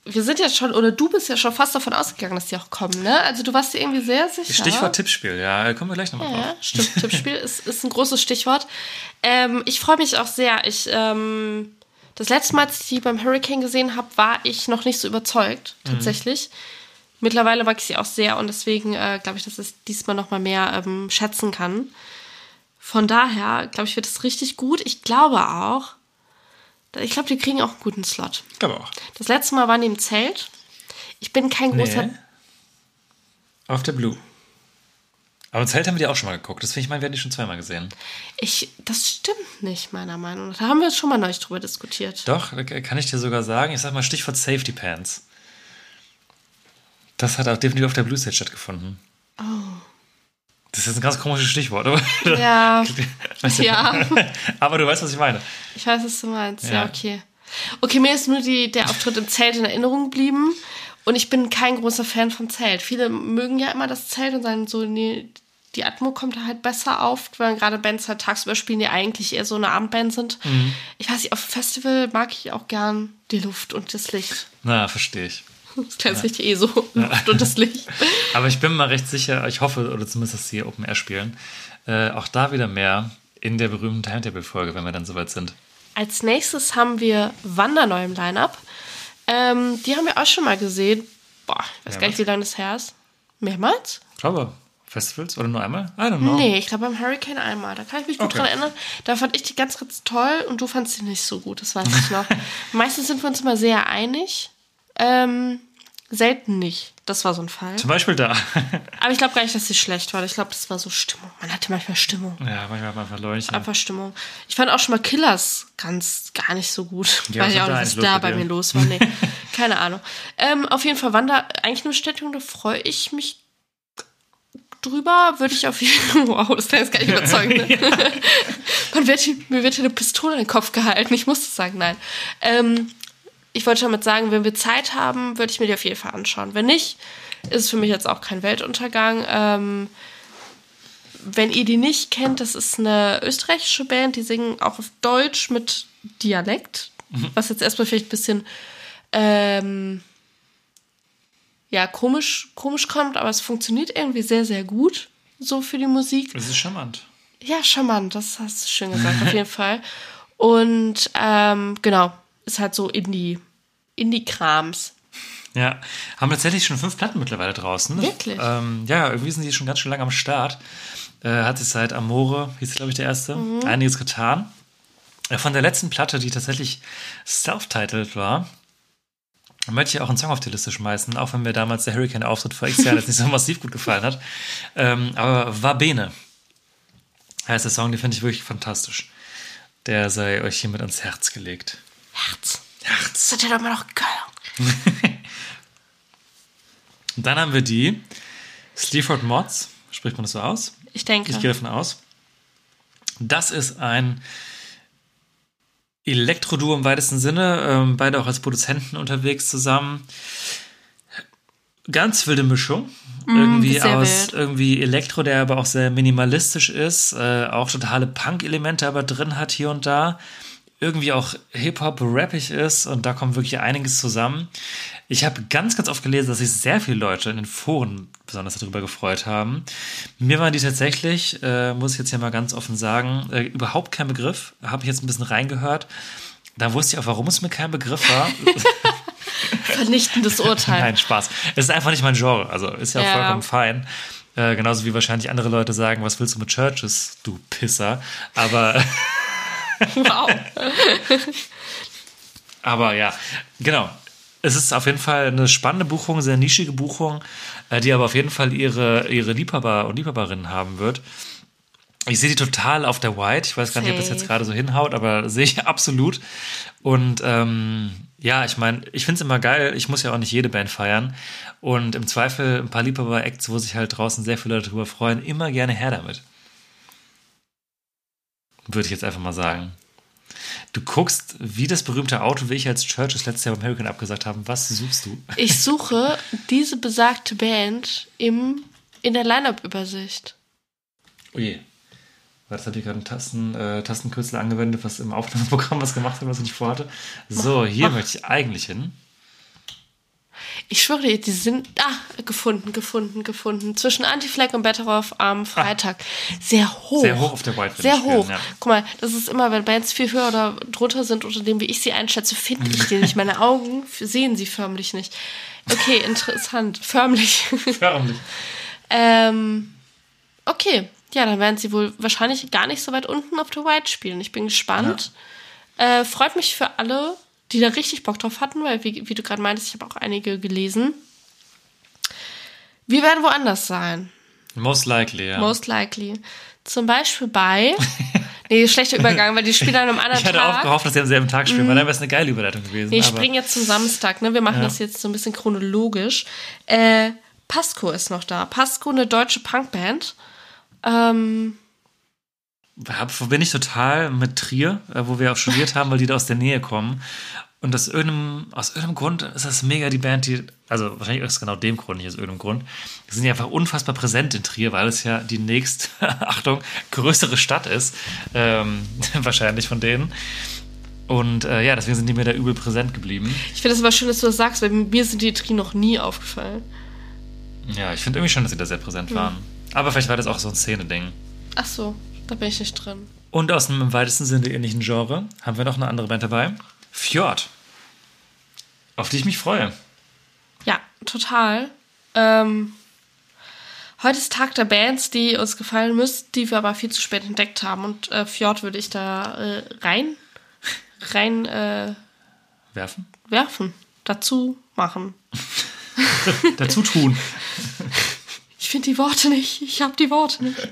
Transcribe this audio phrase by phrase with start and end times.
[0.09, 2.71] wir sind ja schon, oder du bist ja schon fast davon ausgegangen, dass die auch
[2.71, 3.21] kommen, ne?
[3.23, 4.53] Also du warst dir irgendwie sehr sicher.
[4.53, 6.57] Stichwort Tippspiel, ja, kommen wir gleich nochmal Ja, drauf.
[6.61, 6.95] stimmt.
[7.01, 8.67] Tippspiel ist, ist ein großes Stichwort.
[9.23, 10.65] Ähm, ich freue mich auch sehr.
[10.67, 11.75] Ich, ähm,
[12.15, 15.09] das letzte Mal, als ich die beim Hurricane gesehen habe, war ich noch nicht so
[15.09, 16.51] überzeugt, tatsächlich.
[17.21, 20.31] Mittlerweile mag ich sie auch sehr und deswegen äh, glaube ich, dass ich diesmal noch
[20.31, 21.89] mal mehr ähm, schätzen kann.
[22.87, 24.81] Von daher, glaube ich, wird es richtig gut.
[24.85, 25.97] Ich glaube auch,
[26.97, 28.45] ich glaube, die kriegen auch einen guten Slot.
[28.53, 28.93] Ich glaube auch.
[29.19, 30.49] Das letzte Mal waren die im Zelt.
[31.19, 32.15] Ich bin kein großer Nee.
[33.67, 34.17] Auf der Blue.
[35.51, 36.63] Aber im Zelt haben wir die auch schon mal geguckt.
[36.63, 37.89] Deswegen, ich meine, wir haben die schon zweimal gesehen.
[38.37, 40.59] Ich, das stimmt nicht, meiner Meinung nach.
[40.59, 42.29] Da haben wir schon mal neulich drüber diskutiert.
[42.29, 43.73] Doch, kann ich dir sogar sagen.
[43.73, 45.27] Ich sag mal Stichwort Safety Pants.
[47.17, 49.01] Das hat auch definitiv auf der Blue Stage stattgefunden.
[49.41, 49.43] Oh.
[50.77, 52.01] Das ist ein ganz komisches Stichwort, aber.
[52.39, 52.85] Ja,
[53.41, 54.07] Weißt du- ja.
[54.61, 55.41] aber du weißt, was ich meine.
[55.75, 56.65] Ich weiß, was du meinst.
[56.65, 56.85] Ja, Ja.
[56.85, 57.23] okay.
[57.81, 60.53] Okay, mir ist nur die, der Auftritt im Zelt in Erinnerung geblieben.
[61.05, 62.83] Und ich bin kein großer Fan vom Zelt.
[62.83, 65.29] Viele mögen ja immer das Zelt und sagen so, nee,
[65.77, 69.35] die Atmo kommt da halt besser auf, weil gerade Bands halt tagsüber spielen, die eigentlich
[69.35, 70.39] eher so eine Abendband sind.
[70.45, 70.75] Mhm.
[70.99, 74.47] Ich weiß nicht, auf Festival mag ich auch gern die Luft und das Licht.
[74.65, 75.45] Na, verstehe ich.
[75.87, 76.67] Das klingt richtig eh so.
[76.95, 77.87] Luft und das Licht.
[78.35, 81.37] Aber ich bin mal recht sicher, ich hoffe, oder zumindest, dass sie Open Air spielen,
[81.87, 83.11] äh, auch da wieder mehr
[83.41, 85.53] in der berühmten Timetable-Folge, wenn wir dann soweit sind.
[85.95, 88.59] Als nächstes haben wir Wanda neu im Line-Up.
[89.27, 91.07] Ähm, die haben wir auch schon mal gesehen.
[91.47, 92.95] Boah, ich weiß gar nicht, wie lange das her ist.
[93.41, 94.01] Mehrmals?
[94.15, 94.53] Ich glaube,
[94.87, 95.93] Festivals oder nur einmal?
[95.99, 96.37] I don't know.
[96.37, 97.75] Nee, ich glaube beim Hurricane einmal.
[97.75, 98.39] Da kann ich mich gut Okay.
[98.39, 98.73] dran erinnern.
[99.05, 101.61] Da fand ich die ganz, ganz toll und du fandst sie nicht so gut.
[101.61, 102.25] Das weiß ich noch.
[102.73, 104.51] Meistens sind wir uns immer sehr einig.
[104.99, 105.61] Ähm,
[106.11, 106.95] selten nicht.
[107.05, 107.77] Das war so ein Fall.
[107.77, 108.37] Zum Beispiel da.
[109.01, 110.25] Aber ich glaube gar nicht, dass sie schlecht war.
[110.25, 111.31] Ich glaube, das war so Stimmung.
[111.41, 112.37] Man hatte manchmal Stimmung.
[112.41, 113.53] ja, manchmal hat man einfach Leute.
[113.53, 114.13] Einfach Stimmung.
[114.49, 117.23] Ich fand auch schon mal Killers ganz gar nicht so gut.
[117.31, 118.85] Ja, Weiß ich auch nicht, da was da bei mir los war.
[118.85, 118.99] Nee,
[119.53, 120.01] keine Ahnung.
[120.39, 123.39] Ähm, auf jeden Fall Wanda, eigentlich eine Bestätigung, da freue ich mich
[124.83, 125.35] drüber.
[125.39, 126.27] Würde ich auf jeden Fall.
[126.29, 127.69] Wow, das wäre jetzt gar nicht überzeugend.
[127.69, 127.79] Ne?
[128.95, 131.13] Man wird, mir wird hier eine Pistole in den Kopf gehalten.
[131.15, 131.97] Ich muss das sagen, nein.
[132.41, 132.91] Ähm,
[133.57, 136.13] ich wollte damit sagen, wenn wir Zeit haben, würde ich mir die auf jeden Fall
[136.13, 136.53] anschauen.
[136.53, 136.99] Wenn nicht,
[137.51, 139.25] ist es für mich jetzt auch kein Weltuntergang.
[139.29, 139.89] Ähm,
[141.25, 145.51] wenn ihr die nicht kennt, das ist eine österreichische Band, die singen auch auf Deutsch
[145.51, 145.87] mit
[146.23, 146.91] Dialekt,
[147.35, 148.47] was jetzt erstmal vielleicht ein bisschen
[149.13, 150.03] ähm,
[151.71, 156.33] ja, komisch, komisch kommt, aber es funktioniert irgendwie sehr, sehr gut so für die Musik.
[156.35, 157.07] Das ist charmant.
[157.43, 159.83] Ja, charmant, das hast du schön gesagt, auf jeden Fall.
[160.37, 162.13] Und ähm, genau,
[162.47, 163.39] ist halt so Indie,
[163.97, 164.95] Indie-Krams.
[165.55, 165.81] Ja,
[166.19, 168.01] haben tatsächlich schon fünf Platten mittlerweile draußen.
[168.01, 168.39] Wirklich?
[168.41, 170.59] Ähm, ja, irgendwie sind die schon ganz schön lange am Start.
[171.23, 173.65] Äh, hat sich seit Amore, hieß glaube ich der erste, Mhm.
[173.65, 174.51] einiges getan.
[175.31, 176.81] Äh, von der letzten Platte, die tatsächlich
[177.27, 178.49] self-titled war,
[179.71, 182.53] möchte ich auch einen Song auf die Liste schmeißen, auch wenn mir damals der Hurricane-Auftritt
[182.55, 184.21] vor X Jahren jetzt nicht so massiv gut gefallen hat.
[184.77, 186.13] Ähm, aber Va Bene
[187.49, 189.11] heißt der Song, den finde ich wirklich fantastisch.
[189.87, 191.79] Der sei euch hiermit ans Herz gelegt.
[192.17, 192.61] Herz.
[192.83, 193.13] Herz.
[193.13, 194.73] Das hat ja doch mal noch gehört.
[197.17, 198.01] Und dann haben wir die
[198.77, 199.71] Sleaford Mods.
[199.91, 200.75] Spricht man das so aus?
[200.93, 201.31] Ich denke.
[201.31, 202.03] Ich gehe davon aus.
[203.19, 204.21] Das ist ein
[206.05, 207.67] Elektroduo im weitesten Sinne.
[207.69, 210.07] Ähm, beide auch als Produzenten unterwegs zusammen.
[211.91, 212.91] Ganz wilde Mischung.
[213.27, 214.33] irgendwie Mm, sehr aus wild.
[214.35, 217.13] irgendwie Elektro, der aber auch sehr minimalistisch ist.
[217.13, 220.19] Äh, auch totale Punk-Elemente aber drin hat hier und da.
[220.79, 224.49] Irgendwie auch Hip-Hop rappig ist und da kommt wirklich einiges zusammen.
[225.09, 228.57] Ich habe ganz, ganz oft gelesen, dass sich sehr viele Leute in den Foren besonders
[228.59, 229.65] darüber gefreut haben.
[230.19, 233.91] Mir waren die tatsächlich, äh, muss ich jetzt hier mal ganz offen sagen, äh, überhaupt
[233.93, 234.53] kein Begriff.
[234.63, 235.87] Habe ich jetzt ein bisschen reingehört.
[236.59, 238.29] Da wusste ich auch, warum es mir kein Begriff war.
[239.65, 240.81] Vernichtendes Urteil.
[240.81, 241.31] Nein, Spaß.
[241.55, 242.49] Es ist einfach nicht mein Genre.
[242.51, 243.13] Also ist ja, Ja.
[243.13, 243.87] vollkommen fein.
[244.37, 248.03] Äh, genauso wie wahrscheinlich andere Leute sagen, was willst du mit Churches, du Pisser.
[248.35, 248.75] Aber,
[249.95, 250.31] Wow.
[252.63, 253.13] aber ja,
[253.61, 253.89] genau.
[254.43, 257.23] Es ist auf jeden Fall eine spannende Buchung, sehr nischige Buchung,
[257.71, 261.01] äh, die aber auf jeden Fall ihre, ihre Liebhaber und Liebhaberinnen haben wird.
[262.09, 263.49] Ich sehe die total auf der White.
[263.49, 266.21] Ich weiß gar nicht, ob das jetzt gerade so hinhaut, aber sehe ich absolut.
[266.83, 269.75] Und ähm, ja, ich meine, ich finde es immer geil.
[269.77, 271.15] Ich muss ja auch nicht jede Band feiern.
[271.61, 275.25] Und im Zweifel ein paar Liebhaber-Acts, wo sich halt draußen sehr viele Leute drüber freuen,
[275.25, 276.23] immer gerne her damit.
[278.69, 279.73] Würde ich jetzt einfach mal sagen.
[280.73, 284.27] Du guckst wie das berühmte Auto, wie ich als Churches letztes Jahr beim Hurricane abgesagt
[284.27, 284.47] haben.
[284.47, 285.17] Was suchst du?
[285.37, 286.19] Ich suche
[286.51, 288.63] diese besagte Band im,
[289.03, 290.37] in der Line-Up-Übersicht.
[291.33, 291.59] Oh je.
[292.49, 296.37] Das natürlich gerade ein Tasten, äh, Tastenkürzel angewendet, was im Aufnahmeprogramm was gemacht hat, was
[296.39, 296.89] ich nicht vorhatte.
[297.29, 298.93] So, hier möchte ich eigentlich hin.
[300.69, 301.69] Ich schwöre dir, die sind.
[301.79, 303.77] Ah, gefunden, gefunden, gefunden.
[303.77, 305.97] Zwischen Anti-Flag und Better Off am Freitag.
[306.41, 306.99] Sehr hoch.
[306.99, 307.01] Ah.
[307.01, 307.81] Sehr hoch auf der White.
[307.81, 308.29] Sehr spielen, hoch.
[308.29, 308.41] Ja.
[308.61, 311.67] Guck mal, das ist immer, wenn Bands viel höher oder drunter sind, unter dem, wie
[311.67, 313.17] ich sie einschätze, finde ich die nicht.
[313.17, 315.15] Meine Augen sehen sie förmlich nicht.
[315.71, 316.79] Okay, interessant.
[316.83, 317.45] Förmlich.
[317.79, 318.17] Förmlich.
[318.91, 319.75] ähm,
[320.45, 320.89] okay.
[321.15, 324.21] Ja, dann werden sie wohl wahrscheinlich gar nicht so weit unten auf der White spielen.
[324.21, 325.13] Ich bin gespannt.
[325.79, 327.17] Äh, freut mich für alle,
[327.53, 329.97] die da richtig Bock drauf hatten, weil, wie, wie du gerade meintest, ich habe auch
[329.97, 330.95] einige gelesen.
[332.87, 334.11] Wir werden woanders sein.
[334.55, 335.39] Most likely, ja.
[335.39, 336.15] Most likely.
[336.65, 337.75] Zum Beispiel bei.
[338.51, 340.63] nee, schlechter Übergang, weil die spielen an einem anderen ich hatte auch Tag.
[340.63, 342.91] gehofft, dass sie am selben Tag spielen, weil dann wäre es eine geile Überleitung gewesen.
[342.91, 344.35] Nee, ich springe jetzt zum Samstag, ne?
[344.35, 344.65] Wir machen Ja.
[344.65, 346.25] das jetzt so ein bisschen chronologisch.
[346.67, 347.11] Äh,
[347.49, 348.45] Pasco ist noch da.
[348.45, 350.15] Pasco, eine deutsche Punkband.
[350.85, 351.59] Ähm,
[352.85, 356.27] verbinde ich total mit Trier, äh, wo wir auch studiert haben, weil die da aus
[356.27, 357.03] der Nähe kommen.
[357.63, 361.41] Und aus irgendeinem, aus irgendeinem Grund ist das mega die Band, die, also wahrscheinlich aus
[361.41, 362.65] genau dem Grund, nicht aus irgendeinem Grund,
[363.11, 366.61] die sind ja einfach unfassbar präsent in Trier, weil es ja die nächst, Achtung,
[366.91, 367.97] größere Stadt ist,
[368.35, 368.83] ähm,
[369.15, 370.13] wahrscheinlich von denen.
[371.09, 373.35] Und äh, ja, deswegen sind die mir da übel präsent geblieben.
[373.55, 375.73] ich finde es aber schön, dass du das sagst, weil mir sind die Tri noch
[375.73, 376.63] nie aufgefallen.
[377.69, 379.37] Ja, ich finde irgendwie schon, dass sie da sehr präsent waren.
[379.73, 381.09] Aber vielleicht war das auch so ein Szene-Ding.
[381.55, 381.95] Ach so,
[382.27, 383.09] da bin ich nicht drin.
[383.31, 386.55] Und aus einem im weitesten Sinne ähnlichen Genre haben wir noch eine andere Band dabei.
[386.91, 387.49] Fjord.
[388.97, 389.73] Auf die ich mich freue.
[390.65, 391.71] Ja, total.
[392.15, 392.73] Ähm,
[394.03, 397.25] heute ist Tag der Bands, die uns gefallen müssten, die wir aber viel zu spät
[397.25, 397.85] entdeckt haben.
[397.85, 400.17] Und äh, Fjord würde ich da äh, rein,
[401.13, 401.95] rein äh,
[402.73, 403.07] Werfen?
[403.29, 403.75] werfen,
[404.05, 405.15] dazu machen.
[406.57, 407.17] Dazu tun.
[408.59, 409.63] Ich finde die Worte nicht.
[409.63, 410.57] Ich habe die Worte nicht.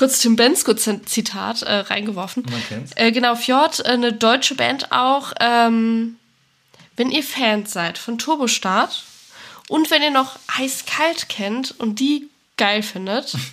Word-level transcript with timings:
Kurz 0.00 0.18
Tim 0.20 0.34
Bensko-Zitat 0.34 1.62
äh, 1.62 1.74
reingeworfen. 1.74 2.44
Man 2.50 2.62
kennt's. 2.68 2.92
Äh, 2.96 3.12
genau, 3.12 3.36
Fjord, 3.36 3.80
äh, 3.80 3.90
eine 3.90 4.14
deutsche 4.14 4.54
Band 4.54 4.92
auch. 4.92 5.34
Ähm, 5.40 6.16
wenn 6.96 7.10
ihr 7.10 7.22
Fans 7.22 7.72
seid 7.72 7.98
von 7.98 8.16
Turbostart 8.16 9.04
und 9.68 9.90
wenn 9.90 10.02
ihr 10.02 10.10
noch 10.10 10.38
Eiskalt 10.58 11.28
kennt 11.28 11.78
und 11.78 12.00
die 12.00 12.28
geil 12.56 12.82
findet, 12.82 13.36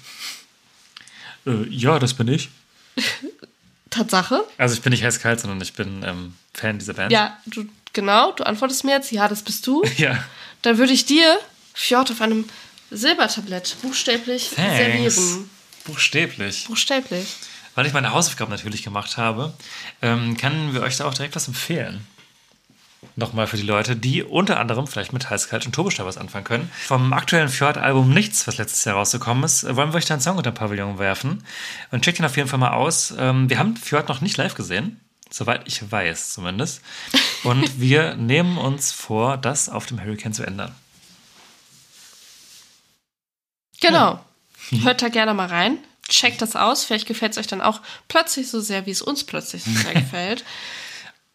Äh, 1.48 1.68
ja, 1.70 1.98
das 1.98 2.14
bin 2.14 2.28
ich. 2.28 2.50
Tatsache. 3.90 4.44
Also 4.58 4.76
ich 4.76 4.82
bin 4.82 4.92
nicht 4.92 5.04
heiß-kalt, 5.04 5.40
sondern 5.40 5.62
ich 5.62 5.74
bin 5.74 6.04
ähm, 6.04 6.36
Fan 6.54 6.78
dieser 6.78 6.94
Band. 6.94 7.12
Ja, 7.12 7.38
du, 7.46 7.66
genau, 7.94 8.34
du 8.34 8.46
antwortest 8.46 8.84
mir 8.84 8.92
jetzt, 8.92 9.12
ja, 9.12 9.28
das 9.28 9.42
bist 9.44 9.66
du. 9.66 9.84
Ja. 9.98 10.24
Dann 10.64 10.78
würde 10.78 10.92
ich 10.92 11.06
dir 11.06 11.38
Fjord 11.74 12.12
auf 12.12 12.22
einem 12.22 12.46
Silbertablett 12.90 13.76
buchstäblich 13.82 14.52
Thanks. 14.56 15.16
servieren. 15.16 15.50
Buchstäblich. 15.88 16.66
Buchstäblich. 16.68 17.36
Weil 17.76 17.86
ich 17.86 17.94
meine 17.94 18.12
Hausaufgaben 18.12 18.52
natürlich 18.52 18.84
gemacht 18.84 19.18
habe, 19.18 19.54
ähm, 20.02 20.38
können 20.38 20.74
wir 20.74 20.82
euch 20.82 20.98
da 20.98 21.06
auch 21.06 21.14
direkt 21.14 21.36
was 21.36 21.48
empfehlen. 21.48 22.06
Nochmal 23.16 23.48
für 23.48 23.58
die 23.58 23.64
Leute, 23.64 23.96
die 23.96 24.24
unter 24.24 24.60
anderem 24.60 24.88
vielleicht 24.88 25.14
mit 25.14 25.30
Heißkalt 25.30 25.66
und 25.66 25.74
Turbostar 25.74 26.06
was 26.06 26.18
anfangen 26.18 26.44
können. 26.44 26.72
Vom 26.86 27.14
aktuellen 27.14 27.50
Fjord-Album 27.50 28.14
Nichts, 28.14 28.48
was 28.48 28.58
letztes 28.58 28.84
Jahr 28.86 28.96
rausgekommen 28.96 29.44
ist, 29.44 29.64
wollen 29.76 29.92
wir 29.92 29.98
euch 29.98 30.06
da 30.06 30.16
einen 30.16 30.22
Song 30.22 30.38
unter 30.38 30.52
den 30.52 30.56
Pavillon 30.56 31.00
werfen. 31.00 31.44
Und 31.92 32.04
checkt 32.04 32.20
ihn 32.20 32.26
auf 32.26 32.36
jeden 32.36 32.50
Fall 32.50 32.60
mal 32.60 32.72
aus. 32.72 33.14
Ähm, 33.18 33.50
wir 33.50 33.60
haben 33.60 33.78
Fjord 33.78 34.10
noch 34.10 34.22
nicht 34.22 34.38
live 34.38 34.56
gesehen. 34.56 35.00
Soweit 35.30 35.62
ich 35.68 35.92
weiß, 35.92 36.34
zumindest. 36.34 36.82
Und 37.44 37.80
wir 37.80 38.16
nehmen 38.16 38.58
uns 38.58 38.92
vor, 38.92 39.38
das 39.38 39.70
auf 39.70 39.86
dem 39.86 40.02
Hurricane 40.02 40.34
zu 40.34 40.44
ändern. 40.44 40.74
Genau. 43.80 44.20
Hört 44.72 45.02
da 45.02 45.10
gerne 45.10 45.34
mal 45.34 45.48
rein. 45.48 45.78
Checkt 46.10 46.42
das 46.42 46.56
aus. 46.56 46.86
Vielleicht 46.86 47.08
gefällt 47.08 47.34
es 47.34 47.38
euch 47.38 47.48
dann 47.48 47.62
auch 47.62 47.82
plötzlich 48.08 48.50
so 48.50 48.60
sehr, 48.62 48.86
wie 48.86 48.92
es 48.92 49.02
uns 49.02 49.24
plötzlich 49.24 49.64
so 49.64 49.72
sehr 49.72 49.94
gefällt. 50.02 50.44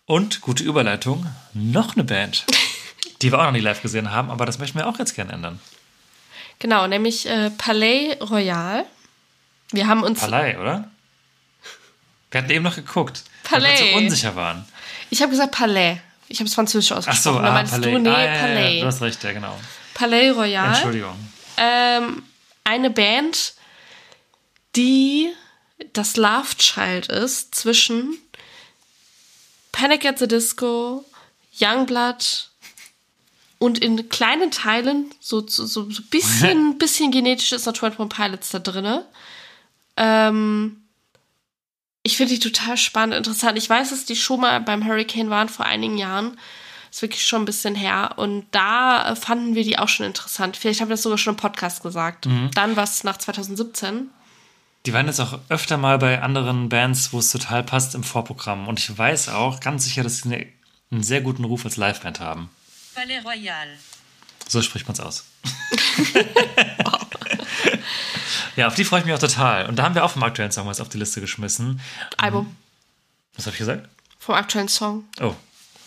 Und 0.07 0.41
gute 0.41 0.65
Überleitung, 0.65 1.27
noch 1.55 1.95
eine 1.95 2.05
Band, 2.05 2.45
die 3.23 3.31
wir 3.33 3.39
auch 3.39 3.45
noch 3.45 3.53
nie 3.53 3.61
live 3.61 3.83
gesehen 3.83 4.11
haben, 4.11 4.31
aber 4.31 4.47
das 4.47 4.59
möchten 4.59 4.79
wir 4.79 4.87
auch 4.87 4.99
jetzt 4.99 5.15
gerne 5.15 5.33
ändern. 5.33 5.61
Genau, 6.59 6.87
nämlich 6.87 7.29
äh, 7.29 7.51
Palais 7.51 8.17
Royal. 8.21 8.85
Wir 9.73 9.87
haben 9.87 10.03
uns. 10.03 10.21
Palais, 10.21 10.57
oder? 10.59 10.89
Wir 12.31 12.41
hatten 12.41 12.51
eben 12.51 12.65
noch 12.65 12.77
geguckt, 12.77 13.25
Palais. 13.45 13.79
weil 13.81 13.87
wir 13.87 13.93
so 13.93 13.99
unsicher 13.99 14.37
waren. 14.37 14.65
Ich 15.11 15.21
habe 15.23 15.31
gesagt 15.31 15.53
Palais. 15.53 15.99
Ich 16.29 16.39
habe 16.39 16.49
es 16.49 16.55
französisch 16.55 16.93
Ach 16.93 16.99
ausgesprochen. 16.99 17.37
so, 17.37 17.43
da 17.43 17.49
ah, 17.49 17.53
meinst 17.53 17.73
Palais. 17.73 17.91
du, 17.91 17.99
nee, 17.99 18.09
ah, 18.09 18.25
ja, 18.25 18.35
ja, 18.35 18.41
Palais. 18.41 18.75
Ja, 18.75 18.81
du 18.81 18.87
hast 18.87 19.03
recht, 19.03 19.23
ja, 19.23 19.33
genau. 19.33 19.59
Palais 19.95 20.31
Royal. 20.31 20.69
Entschuldigung. 20.69 21.15
Ähm, 21.59 22.23
eine 22.65 22.91
Band, 22.91 23.55
die 24.77 25.33
das 25.93 26.17
Love 26.17 26.57
Child 26.57 27.09
ist 27.09 27.55
zwischen 27.55 28.19
Panic 29.73 30.05
at 30.05 30.19
the 30.19 30.29
Disco, 30.29 31.05
Youngblood 31.61 32.51
und 33.59 33.79
in 33.79 34.09
kleinen 34.09 34.51
Teilen, 34.51 35.11
so, 35.21 35.47
so, 35.47 35.67
so 35.67 35.87
bisschen, 36.11 36.79
bisschen 36.79 37.11
genetisch 37.11 37.53
ist 37.53 37.67
noch 37.67 37.75
21 37.75 38.09
Pilots 38.09 38.51
da 38.51 38.59
drinne. 38.59 39.07
Ähm, 39.97 40.83
ich 42.03 42.17
finde 42.17 42.35
die 42.35 42.41
total 42.41 42.77
spannend, 42.77 43.15
interessant. 43.15 43.57
Ich 43.57 43.71
weiß, 43.71 43.91
dass 43.91 44.05
die 44.05 44.17
schon 44.17 44.41
mal 44.41 44.61
beim 44.61 44.85
Hurricane 44.85 45.31
waren 45.31 45.49
vor 45.49 45.67
einigen 45.67 45.99
Jahren. 45.99 46.39
Ist 46.93 47.01
wirklich 47.01 47.27
schon 47.27 47.43
ein 47.43 47.47
bisschen 47.47 47.75
her. 47.75 48.13
Und 48.17 48.45
da 48.51 49.13
äh, 49.13 49.17
fanden 49.17 49.55
wir 49.55 49.65
die 49.65 49.79
auch 49.79 49.89
schon 49.89 50.05
interessant. 50.05 50.59
Vielleicht 50.59 50.83
haben 50.83 50.89
wir 50.89 50.95
das 50.95 51.03
sogar 51.03 51.17
schon 51.17 51.33
im 51.33 51.39
Podcast 51.39 51.83
gesagt. 51.83 52.29
Dann 52.55 52.77
was 52.77 53.03
nach 53.03 53.17
2017. 53.17 54.11
Die 54.85 54.93
waren 54.93 55.07
jetzt 55.07 55.19
auch 55.21 55.39
öfter 55.49 55.79
mal 55.79 55.97
bei 55.97 56.21
anderen 56.21 56.69
Bands, 56.69 57.15
wo 57.15 57.21
es 57.21 57.31
total 57.31 57.63
passt 57.63 57.95
im 57.95 58.05
Vorprogramm. 58.05 58.69
Und 58.69 58.79
ich 58.79 58.99
weiß 58.99 59.31
auch 59.31 59.61
ganz 59.61 59.85
sicher, 59.85 60.03
dass 60.03 60.19
sie 60.19 60.35
eine, 60.35 60.47
einen 60.91 61.03
sehr 61.03 61.23
guten 61.23 61.45
Ruf 61.45 61.65
als 61.65 61.79
Liveband 61.79 62.21
haben. 62.21 62.51
Palais 62.95 63.21
Royal. 63.25 63.69
So 64.47 64.61
spricht 64.61 64.87
man 64.87 64.93
es 64.93 65.01
aus. 65.01 65.25
ja, 68.57 68.67
auf 68.67 68.75
die 68.75 68.85
freue 68.85 69.01
ich 69.01 69.07
mich 69.07 69.15
auch 69.15 69.19
total. 69.19 69.67
Und 69.67 69.77
da 69.77 69.85
haben 69.85 69.95
wir 69.95 70.05
auch 70.05 70.11
vom 70.11 70.23
aktuellen 70.25 70.53
Song 70.53 70.67
was 70.67 70.81
auf 70.81 70.91
die 70.91 70.99
Liste 70.99 71.23
geschmissen. 71.23 71.81
Album 72.19 72.55
Was 73.35 73.47
habe 73.47 73.55
ich 73.55 73.61
gesagt? 73.61 73.89
vom 74.19 74.35
aktuellen 74.35 74.69
Song. 74.69 75.05
Oh, 75.21 75.35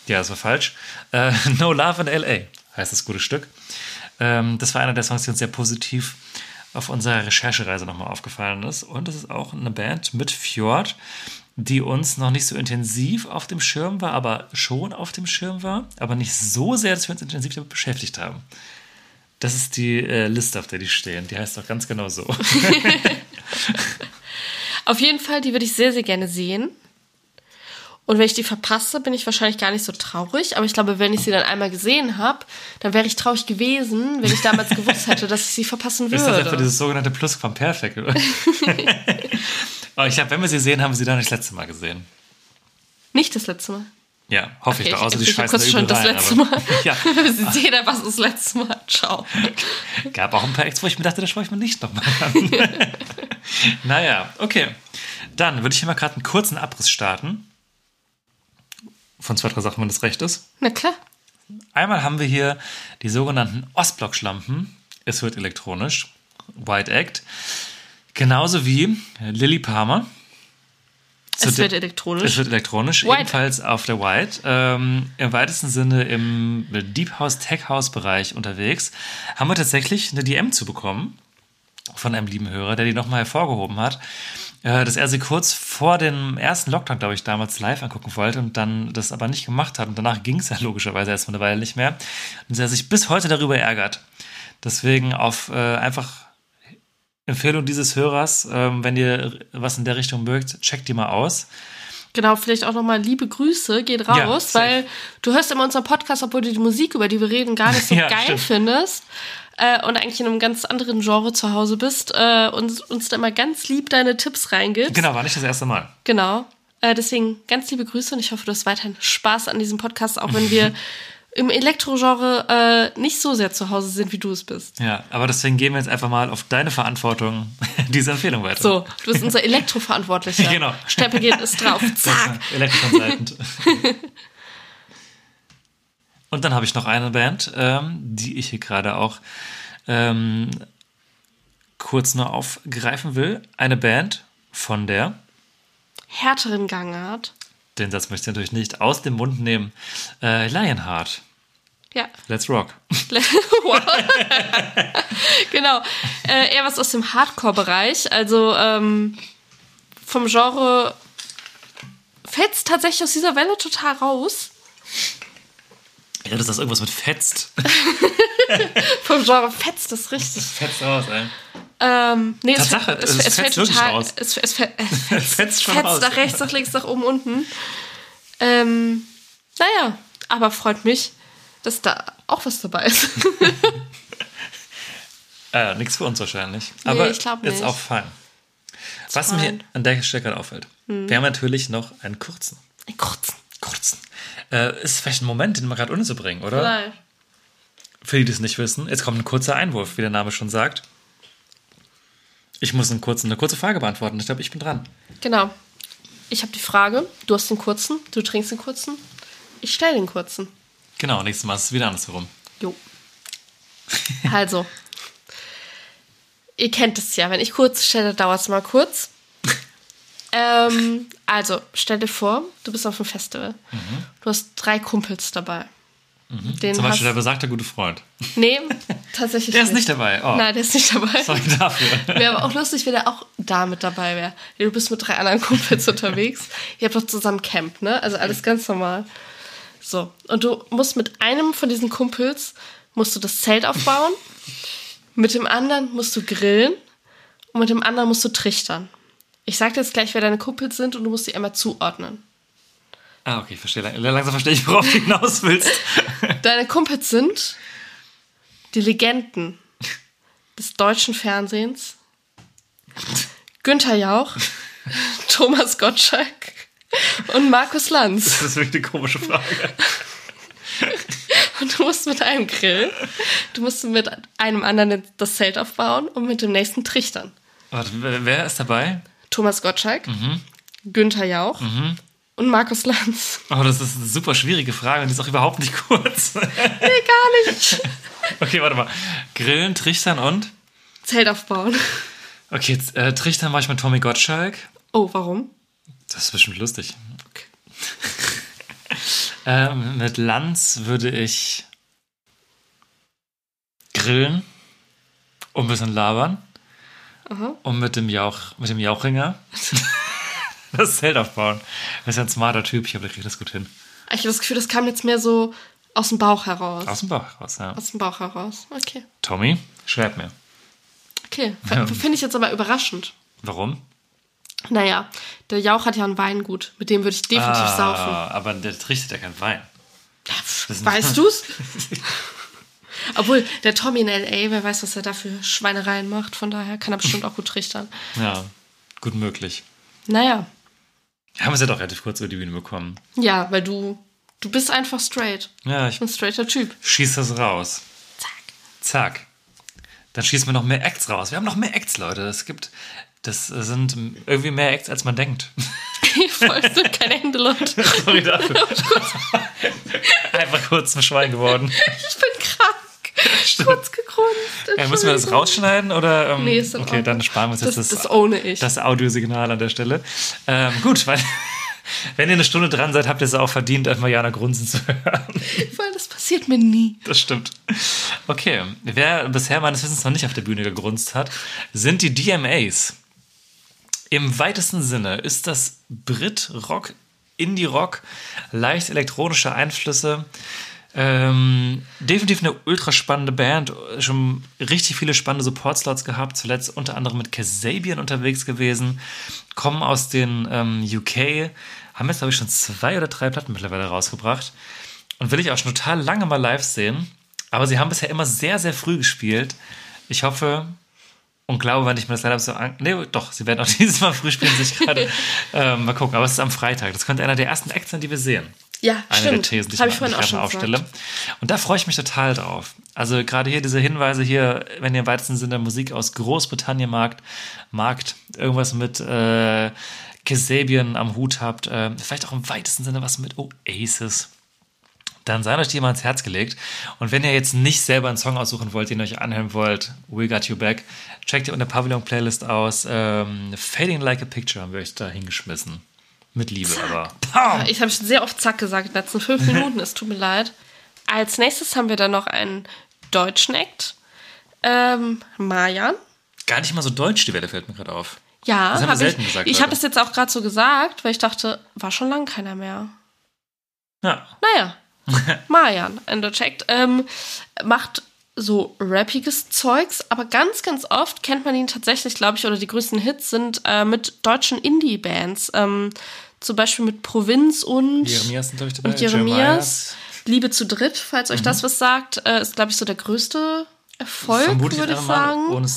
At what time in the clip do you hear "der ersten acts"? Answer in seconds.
417.36-417.90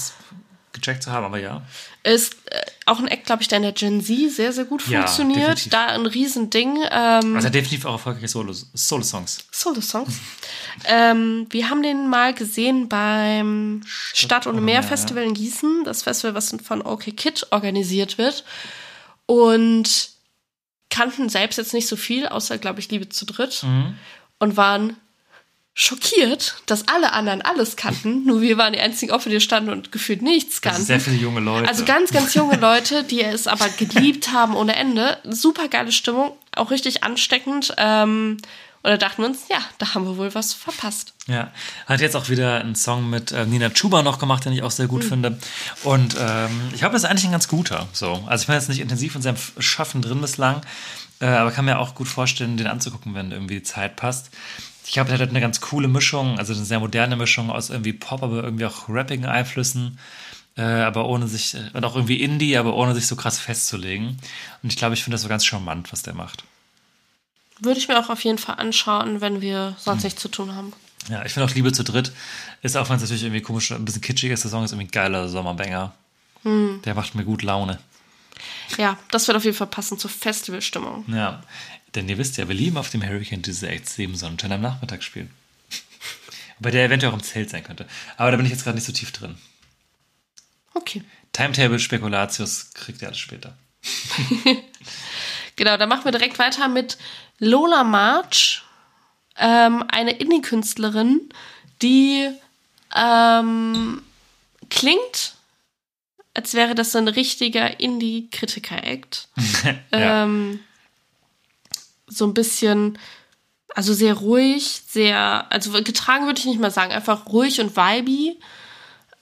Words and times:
gecheckt 0.73 1.03
zu 1.03 1.11
haben, 1.11 1.25
aber 1.25 1.39
ja. 1.39 1.61
Ist 2.03 2.35
äh, 2.51 2.61
auch 2.85 2.99
ein 2.99 3.07
Act, 3.07 3.25
glaube 3.25 3.41
ich, 3.41 3.47
der 3.47 3.57
in 3.57 3.63
der 3.63 3.71
Gen 3.73 4.01
Z 4.01 4.31
sehr, 4.31 4.53
sehr 4.53 4.65
gut 4.65 4.87
Ja, 4.87 4.99
funktioniert. 5.01 5.41
definitiv. 5.41 5.69
Da 5.71 5.87
ein 5.87 6.05
Riesending. 6.05 6.77
Ähm, 6.91 7.35
Also 7.35 7.49
definitiv 7.49 7.85
auch 7.85 7.93
erfolgreiche 7.93 8.27
Solo- 8.27 8.53
Solo-Songs. 8.73 9.45
Solo-Songs. 9.51 10.13
ähm, 10.85 11.47
wir 11.49 11.69
haben 11.69 11.81
den 11.83 12.07
mal 12.09 12.33
gesehen 12.33 12.87
beim 12.89 13.81
Stadt- 13.85 14.47
und 14.47 14.53
ohne 14.55 14.61
Meer 14.61 14.83
Festival 14.83 15.23
in 15.23 15.33
Gießen. 15.33 15.83
Das 15.83 16.03
Festival, 16.03 16.35
was 16.35 16.55
von 16.63 16.81
OK 16.81 17.15
Kid 17.17 17.47
organisiert 17.51 18.17
wird. 18.17 18.43
Und 19.25 20.09
kannten 20.89 21.29
selbst 21.29 21.57
jetzt 21.57 21.73
nicht 21.73 21.87
so 21.87 21.95
viel, 21.95 22.27
außer, 22.27 22.57
glaube 22.57 22.79
ich, 22.79 22.89
Liebe 22.89 23.09
zu 23.09 23.25
dritt. 23.25 23.63
Mhm. 23.63 23.95
Und 24.39 24.57
waren 24.57 24.95
schockiert, 25.79 26.55
dass 26.65 26.89
alle 26.89 27.13
anderen 27.13 27.41
alles 27.41 27.77
kannten. 27.77 28.25
Nur 28.25 28.41
wir 28.41 28.57
waren 28.57 28.73
die 28.73 28.81
einzigen, 28.81 29.13
auf 29.13 29.23
die 29.23 29.39
standen 29.39 29.69
und 29.69 29.93
gefühlt 29.93 30.21
nichts 30.21 30.59
Das 30.59 30.73
kannten. 30.73 30.85
sehr 30.85 30.99
viele 30.99 31.15
junge 31.15 31.39
Leute. 31.39 31.69
Also 31.69 31.85
ganz, 31.85 32.11
ganz 32.11 32.33
junge 32.33 32.57
Leute, 32.57 33.05
die 33.05 33.21
es 33.23 33.47
aber 33.47 33.69
geliebt 33.69 34.33
haben 34.33 34.57
ohne 34.57 34.75
Ende. 34.75 35.19
Super 35.23 35.69
geile 35.69 35.93
Stimmung, 35.93 36.33
auch 36.53 36.69
richtig 36.69 37.05
ansteckend. 37.05 37.73
Ähm, 37.77 38.35
und 38.81 38.89
da 38.91 38.97
dachten 38.97 39.21
wir 39.21 39.29
uns, 39.29 39.47
ja, 39.49 39.59
da 39.77 39.93
haben 39.93 40.03
wir 40.05 40.17
wohl 40.17 40.35
was 40.35 40.53
verpasst. 40.53 41.13
Ja, 41.27 41.49
hat 41.85 42.01
jetzt 42.01 42.17
auch 42.17 42.27
wieder 42.27 42.59
einen 42.59 42.75
Song 42.75 43.09
mit 43.09 43.31
äh, 43.31 43.45
Nina 43.45 43.69
Chuba 43.69 44.03
noch 44.03 44.19
gemacht, 44.19 44.43
den 44.43 44.51
ich 44.51 44.63
auch 44.63 44.71
sehr 44.71 44.87
gut 44.87 45.05
finde. 45.05 45.39
Und 45.85 46.13
ähm, 46.19 46.71
ich 46.73 46.79
glaube, 46.79 46.91
das 46.91 47.03
ist 47.03 47.09
eigentlich 47.09 47.25
ein 47.25 47.31
ganz 47.31 47.47
guter. 47.47 47.87
So. 47.93 48.21
Also 48.27 48.41
ich 48.41 48.47
bin 48.47 48.55
jetzt 48.55 48.67
nicht 48.67 48.81
intensiv 48.81 49.15
in 49.15 49.21
seinem 49.21 49.37
Schaffen 49.59 50.01
drin 50.01 50.19
bislang, 50.19 50.61
äh, 51.21 51.27
aber 51.27 51.51
kann 51.51 51.63
mir 51.63 51.79
auch 51.79 51.95
gut 51.95 52.09
vorstellen, 52.09 52.57
den 52.57 52.67
anzugucken, 52.67 53.15
wenn 53.15 53.31
irgendwie 53.31 53.55
die 53.55 53.63
Zeit 53.63 53.95
passt. 53.95 54.29
Ich 54.89 54.93
glaube, 54.93 55.11
der 55.11 55.19
hat 55.19 55.29
eine 55.29 55.39
ganz 55.39 55.61
coole 55.61 55.87
Mischung, 55.87 56.39
also 56.39 56.51
eine 56.51 56.65
sehr 56.65 56.79
moderne 56.79 57.15
Mischung 57.15 57.51
aus 57.51 57.69
irgendwie 57.69 57.93
Pop, 57.93 58.23
aber 58.23 58.41
irgendwie 58.43 58.65
auch 58.65 58.89
rappigen 58.89 59.27
Einflüssen. 59.27 59.99
Äh, 60.57 60.63
aber 60.63 61.05
ohne 61.07 61.27
sich, 61.27 61.55
und 61.73 61.85
auch 61.85 61.95
irgendwie 61.95 62.23
Indie, 62.23 62.57
aber 62.57 62.73
ohne 62.73 62.95
sich 62.95 63.05
so 63.05 63.15
krass 63.15 63.37
festzulegen. 63.37 64.17
Und 64.63 64.73
ich 64.73 64.77
glaube, 64.77 64.95
ich 64.95 65.03
finde 65.03 65.13
das 65.13 65.21
so 65.21 65.29
ganz 65.29 65.45
charmant, 65.45 65.91
was 65.91 66.01
der 66.01 66.15
macht. 66.15 66.43
Würde 67.59 67.79
ich 67.79 67.87
mir 67.87 67.99
auch 67.99 68.09
auf 68.09 68.23
jeden 68.23 68.39
Fall 68.39 68.55
anschauen, 68.55 69.21
wenn 69.21 69.41
wir 69.41 69.67
Hm. 69.67 69.75
sonst 69.77 70.03
nichts 70.05 70.23
zu 70.23 70.27
tun 70.27 70.55
haben. 70.55 70.73
Ja, 71.07 71.23
ich 71.23 71.33
finde 71.33 71.47
auch 71.47 71.53
Liebe 71.53 71.71
zu 71.71 71.83
dritt 71.83 72.11
ist, 72.63 72.75
auch 72.75 72.89
wenn 72.89 72.95
es 72.95 73.03
natürlich 73.03 73.21
irgendwie 73.23 73.41
komisch, 73.41 73.71
ein 73.71 73.85
bisschen 73.85 74.01
kitschig 74.01 74.31
ist, 74.31 74.43
der 74.43 74.49
Song 74.49 74.63
ist 74.63 74.71
irgendwie 74.71 74.87
ein 74.87 74.91
geiler 74.91 75.29
Sommerbanger. 75.29 75.93
Der 76.43 76.95
macht 76.95 77.13
mir 77.13 77.25
gut 77.25 77.43
Laune. 77.43 77.77
Ja, 78.77 78.97
das 79.11 79.27
wird 79.27 79.37
auf 79.37 79.43
jeden 79.43 79.55
Fall 79.55 79.67
passen 79.67 79.99
zur 79.99 80.09
Festivalstimmung. 80.09 81.03
Ja, 81.13 81.43
denn 81.95 82.07
ihr 82.09 82.17
wisst 82.17 82.37
ja, 82.37 82.47
wir 82.47 82.55
lieben 82.55 82.77
auf 82.77 82.89
dem 82.89 83.03
Hurricane 83.03 83.41
diese 83.41 83.67
Acts 83.69 83.95
sieben 83.95 84.15
Sonnenschein 84.15 84.51
am 84.51 84.61
Nachmittag 84.61 85.03
spielen. 85.03 85.31
Bei 86.59 86.71
der 86.71 86.85
eventuell 86.85 87.11
auch 87.11 87.17
im 87.17 87.23
Zelt 87.23 87.49
sein 87.49 87.63
könnte. 87.63 87.87
Aber 88.17 88.31
da 88.31 88.37
bin 88.37 88.45
ich 88.45 88.51
jetzt 88.51 88.63
gerade 88.63 88.75
nicht 88.75 88.85
so 88.85 88.93
tief 88.93 89.11
drin. 89.11 89.37
Okay. 90.73 91.03
Timetable, 91.33 91.79
Spekulatius 91.79 92.73
kriegt 92.73 93.01
ihr 93.01 93.07
alles 93.07 93.19
später. 93.19 93.57
Genau, 95.59 95.75
dann 95.75 95.89
machen 95.89 96.05
wir 96.05 96.13
direkt 96.13 96.39
weiter 96.39 96.69
mit 96.69 96.97
Lola 97.37 97.83
March, 97.83 98.63
ähm, 99.35 99.83
eine 99.89 100.11
Indie-Künstlerin, 100.11 101.27
die 101.81 102.29
ähm, 102.95 104.01
klingt, 104.69 105.33
als 106.33 106.53
wäre 106.53 106.75
das 106.75 106.93
so 106.93 106.97
ein 106.97 107.09
richtiger 107.09 107.77
Indie-Kritiker-Act. 107.81 109.27
Ja. 109.91 110.23
ähm, 110.23 110.61
so 112.09 112.25
ein 112.25 112.33
bisschen, 112.33 112.97
also 113.75 113.93
sehr 113.93 114.13
ruhig, 114.15 114.81
sehr, 114.87 115.45
also 115.51 115.71
getragen 115.83 116.25
würde 116.25 116.39
ich 116.39 116.45
nicht 116.45 116.59
mal 116.59 116.71
sagen, 116.71 116.91
einfach 116.91 117.27
ruhig 117.27 117.61
und 117.61 117.75
vibey. 117.75 118.39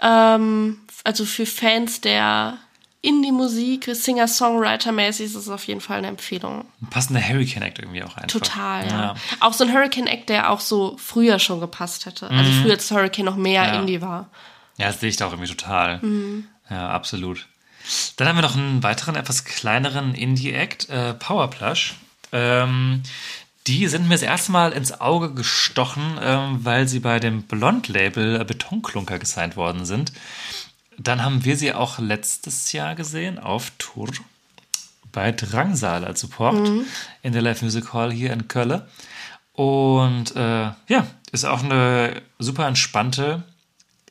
Ähm, 0.02 0.80
also 1.04 1.26
für 1.26 1.46
Fans 1.46 2.02
der 2.02 2.58
Indie-Musik, 3.02 3.90
Singer-Songwriter-mäßig 3.94 5.26
ist 5.26 5.36
es 5.36 5.50
auf 5.50 5.66
jeden 5.66 5.82
Fall 5.82 6.00
eine 6.00 6.08
Empfehlung. 6.08 6.66
Ein 6.82 6.90
passender 6.90 7.22
Hurricane-Act 7.22 7.80
irgendwie 7.80 8.04
auch 8.04 8.18
einfach. 8.18 8.28
Total, 8.40 8.88
ja. 8.88 9.16
Auch 9.40 9.54
so 9.54 9.64
ein 9.64 9.74
Hurricane-Act, 9.74 10.30
der 10.30 10.50
auch 10.50 10.60
so 10.60 10.98
früher 10.98 11.40
schon 11.40 11.60
gepasst 11.60 12.06
hätte. 12.06 12.30
Also 12.30 12.52
früher, 12.62 12.74
als 12.74 12.90
Hurricane 12.92 13.26
noch 13.26 13.36
mehr 13.38 13.64
Mhm. 13.64 13.74
Ja. 13.74 13.80
Indie 13.80 14.02
war. 14.02 14.30
Ja, 14.78 14.88
das 14.88 15.00
sehe 15.00 15.10
ich 15.10 15.16
da 15.16 15.28
auch 15.28 15.32
irgendwie 15.32 15.50
total. 15.50 16.00
Mhm. 16.00 16.48
Ja, 16.70 16.90
absolut. 16.90 17.48
Dann 18.18 18.28
haben 18.28 18.36
wir 18.36 18.42
noch 18.42 18.58
einen 18.58 18.84
weiteren, 18.84 19.16
etwas 19.16 19.46
kleineren 19.46 20.14
Indie-Act, 20.14 20.90
äh, 20.90 21.14
Powerplush. 21.14 21.96
Ähm, 22.32 23.04
die 23.68 23.88
sind 23.88 24.08
mir 24.08 24.16
das 24.16 24.22
erste 24.22 24.52
Mal 24.52 24.72
ins 24.72 25.00
Auge 25.02 25.34
gestochen, 25.34 26.18
ähm, 26.22 26.60
weil 26.64 26.88
sie 26.88 27.00
bei 27.00 27.20
dem 27.20 27.44
Blond-Label 27.44 28.44
Betonklunker 28.46 29.20
gesigned 29.20 29.58
worden 29.58 29.86
sind. 29.86 30.14
Dann 30.98 31.24
haben 31.24 31.44
wir 31.46 31.58
sie 31.58 31.74
auch 31.74 32.00
letztes 32.00 32.72
Jahr 32.72 32.96
gesehen 32.96 33.38
auf 33.40 33.72
Tour 33.78 34.10
bei 35.12 35.32
Drangsal 35.32 36.06
als 36.06 36.22
Support 36.22 36.70
in 37.24 37.34
der 37.34 37.42
Live 37.42 37.62
Music 37.62 37.94
Hall 37.94 38.12
hier 38.12 38.32
in 38.32 38.48
Köln. 38.48 38.82
Und 39.54 40.36
äh, 40.36 40.72
ja, 40.88 41.08
ist 41.32 41.46
auch 41.46 41.64
eine 41.64 42.22
super 42.40 42.68
entspannte 42.68 43.44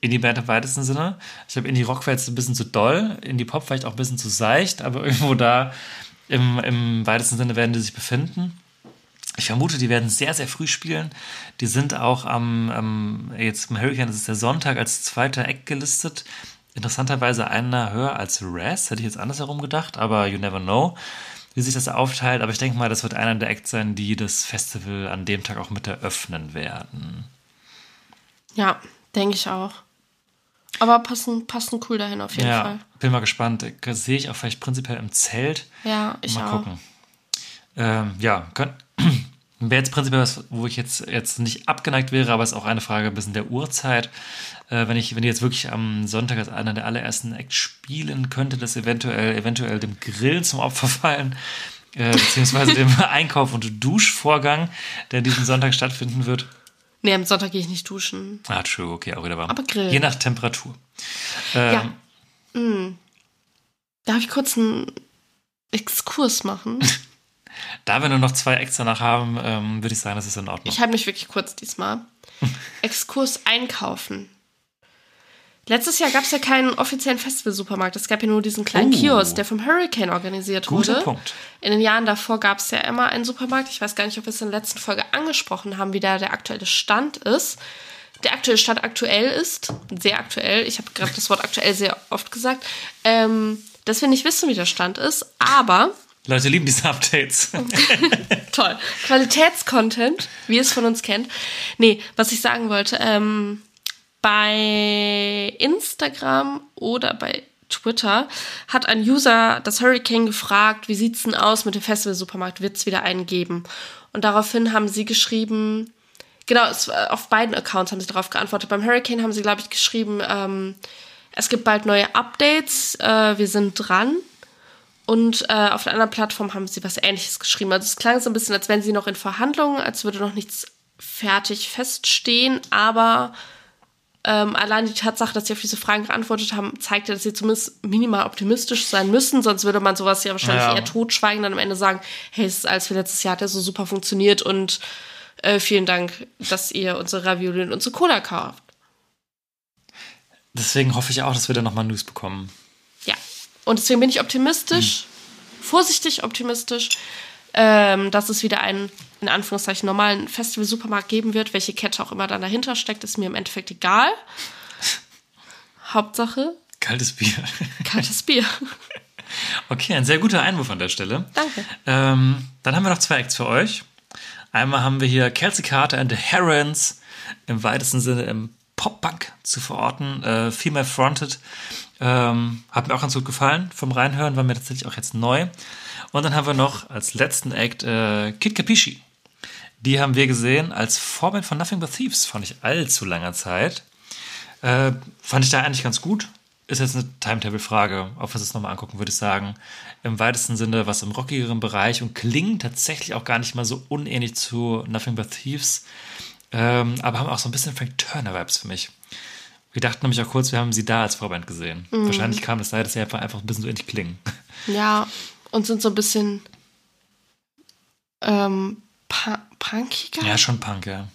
Indie-Band 0.00 0.38
im 0.38 0.48
weitesten 0.48 0.82
Sinne. 0.82 1.18
Ich 1.46 1.54
glaube, 1.54 1.68
Indie-Rock 1.68 2.06
jetzt 2.06 2.28
ein 2.28 2.34
bisschen 2.34 2.54
zu 2.54 2.64
doll, 2.64 3.18
Indie-Pop 3.22 3.64
vielleicht 3.64 3.84
auch 3.84 3.92
ein 3.92 3.96
bisschen 3.96 4.18
zu 4.18 4.28
seicht, 4.28 4.82
aber 4.82 5.04
irgendwo 5.04 5.34
da 5.34 5.72
im, 6.29 6.59
im 6.61 7.07
weitesten 7.07 7.37
Sinne 7.37 7.57
werden 7.57 7.72
die 7.72 7.81
sich 7.81 7.95
befinden. 7.95 8.59
Ich 9.37 9.47
vermute, 9.47 9.79
die 9.79 9.89
werden 9.89 10.09
sehr, 10.09 10.33
sehr 10.33 10.49
früh 10.49 10.66
spielen. 10.66 11.11
Die 11.61 11.66
sind 11.66 11.95
auch 11.95 12.24
am, 12.24 12.70
am 12.70 13.33
jetzt 13.37 13.70
im 13.70 13.79
Hurricane, 13.79 14.07
das 14.07 14.16
ist 14.16 14.29
der 14.29 14.35
Sonntag, 14.35 14.79
als 14.79 15.03
zweiter 15.03 15.47
Eck 15.47 15.66
gelistet. 15.66 16.24
Interessanterweise 16.74 17.49
einer 17.49 17.93
höher 17.93 18.16
als 18.16 18.41
Raz, 18.43 18.91
hätte 18.91 19.01
ich 19.01 19.07
jetzt 19.07 19.18
andersherum 19.18 19.61
gedacht, 19.61 19.99
aber 19.99 20.27
you 20.27 20.39
never 20.39 20.61
know, 20.61 20.97
wie 21.55 21.62
sich 21.62 21.74
das 21.74 21.89
aufteilt. 21.89 22.43
Aber 22.43 22.53
ich 22.53 22.59
denke 22.59 22.79
mal, 22.79 22.89
das 22.89 23.03
wird 23.03 23.14
einer 23.14 23.35
der 23.35 23.51
Acts 23.51 23.70
sein, 23.70 23.95
die 23.95 24.16
das 24.16 24.45
Festival 24.45 25.09
an 25.09 25.24
dem 25.24 25.43
Tag 25.43 25.59
auch 25.59 25.70
mit 25.70 25.87
eröffnen 25.87 26.55
werden. 26.55 27.24
Ja, 28.55 28.81
denke 29.14 29.37
ich 29.37 29.49
auch. 29.49 29.72
Aber 30.79 30.99
passen, 31.01 31.47
passen 31.47 31.81
cool 31.89 31.99
dahin 31.99 32.20
auf 32.20 32.35
jeden 32.37 32.49
ja, 32.49 32.62
Fall. 32.62 32.79
bin 32.99 33.12
mal 33.12 33.20
gespannt. 33.20 33.64
Sehe 33.87 34.16
ich 34.16 34.29
auch 34.31 34.37
vielleicht 34.37 34.61
prinzipiell 34.61 34.99
im 34.99 35.12
Zelt. 35.12 35.66
Ja, 35.85 36.18
ich 36.20 36.35
mal 36.35 36.47
auch. 36.47 36.59
gucken. 36.59 36.79
Ähm, 37.77 38.14
ja, 38.18 38.49
wäre 39.61 39.81
jetzt 39.81 39.93
prinzipiell 39.93 40.22
was, 40.22 40.45
wo 40.51 40.66
ich 40.66 40.77
jetzt, 40.77 41.07
jetzt 41.09 41.39
nicht 41.39 41.68
abgeneigt 41.68 42.12
wäre, 42.12 42.33
aber 42.33 42.43
es 42.43 42.53
ist 42.53 42.57
auch 42.57 42.64
eine 42.64 42.81
Frage 42.81 43.09
ein 43.09 43.14
bisschen 43.14 43.33
der 43.33 43.51
Uhrzeit. 43.51 44.11
Äh, 44.68 44.89
wenn 44.89 44.97
ich, 44.97 45.14
wenn 45.14 45.22
ich 45.22 45.29
jetzt 45.29 45.43
wirklich 45.43 45.72
am 45.72 46.07
Sonntag 46.07 46.39
als 46.39 46.49
einer 46.49 46.74
der 46.74 46.87
allerersten 46.87 47.33
Acts 47.33 47.55
spielen 47.55 48.31
könnte, 48.31 48.57
das 48.57 48.77
eventuell, 48.77 49.37
eventuell 49.37 49.79
dem 49.79 49.99
Grill 50.01 50.43
zum 50.45 50.61
Opfer 50.61 50.89
fallen, 50.89 51.37
äh, 51.95 52.12
beziehungsweise 52.12 52.74
dem 52.74 52.89
Einkauf- 53.11 53.55
und 53.55 53.83
Duschvorgang, 53.83 54.68
der 55.11 55.22
diesen 55.22 55.45
Sonntag 55.45 55.74
stattfinden 55.74 56.27
wird. 56.27 56.47
Nee, 57.07 57.14
am 57.14 57.24
Sonntag 57.24 57.52
gehe 57.52 57.61
ich 57.61 57.68
nicht 57.68 57.88
duschen. 57.88 58.40
Ah, 58.48 58.64
true, 58.64 58.90
okay, 58.90 59.14
auch 59.14 59.24
wieder 59.24 59.38
warm. 59.38 59.48
Aber 59.48 59.62
Grill. 59.62 59.92
Je 59.92 60.00
nach 60.00 60.16
Temperatur. 60.16 60.74
Ähm, 61.54 61.72
Ja. 62.52 62.61
Mm. 62.61 62.98
Darf 64.07 64.18
ich 64.18 64.28
kurz 64.28 64.59
einen 64.59 64.90
Exkurs 65.70 66.42
machen? 66.42 66.80
Da 67.86 68.02
wir 68.02 68.11
nur 68.11 68.18
noch 68.18 68.32
zwei 68.32 68.57
Acts 68.57 68.76
danach 68.76 69.00
haben, 69.00 69.38
ähm, 69.42 69.82
würde 69.82 69.94
ich 69.94 69.98
sagen, 69.98 70.16
das 70.16 70.26
ist 70.26 70.36
in 70.36 70.46
Ordnung. 70.46 70.70
Ich 70.70 70.78
halte 70.78 70.92
mich 70.92 71.07
wirklich 71.07 71.26
kurz 71.26 71.57
diesmal. 71.57 72.00
Exkurs 72.82 73.46
einkaufen. 73.46 74.28
Letztes 75.68 75.98
Jahr 75.98 76.10
gab 76.10 76.22
es 76.22 76.30
ja 76.30 76.38
keinen 76.38 76.74
offiziellen 76.74 77.18
Festival-Supermarkt. 77.18 77.96
Es 77.96 78.06
gab 78.06 78.22
ja 78.22 78.28
nur 78.28 78.40
diesen 78.40 78.64
kleinen 78.64 78.94
Oh. 78.94 78.96
Kiosk, 78.96 79.34
der 79.34 79.44
vom 79.44 79.66
Hurricane 79.66 80.10
organisiert 80.10 80.66
Guter 80.66 80.94
wurde. 80.94 81.04
Punkt. 81.04 81.34
In 81.60 81.72
den 81.72 81.80
Jahren 81.80 82.06
davor 82.06 82.38
gab 82.38 82.58
es 82.58 82.70
ja 82.70 82.78
immer 82.78 83.08
einen 83.08 83.24
Supermarkt. 83.24 83.68
Ich 83.70 83.80
weiß 83.80 83.96
gar 83.96 84.06
nicht, 84.06 84.16
ob 84.16 84.26
wir 84.26 84.30
es 84.30 84.40
in 84.40 84.50
der 84.52 84.60
letzten 84.60 84.78
Folge 84.78 85.04
angesprochen 85.12 85.76
haben, 85.76 85.92
wie 85.92 85.98
da 86.00 86.18
der 86.18 86.32
aktuelle 86.32 86.66
Stand 86.66 87.16
ist. 87.18 87.58
Der 88.22 88.32
aktuelle 88.32 88.58
Stand 88.58 88.84
aktuell 88.84 89.28
ist, 89.30 89.72
sehr 90.00 90.18
aktuell, 90.18 90.66
ich 90.66 90.78
habe 90.78 90.90
gerade 90.94 91.12
das 91.14 91.28
Wort 91.30 91.42
aktuell 91.44 91.74
sehr 91.74 91.96
oft 92.10 92.30
gesagt, 92.30 92.64
ähm, 93.04 93.62
dass 93.84 94.00
wir 94.00 94.08
nicht 94.08 94.24
wissen, 94.24 94.48
wie 94.48 94.54
der 94.54 94.66
Stand 94.66 94.98
ist, 94.98 95.26
aber 95.38 95.90
Leute 96.26 96.48
lieben 96.48 96.64
diese 96.66 96.88
Updates. 96.88 97.50
Toll. 98.52 98.76
Qualitätscontent, 99.04 100.28
wie 100.48 100.56
ihr 100.56 100.62
es 100.62 100.72
von 100.72 100.84
uns 100.84 101.02
kennt. 101.02 101.28
Nee, 101.78 102.00
was 102.16 102.32
ich 102.32 102.40
sagen 102.40 102.68
wollte, 102.68 102.98
ähm, 103.00 103.62
bei 104.27 105.55
Instagram 105.61 106.61
oder 106.74 107.14
bei 107.14 107.45
Twitter 107.68 108.27
hat 108.66 108.89
ein 108.89 109.09
User 109.09 109.61
das 109.61 109.81
Hurricane 109.81 110.27
gefragt, 110.27 110.89
wie 110.89 110.97
sieht's 110.97 111.22
denn 111.22 111.37
aus 111.37 111.64
mit 111.64 111.77
dem 111.77 111.83
Festival-Supermarkt? 111.83 112.61
Wird's 112.61 112.87
wieder 112.87 113.05
einen 113.05 113.27
geben? 113.27 113.62
Und 114.12 114.24
daraufhin 114.24 114.72
haben 114.72 114.89
sie 114.89 115.05
geschrieben, 115.05 115.93
genau, 116.47 116.66
es, 116.68 116.89
äh, 116.89 117.07
auf 117.09 117.29
beiden 117.29 117.55
Accounts 117.55 117.93
haben 117.93 118.01
sie 118.01 118.09
darauf 118.09 118.29
geantwortet. 118.29 118.68
Beim 118.68 118.85
Hurricane 118.85 119.22
haben 119.22 119.31
sie, 119.31 119.43
glaube 119.43 119.61
ich, 119.61 119.70
geschrieben, 119.70 120.20
ähm, 120.29 120.74
es 121.31 121.49
gibt 121.49 121.62
bald 121.62 121.87
neue 121.87 122.12
Updates, 122.16 122.97
äh, 122.97 123.39
wir 123.39 123.47
sind 123.47 123.74
dran. 123.74 124.16
Und 125.07 125.49
äh, 125.49 125.68
auf 125.70 125.85
der 125.85 125.93
anderen 125.93 126.11
Plattform 126.11 126.53
haben 126.53 126.66
sie 126.66 126.83
was 126.83 127.01
Ähnliches 127.01 127.39
geschrieben. 127.39 127.72
Also 127.72 127.85
es 127.85 127.95
klang 127.95 128.18
so 128.18 128.29
ein 128.29 128.33
bisschen, 128.33 128.57
als 128.57 128.68
wären 128.68 128.83
sie 128.83 128.93
noch 128.93 129.07
in 129.07 129.14
Verhandlungen, 129.14 129.81
als 129.81 130.03
würde 130.03 130.18
noch 130.18 130.35
nichts 130.35 130.66
fertig 130.99 131.68
feststehen. 131.68 132.61
Aber 132.70 133.33
ähm, 134.29 134.57
allein 134.57 134.87
die 134.87 134.93
Tatsache, 134.93 135.33
dass 135.33 135.47
sie 135.47 135.53
auf 135.53 135.61
diese 135.61 135.77
Fragen 135.77 136.05
geantwortet 136.05 136.53
haben, 136.53 136.79
zeigte, 136.81 137.12
dass 137.12 137.22
sie 137.22 137.33
zumindest 137.33 137.87
minimal 137.87 138.27
optimistisch 138.27 138.87
sein 138.87 139.09
müssen. 139.11 139.41
Sonst 139.41 139.64
würde 139.64 139.79
man 139.79 139.95
sowas 139.95 140.24
ja 140.24 140.33
wahrscheinlich 140.33 140.64
Ja. 140.64 140.74
eher 140.74 140.85
totschweigen, 140.85 141.45
dann 141.45 141.53
am 141.53 141.59
Ende 141.61 141.77
sagen, 141.77 142.01
hey, 142.33 142.45
es 142.45 142.59
ist 142.59 142.66
alles 142.66 142.91
wie 142.91 142.95
letztes 142.95 143.22
Jahr, 143.22 143.33
hat 143.33 143.41
ja 143.41 143.47
so 143.49 143.61
super 143.61 143.87
funktioniert 143.87 144.43
und 144.43 144.81
äh, 145.43 145.61
vielen 145.61 145.87
Dank, 145.87 146.27
dass 146.41 146.72
ihr 146.72 146.99
unsere 146.99 147.24
Ravioli 147.24 147.62
und 147.62 147.72
unsere 147.72 147.93
Cola 147.93 148.20
kauft. 148.20 148.62
Deswegen 150.55 150.95
hoffe 150.95 151.12
ich 151.12 151.22
auch, 151.22 151.35
dass 151.35 151.49
wir 151.49 151.55
da 151.55 151.62
nochmal 151.62 151.85
News 151.85 152.03
bekommen. 152.03 152.51
Ja. 153.05 153.14
Und 153.64 153.79
deswegen 153.79 154.01
bin 154.01 154.09
ich 154.11 154.20
optimistisch, 154.20 155.05
vorsichtig 155.61 156.24
optimistisch, 156.24 156.89
ähm, 157.57 158.11
dass 158.11 158.28
es 158.28 158.42
wieder 158.42 158.61
einen, 158.61 158.90
in 159.20 159.28
Anführungszeichen, 159.28 159.86
normalen 159.86 160.28
Festival-Supermarkt 160.28 161.09
geben 161.09 161.34
wird. 161.34 161.52
Welche 161.52 161.72
Kette 161.72 162.02
auch 162.02 162.12
immer 162.12 162.26
dann 162.26 162.42
dahinter 162.42 162.76
steckt, 162.76 163.02
ist 163.02 163.18
mir 163.18 163.26
im 163.26 163.34
Endeffekt 163.34 163.70
egal. 163.70 164.09
Hauptsache, 165.92 166.54
Kaltes 166.80 167.12
Bier. 167.12 167.32
kaltes 167.84 168.22
Bier. 168.22 168.44
Okay, 169.68 169.92
ein 169.94 170.04
sehr 170.04 170.18
guter 170.18 170.40
Einwurf 170.40 170.70
an 170.70 170.78
der 170.78 170.88
Stelle. 170.88 171.24
Danke. 171.34 171.64
Ähm, 171.84 172.46
dann 172.62 172.76
haben 172.76 172.84
wir 172.84 172.90
noch 172.90 172.98
zwei 172.98 173.16
Acts 173.18 173.34
für 173.34 173.46
euch. 173.46 173.82
Einmal 174.52 174.82
haben 174.82 175.00
wir 175.00 175.09
hier 175.09 175.30
Kelsey 175.30 175.64
Carter 175.64 175.98
and 175.98 176.12
the 176.12 176.16
Herons 176.16 177.00
im 177.48 177.62
weitesten 177.64 178.00
Sinne 178.00 178.22
im 178.22 178.50
Pop-Punk 178.76 179.32
zu 179.42 179.61
verorten. 179.61 180.22
Äh, 180.22 180.52
Female 180.52 180.84
Fronted. 180.84 181.40
Ähm, 181.98 182.62
hat 182.70 182.86
mir 182.86 182.94
auch 182.94 183.00
ganz 183.00 183.14
gut 183.14 183.24
gefallen. 183.24 183.68
Vom 183.74 183.90
Reinhören 183.90 184.36
war 184.36 184.44
mir 184.44 184.54
tatsächlich 184.54 184.86
auch 184.86 184.96
jetzt 184.96 185.12
neu. 185.14 185.48
Und 186.12 186.24
dann 186.24 186.34
haben 186.34 186.46
wir 186.46 186.54
noch 186.54 186.90
als 186.90 187.14
letzten 187.14 187.52
Act 187.52 187.82
äh, 187.82 188.32
Kid 188.32 188.54
Capisci. 188.54 189.00
Die 189.80 190.00
haben 190.00 190.14
wir 190.14 190.26
gesehen 190.26 190.72
als 190.72 190.98
Vorband 190.98 191.44
von 191.44 191.59
Nothing 191.59 191.80
But 191.80 191.92
Thieves 191.92 192.24
vor 192.24 192.40
nicht 192.40 192.57
allzu 192.62 193.04
langer 193.04 193.32
Zeit. 193.32 193.84
Äh, 194.62 194.92
fand 195.20 195.44
ich 195.44 195.50
da 195.50 195.62
eigentlich 195.62 195.82
ganz 195.82 196.00
gut. 196.00 196.28
Ist 196.68 196.80
jetzt 196.80 196.96
eine 196.96 197.09
Timetable-Frage, 197.20 198.11
ob 198.18 198.34
wir 198.34 198.40
es 198.40 198.52
nochmal 198.52 198.72
angucken, 198.72 198.98
würde 198.98 199.11
ich 199.11 199.16
sagen. 199.16 199.54
Im 200.02 200.18
weitesten 200.18 200.57
Sinne 200.57 200.86
was 200.86 201.02
im 201.02 201.12
rockigeren 201.12 201.61
Bereich 201.61 202.02
und 202.02 202.14
klingt 202.14 202.62
tatsächlich 202.62 203.14
auch 203.14 203.22
gar 203.22 203.38
nicht 203.38 203.54
mal 203.54 203.64
so 203.64 203.84
unähnlich 203.88 204.34
zu 204.34 204.82
Nothing 204.88 205.14
But 205.14 205.30
Thieves. 205.30 205.84
Ähm, 206.50 206.96
aber 207.02 207.20
haben 207.20 207.28
auch 207.28 207.38
so 207.38 207.48
ein 207.48 207.52
bisschen 207.52 207.76
Frank 207.76 207.96
Turner-Vibes 207.98 208.57
für 208.59 208.68
mich. 208.68 208.90
Wir 209.72 209.80
dachten 209.80 209.98
nämlich 210.02 210.20
auch 210.22 210.30
kurz, 210.30 210.52
wir 210.52 210.59
haben 210.59 210.72
sie 210.72 210.84
da 210.84 211.02
als 211.02 211.16
Vorband 211.16 211.46
gesehen. 211.46 211.86
Wahrscheinlich 211.90 212.40
kam 212.40 212.59
das 212.59 212.70
daher, 212.70 212.84
dass 212.84 212.94
sie 212.94 213.00
einfach, 213.00 213.20
einfach 213.20 213.40
ein 213.40 213.46
bisschen 213.46 213.62
so 213.62 213.68
ähnlich 213.68 213.86
klingen. 213.86 214.18
Ja, 214.66 215.07
und 215.57 215.66
sind 215.66 215.80
so 215.80 215.88
ein 215.88 215.94
bisschen 215.94 216.42
ähm, 218.20 218.82
pu- 219.09 219.38
punkiger. 219.59 220.22
Ja, 220.22 220.36
schon 220.36 220.61
Punk, 220.61 220.84
ja. 220.86 221.09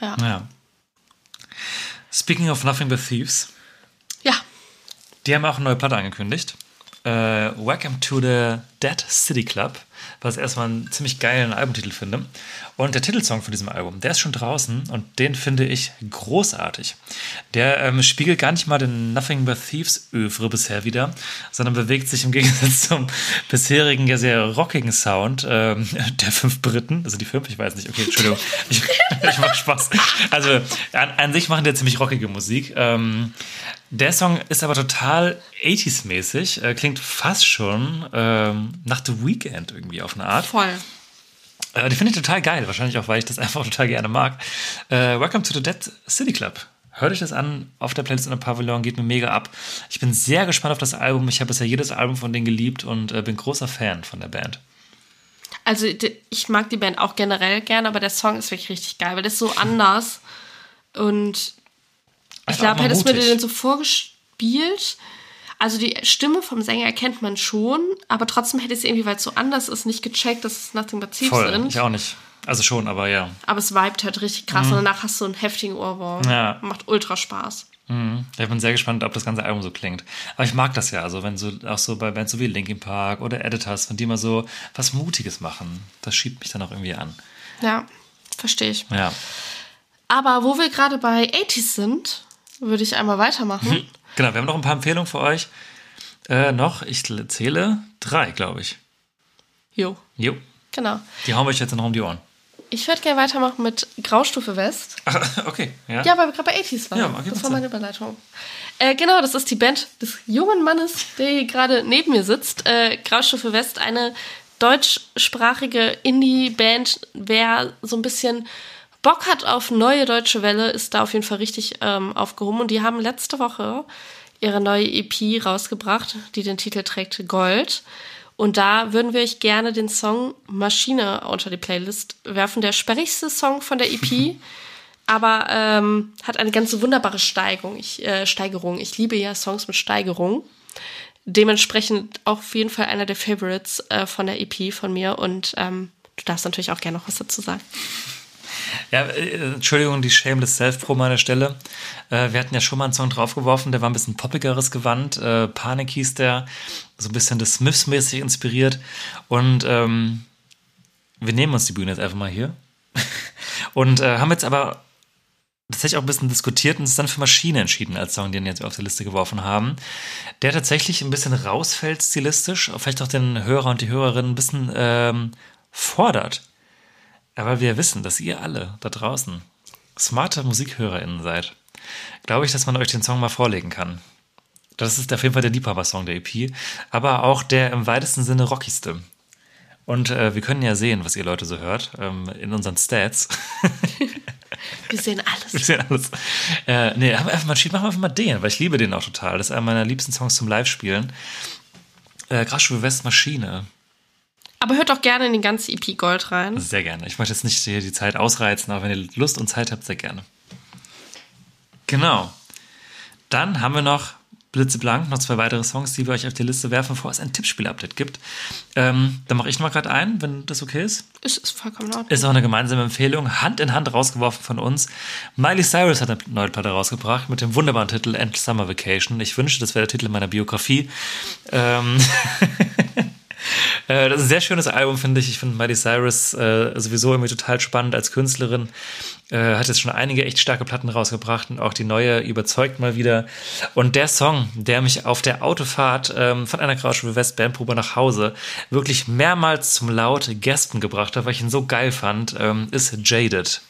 Ja. 0.00 0.16
ja. 0.20 0.48
Speaking 2.12 2.50
of 2.50 2.64
Nothing 2.64 2.88
But 2.88 2.98
Thieves, 3.06 3.50
ja. 4.22 4.34
Die 5.26 5.34
haben 5.34 5.44
auch 5.44 5.56
eine 5.56 5.64
neue 5.64 5.76
Platte 5.76 5.96
angekündigt. 5.96 6.56
Äh, 7.04 7.10
Welcome 7.56 8.00
to 8.00 8.20
the 8.20 8.56
Dead 8.82 9.00
City 9.08 9.44
Club, 9.44 9.78
was 10.20 10.36
erstmal 10.36 10.66
einen 10.66 10.92
ziemlich 10.92 11.18
geilen 11.18 11.52
Albumtitel 11.52 11.90
finde. 11.90 12.24
Und 12.76 12.94
der 12.94 13.02
Titelsong 13.02 13.42
von 13.42 13.50
diesem 13.50 13.68
Album, 13.68 14.00
der 14.00 14.12
ist 14.12 14.20
schon 14.20 14.32
draußen 14.32 14.84
und 14.90 15.18
den 15.18 15.34
finde 15.34 15.66
ich 15.66 15.92
großartig. 16.08 16.96
Der 17.54 17.78
ähm, 17.82 18.02
spiegelt 18.02 18.38
gar 18.38 18.52
nicht 18.52 18.66
mal 18.66 18.78
den 18.78 19.12
Nothing 19.12 19.44
But 19.44 19.58
Thieves 19.68 20.08
Övre 20.12 20.48
bisher 20.48 20.84
wieder, 20.84 21.14
sondern 21.50 21.74
bewegt 21.74 22.08
sich 22.08 22.24
im 22.24 22.32
Gegensatz 22.32 22.88
zum 22.88 23.06
bisherigen, 23.48 24.06
ja 24.06 24.18
sehr 24.18 24.44
rockigen 24.44 24.92
Sound 24.92 25.46
ähm, 25.48 25.86
der 26.20 26.32
fünf 26.32 26.60
Briten, 26.62 27.02
also 27.04 27.16
die 27.16 27.24
fünf, 27.24 27.48
ich 27.48 27.58
weiß 27.58 27.76
nicht, 27.76 27.88
okay, 27.88 28.04
Entschuldigung, 28.04 28.38
ich, 28.68 28.82
ich 29.28 29.38
mache 29.38 29.54
Spaß. 29.54 29.90
Also 30.30 30.60
an, 30.92 31.10
an 31.16 31.32
sich 31.32 31.48
machen 31.48 31.64
die 31.64 31.74
ziemlich 31.74 32.00
rockige 32.00 32.28
Musik. 32.28 32.74
Ähm, 32.76 33.34
der 33.90 34.12
Song 34.12 34.38
ist 34.48 34.62
aber 34.62 34.74
total 34.74 35.36
80s-mäßig, 35.62 36.62
äh, 36.62 36.74
klingt 36.74 36.98
fast 36.98 37.46
schon 37.46 38.08
ähm, 38.12 38.72
nach 38.84 39.02
The 39.04 39.24
Weeknd 39.24 39.72
irgendwie 39.72 40.02
auf 40.02 40.14
eine 40.14 40.26
Art. 40.26 40.46
Voll. 40.46 40.68
Äh, 41.74 41.88
die 41.88 41.96
finde 41.96 42.10
ich 42.10 42.16
total 42.16 42.42
geil, 42.42 42.66
wahrscheinlich 42.66 42.98
auch, 42.98 43.08
weil 43.08 43.18
ich 43.18 43.24
das 43.24 43.38
einfach 43.38 43.64
total 43.64 43.88
gerne 43.88 44.08
mag. 44.08 44.40
Äh, 44.88 45.20
Welcome 45.20 45.42
to 45.42 45.54
the 45.54 45.62
Dead 45.62 45.78
City 46.08 46.32
Club. 46.32 46.66
Hört 46.92 47.12
euch 47.12 47.20
das 47.20 47.32
an 47.32 47.70
auf 47.78 47.94
der 47.94 48.02
Playlist 48.02 48.26
in 48.26 48.30
der 48.30 48.38
Pavillon, 48.38 48.82
geht 48.82 48.96
mir 48.96 49.02
mega 49.02 49.28
ab. 49.28 49.48
Ich 49.88 50.00
bin 50.00 50.12
sehr 50.12 50.44
gespannt 50.44 50.72
auf 50.72 50.78
das 50.78 50.92
Album. 50.92 51.28
Ich 51.28 51.40
habe 51.40 51.48
bisher 51.48 51.66
jedes 51.66 51.92
Album 51.92 52.16
von 52.16 52.32
denen 52.32 52.44
geliebt 52.44 52.84
und 52.84 53.12
äh, 53.12 53.22
bin 53.22 53.36
großer 53.36 53.68
Fan 53.68 54.04
von 54.04 54.20
der 54.20 54.28
Band. 54.28 54.60
Also 55.64 55.86
ich 56.30 56.48
mag 56.48 56.68
die 56.70 56.76
Band 56.76 56.98
auch 56.98 57.16
generell 57.16 57.60
gerne, 57.60 57.88
aber 57.88 58.00
der 58.00 58.10
Song 58.10 58.36
ist 58.36 58.50
wirklich 58.50 58.70
richtig 58.70 58.98
geil, 58.98 59.14
weil 59.14 59.22
der 59.22 59.30
ist 59.30 59.38
so 59.38 59.54
anders. 59.56 60.20
Und 60.96 61.36
ich 61.38 61.54
Einfach 62.46 62.60
glaube, 62.60 62.82
hättest 62.82 63.08
du 63.08 63.12
mir 63.12 63.20
den 63.20 63.38
so 63.38 63.48
vorgespielt. 63.48 64.96
Also 65.60 65.76
die 65.76 65.94
Stimme 66.04 66.40
vom 66.40 66.62
Sänger 66.62 66.86
erkennt 66.86 67.20
man 67.20 67.36
schon, 67.36 67.80
aber 68.08 68.26
trotzdem 68.26 68.60
hätte 68.60 68.72
ich 68.72 68.78
es 68.78 68.84
irgendwie, 68.84 69.04
weil 69.04 69.16
es 69.16 69.22
so 69.22 69.32
anders 69.34 69.68
ist, 69.68 69.84
nicht 69.84 70.02
gecheckt, 70.02 70.42
dass 70.42 70.52
es 70.52 70.74
Nothing 70.74 71.00
But 71.00 71.12
Thieves 71.12 71.28
Voll, 71.28 71.52
sind. 71.52 71.66
ich 71.68 71.78
auch 71.78 71.90
nicht. 71.90 72.16
Also 72.46 72.62
schon, 72.62 72.88
aber 72.88 73.08
ja. 73.08 73.28
Aber 73.44 73.58
es 73.58 73.74
vibet 73.74 74.02
halt 74.02 74.22
richtig 74.22 74.46
krass 74.46 74.68
und 74.68 74.72
danach 74.72 75.02
hast 75.02 75.20
du 75.20 75.26
einen 75.26 75.34
heftigen 75.34 75.76
Ohrwurm. 75.76 76.22
Mhm. 76.22 76.30
Ja. 76.30 76.58
Macht 76.62 76.88
ultra 76.88 77.14
Spaß. 77.14 77.66
Mhm. 77.88 78.24
Ich 78.38 78.48
bin 78.48 78.58
sehr 78.58 78.72
gespannt, 78.72 79.04
ob 79.04 79.12
das 79.12 79.26
ganze 79.26 79.44
Album 79.44 79.62
so 79.62 79.70
klingt. 79.70 80.02
Aber 80.36 80.44
ich 80.44 80.54
mag 80.54 80.72
das 80.72 80.92
ja, 80.92 81.02
also 81.02 81.22
wenn 81.22 81.36
so 81.36 81.52
auch 81.66 81.76
so 81.76 81.96
bei 81.96 82.10
Bands 82.10 82.32
so 82.32 82.38
wie 82.38 82.46
Linkin 82.46 82.80
Park 82.80 83.20
oder 83.20 83.44
Editors, 83.44 83.90
wenn 83.90 83.98
die 83.98 84.06
mal 84.06 84.16
so 84.16 84.46
was 84.74 84.94
Mutiges 84.94 85.40
machen, 85.40 85.82
das 86.00 86.14
schiebt 86.14 86.40
mich 86.40 86.50
dann 86.50 86.62
auch 86.62 86.70
irgendwie 86.70 86.94
an. 86.94 87.14
Ja, 87.60 87.84
verstehe 88.34 88.70
ich. 88.70 88.86
Ja. 88.90 89.12
Aber 90.08 90.42
wo 90.42 90.56
wir 90.56 90.70
gerade 90.70 90.96
bei 90.96 91.30
80s 91.30 91.74
sind, 91.74 92.22
würde 92.60 92.82
ich 92.82 92.96
einmal 92.96 93.18
weitermachen. 93.18 93.86
Genau, 94.16 94.32
wir 94.34 94.38
haben 94.38 94.46
noch 94.46 94.54
ein 94.54 94.60
paar 94.60 94.72
Empfehlungen 94.72 95.06
für 95.06 95.20
euch. 95.20 95.48
Äh, 96.28 96.52
noch, 96.52 96.82
ich 96.82 97.04
zähle 97.28 97.78
drei, 97.98 98.30
glaube 98.30 98.60
ich. 98.60 98.78
Jo, 99.74 99.96
Jo, 100.16 100.36
genau. 100.72 101.00
die 101.26 101.34
hauen 101.34 101.46
wir 101.46 101.50
euch 101.50 101.58
jetzt 101.58 101.74
noch 101.74 101.84
um 101.84 101.92
die 101.92 102.00
Ohren. 102.00 102.18
Ich 102.72 102.86
würde 102.86 103.00
gerne 103.00 103.20
weitermachen 103.20 103.62
mit 103.62 103.88
Graustufe 104.02 104.54
West. 104.56 104.96
Ach, 105.04 105.46
okay, 105.46 105.72
ja. 105.88 106.02
Ja, 106.02 106.16
weil 106.16 106.28
wir 106.28 106.32
gerade 106.32 106.50
bei 106.50 106.60
80s 106.60 106.90
waren. 106.90 106.98
Ja, 107.00 107.06
okay, 107.18 107.30
das 107.30 107.42
war 107.42 107.50
meine 107.50 107.66
Überleitung. 107.66 108.16
Äh, 108.78 108.94
genau, 108.94 109.20
das 109.20 109.34
ist 109.34 109.50
die 109.50 109.56
Band 109.56 109.88
des 110.00 110.18
jungen 110.26 110.62
Mannes, 110.62 111.06
der 111.18 111.44
gerade 111.44 111.82
neben 111.84 112.12
mir 112.12 112.22
sitzt. 112.22 112.66
Äh, 112.66 112.96
Graustufe 112.98 113.52
West, 113.52 113.78
eine 113.80 114.14
deutschsprachige 114.60 115.98
Indie-Band. 116.04 117.00
Wer 117.12 117.72
so 117.82 117.96
ein 117.96 118.02
bisschen 118.02 118.46
Bock 119.02 119.26
hat 119.26 119.44
auf 119.44 119.70
neue 119.70 120.04
deutsche 120.04 120.42
Welle, 120.42 120.70
ist 120.70 120.94
da 120.94 121.02
auf 121.02 121.12
jeden 121.12 121.24
Fall 121.24 121.38
richtig 121.38 121.74
ähm, 121.80 122.16
aufgehoben. 122.16 122.60
Und 122.60 122.70
die 122.70 122.82
haben 122.82 123.00
letzte 123.00 123.38
Woche 123.38 123.84
ihre 124.40 124.60
neue 124.60 124.90
EP 124.90 125.44
rausgebracht, 125.44 126.16
die 126.34 126.42
den 126.42 126.56
Titel 126.56 126.82
trägt 126.82 127.26
Gold. 127.28 127.82
Und 128.36 128.56
da 128.56 128.92
würden 128.92 129.12
wir 129.12 129.20
euch 129.20 129.38
gerne 129.38 129.72
den 129.72 129.88
Song 129.88 130.34
Maschine 130.46 131.22
unter 131.28 131.50
die 131.50 131.58
Playlist 131.58 132.16
werfen. 132.24 132.62
Der 132.62 132.72
sperrigste 132.72 133.28
Song 133.28 133.60
von 133.60 133.78
der 133.78 133.92
EP, 133.92 134.36
aber 135.06 135.46
ähm, 135.50 136.12
hat 136.22 136.38
eine 136.38 136.50
ganz 136.50 136.80
wunderbare 136.80 137.18
Steigerung. 137.18 137.76
Ich, 137.76 138.04
äh, 138.06 138.26
Steigerung. 138.26 138.78
Ich 138.78 138.96
liebe 138.96 139.16
ja 139.16 139.34
Songs 139.34 139.66
mit 139.66 139.76
Steigerung. 139.76 140.44
Dementsprechend 141.26 142.20
auch 142.24 142.38
auf 142.38 142.54
jeden 142.54 142.70
Fall 142.70 142.86
einer 142.86 143.04
der 143.06 143.16
Favorites 143.16 143.80
äh, 143.90 144.06
von 144.06 144.26
der 144.26 144.40
EP 144.40 144.72
von 144.72 144.92
mir. 144.92 145.18
Und 145.18 145.54
ähm, 145.58 145.90
du 146.16 146.24
darfst 146.24 146.44
natürlich 146.44 146.70
auch 146.70 146.80
gerne 146.80 146.98
noch 146.98 147.08
was 147.08 147.16
dazu 147.16 147.42
sagen. 147.42 147.60
Ja, 148.90 149.02
äh, 149.06 149.54
Entschuldigung, 149.54 150.02
die 150.02 150.10
Shameless 150.10 150.56
Self-Promo 150.56 151.04
an 151.04 151.10
der 151.10 151.18
Stelle. 151.18 151.56
Äh, 152.10 152.32
wir 152.32 152.40
hatten 152.40 152.54
ja 152.54 152.60
schon 152.60 152.78
mal 152.78 152.84
einen 152.84 152.92
Song 152.92 153.10
draufgeworfen, 153.10 153.72
der 153.72 153.80
war 153.80 153.90
ein 153.90 153.92
bisschen 153.92 154.16
poppigeres 154.16 154.70
Gewand. 154.70 155.16
Äh, 155.16 155.48
Panik 155.48 155.90
hieß 155.90 156.14
der, 156.14 156.46
so 156.98 157.08
ein 157.08 157.12
bisschen 157.12 157.38
des 157.38 157.54
Smiths-mäßig 157.54 158.20
inspiriert. 158.20 158.78
Und 159.28 159.64
ähm, 159.66 160.24
wir 161.20 161.32
nehmen 161.32 161.52
uns 161.52 161.66
die 161.66 161.72
Bühne 161.72 161.90
jetzt 161.90 162.00
einfach 162.00 162.16
mal 162.16 162.30
hier. 162.30 162.54
Und 163.74 164.00
äh, 164.00 164.18
haben 164.18 164.30
jetzt 164.30 164.44
aber 164.44 164.82
tatsächlich 165.70 165.98
auch 165.98 166.02
ein 166.02 166.06
bisschen 166.06 166.28
diskutiert 166.28 166.78
und 166.78 166.82
uns 166.82 166.96
dann 166.96 167.08
für 167.08 167.20
Maschine 167.20 167.60
entschieden 167.60 167.96
als 167.96 168.14
Song, 168.14 168.32
den 168.32 168.44
wir 168.44 168.50
jetzt 168.50 168.64
auf 168.64 168.74
die 168.74 168.82
Liste 168.82 169.04
geworfen 169.04 169.44
haben. 169.44 169.76
Der 170.42 170.52
tatsächlich 170.52 171.02
ein 171.02 171.10
bisschen 171.10 171.32
rausfällt 171.32 172.02
stilistisch, 172.02 172.70
vielleicht 172.76 173.02
auch 173.02 173.08
den 173.08 173.44
Hörer 173.44 173.70
und 173.70 173.80
die 173.80 173.88
Hörerin 173.88 174.30
ein 174.30 174.34
bisschen 174.34 174.72
ähm, 174.74 175.30
fordert. 175.70 176.42
Aber 177.40 177.58
wir 177.60 177.78
wissen, 177.78 178.02
dass 178.02 178.20
ihr 178.20 178.42
alle 178.42 178.76
da 178.80 178.90
draußen 178.90 179.40
smarte 179.98 180.42
MusikhörerInnen 180.42 181.22
seid. 181.22 181.56
Glaube 182.26 182.44
ich, 182.44 182.52
dass 182.52 182.66
man 182.66 182.76
euch 182.76 182.88
den 182.88 183.02
Song 183.02 183.18
mal 183.18 183.30
vorlegen 183.30 183.70
kann. 183.70 183.98
Das 184.76 184.98
ist 184.98 185.10
auf 185.12 185.22
jeden 185.22 185.32
Fall 185.32 185.42
der 185.42 185.50
Liebhaber-Song 185.50 186.04
der 186.04 186.16
EP, 186.16 186.52
aber 186.90 187.24
auch 187.24 187.42
der 187.42 187.72
im 187.72 187.86
weitesten 187.86 188.24
Sinne 188.24 188.44
rockigste. 188.44 189.00
Und 189.86 190.10
äh, 190.10 190.34
wir 190.34 190.42
können 190.42 190.60
ja 190.60 190.74
sehen, 190.74 191.02
was 191.04 191.16
ihr 191.16 191.24
Leute 191.24 191.46
so 191.46 191.58
hört, 191.58 191.92
ähm, 191.98 192.28
in 192.38 192.52
unseren 192.52 192.76
Stats. 192.76 193.28
Wir 194.90 194.98
sehen 194.98 195.22
alles. 195.24 195.52
Wir 195.54 195.60
sehen 195.60 195.84
alles. 195.88 196.10
Äh, 196.66 196.96
nee, 196.98 197.14
aber 197.14 197.32
einfach 197.32 197.46
mal, 197.46 197.54
machen 197.54 197.72
wir 197.72 197.84
einfach 197.84 197.98
mal 197.98 198.08
den, 198.08 198.42
weil 198.42 198.48
ich 198.48 198.58
liebe 198.58 198.76
den 198.76 198.92
auch 198.92 199.02
total. 199.02 199.38
Das 199.38 199.46
ist 199.46 199.52
einer 199.52 199.62
meiner 199.62 199.86
liebsten 199.86 200.12
Songs 200.12 200.34
zum 200.34 200.48
Live-Spielen. 200.48 201.12
Äh, 202.28 202.44
Grasschule 202.44 202.82
West 202.82 203.04
Maschine. 203.04 203.64
Aber 204.60 204.76
hört 204.76 204.90
doch 204.90 205.00
gerne 205.00 205.26
in 205.26 205.32
die 205.32 205.40
ganze 205.40 205.72
EP 205.72 205.96
Gold 205.96 206.30
rein. 206.32 206.60
Sehr 206.60 206.82
gerne. 206.82 207.06
Ich 207.06 207.18
möchte 207.18 207.32
jetzt 207.32 207.44
nicht 207.44 207.58
hier 207.58 207.80
die 207.80 207.92
Zeit 207.92 208.16
ausreizen, 208.16 208.72
aber 208.72 208.84
wenn 208.84 208.90
ihr 208.90 209.08
Lust 209.14 209.38
und 209.38 209.48
Zeit 209.48 209.72
habt, 209.72 209.84
sehr 209.84 209.96
gerne. 209.96 210.22
Genau. 211.86 212.32
Dann 213.30 213.62
haben 213.62 213.74
wir 213.74 213.82
noch 213.82 214.12
blitzeblank, 214.52 215.08
noch 215.08 215.18
zwei 215.18 215.36
weitere 215.38 215.62
Songs, 215.64 215.92
die 215.94 216.06
wir 216.06 216.12
euch 216.12 216.26
auf 216.26 216.34
die 216.34 216.42
Liste 216.42 216.70
werfen, 216.70 216.94
bevor 216.94 217.10
es 217.10 217.20
ein 217.20 217.32
Tippspiel-Update 217.32 217.96
gibt. 217.96 218.18
Ähm, 218.76 219.22
dann 219.28 219.36
mache 219.36 219.48
ich 219.48 219.58
noch 219.58 219.62
mal 219.62 219.70
gerade 219.70 219.90
ein, 219.90 220.20
wenn 220.20 220.44
das 220.44 220.62
okay 220.62 220.84
ist. 220.84 221.06
Ist, 221.22 221.38
ist 221.38 221.52
vollkommen 221.52 221.88
Ordnung. 221.90 222.08
Ist 222.08 222.24
auch 222.24 222.30
eine 222.30 222.42
gemeinsame 222.42 222.82
Empfehlung, 222.82 223.40
Hand 223.40 223.60
in 223.60 223.72
Hand 223.72 223.94
rausgeworfen 223.94 224.42
von 224.42 224.58
uns. 224.58 224.88
Miley 225.36 225.62
Cyrus 225.62 226.00
hat 226.00 226.10
eine 226.10 226.18
neue 226.26 226.48
Platte 226.48 226.70
rausgebracht 226.70 227.30
mit 227.30 227.40
dem 227.40 227.54
wunderbaren 227.54 227.88
Titel 227.88 228.14
End 228.14 228.36
Summer 228.36 228.68
Vacation. 228.68 229.20
Ich 229.20 229.38
wünschte, 229.38 229.60
das 229.60 229.74
wäre 229.74 229.86
der 229.86 229.98
Titel 229.98 230.10
meiner 230.10 230.28
Biografie. 230.28 230.90
Ähm 231.52 231.98
Äh, 233.88 234.08
Das 234.08 234.18
ist 234.18 234.24
ein 234.26 234.28
sehr 234.28 234.40
schönes 234.40 234.66
Album, 234.66 234.98
finde 234.98 235.20
ich. 235.20 235.28
Ich 235.28 235.38
finde 235.38 235.56
Miley 235.56 235.74
Cyrus 235.74 236.34
äh, 236.34 236.72
sowieso 236.78 237.12
irgendwie 237.12 237.28
total 237.28 237.60
spannend 237.60 237.94
als 237.94 238.12
Künstlerin. 238.12 238.68
Äh, 239.30 239.56
hat 239.56 239.68
jetzt 239.68 239.80
schon 239.80 239.92
einige 239.92 240.24
echt 240.24 240.38
starke 240.38 240.64
Platten 240.64 240.88
rausgebracht 240.88 241.50
und 241.50 241.60
auch 241.60 241.72
die 241.72 241.84
neue 241.84 242.18
überzeugt 242.20 242.80
mal 242.80 242.96
wieder. 242.96 243.26
Und 243.74 243.94
der 243.94 244.08
Song, 244.08 244.48
der 244.54 244.82
mich 244.82 245.06
auf 245.06 245.22
der 245.22 245.42
Autofahrt 245.42 246.12
ähm, 246.16 246.46
von 246.46 246.60
einer 246.60 246.74
Grauschule 246.76 247.14
West 247.14 247.36
Bandprobe 247.36 247.74
nach 247.74 247.94
Hause 247.96 248.34
wirklich 248.70 249.06
mehrmals 249.06 249.74
zum 249.74 249.88
laut 249.88 250.28
Gaspen 250.40 250.80
gebracht 250.80 251.16
hat, 251.16 251.24
weil 251.24 251.32
ich 251.32 251.40
ihn 251.40 251.50
so 251.50 251.64
geil 251.66 251.92
fand, 251.92 252.34
ähm, 252.38 252.68
ist 252.72 252.96
Jaded. 253.04 253.60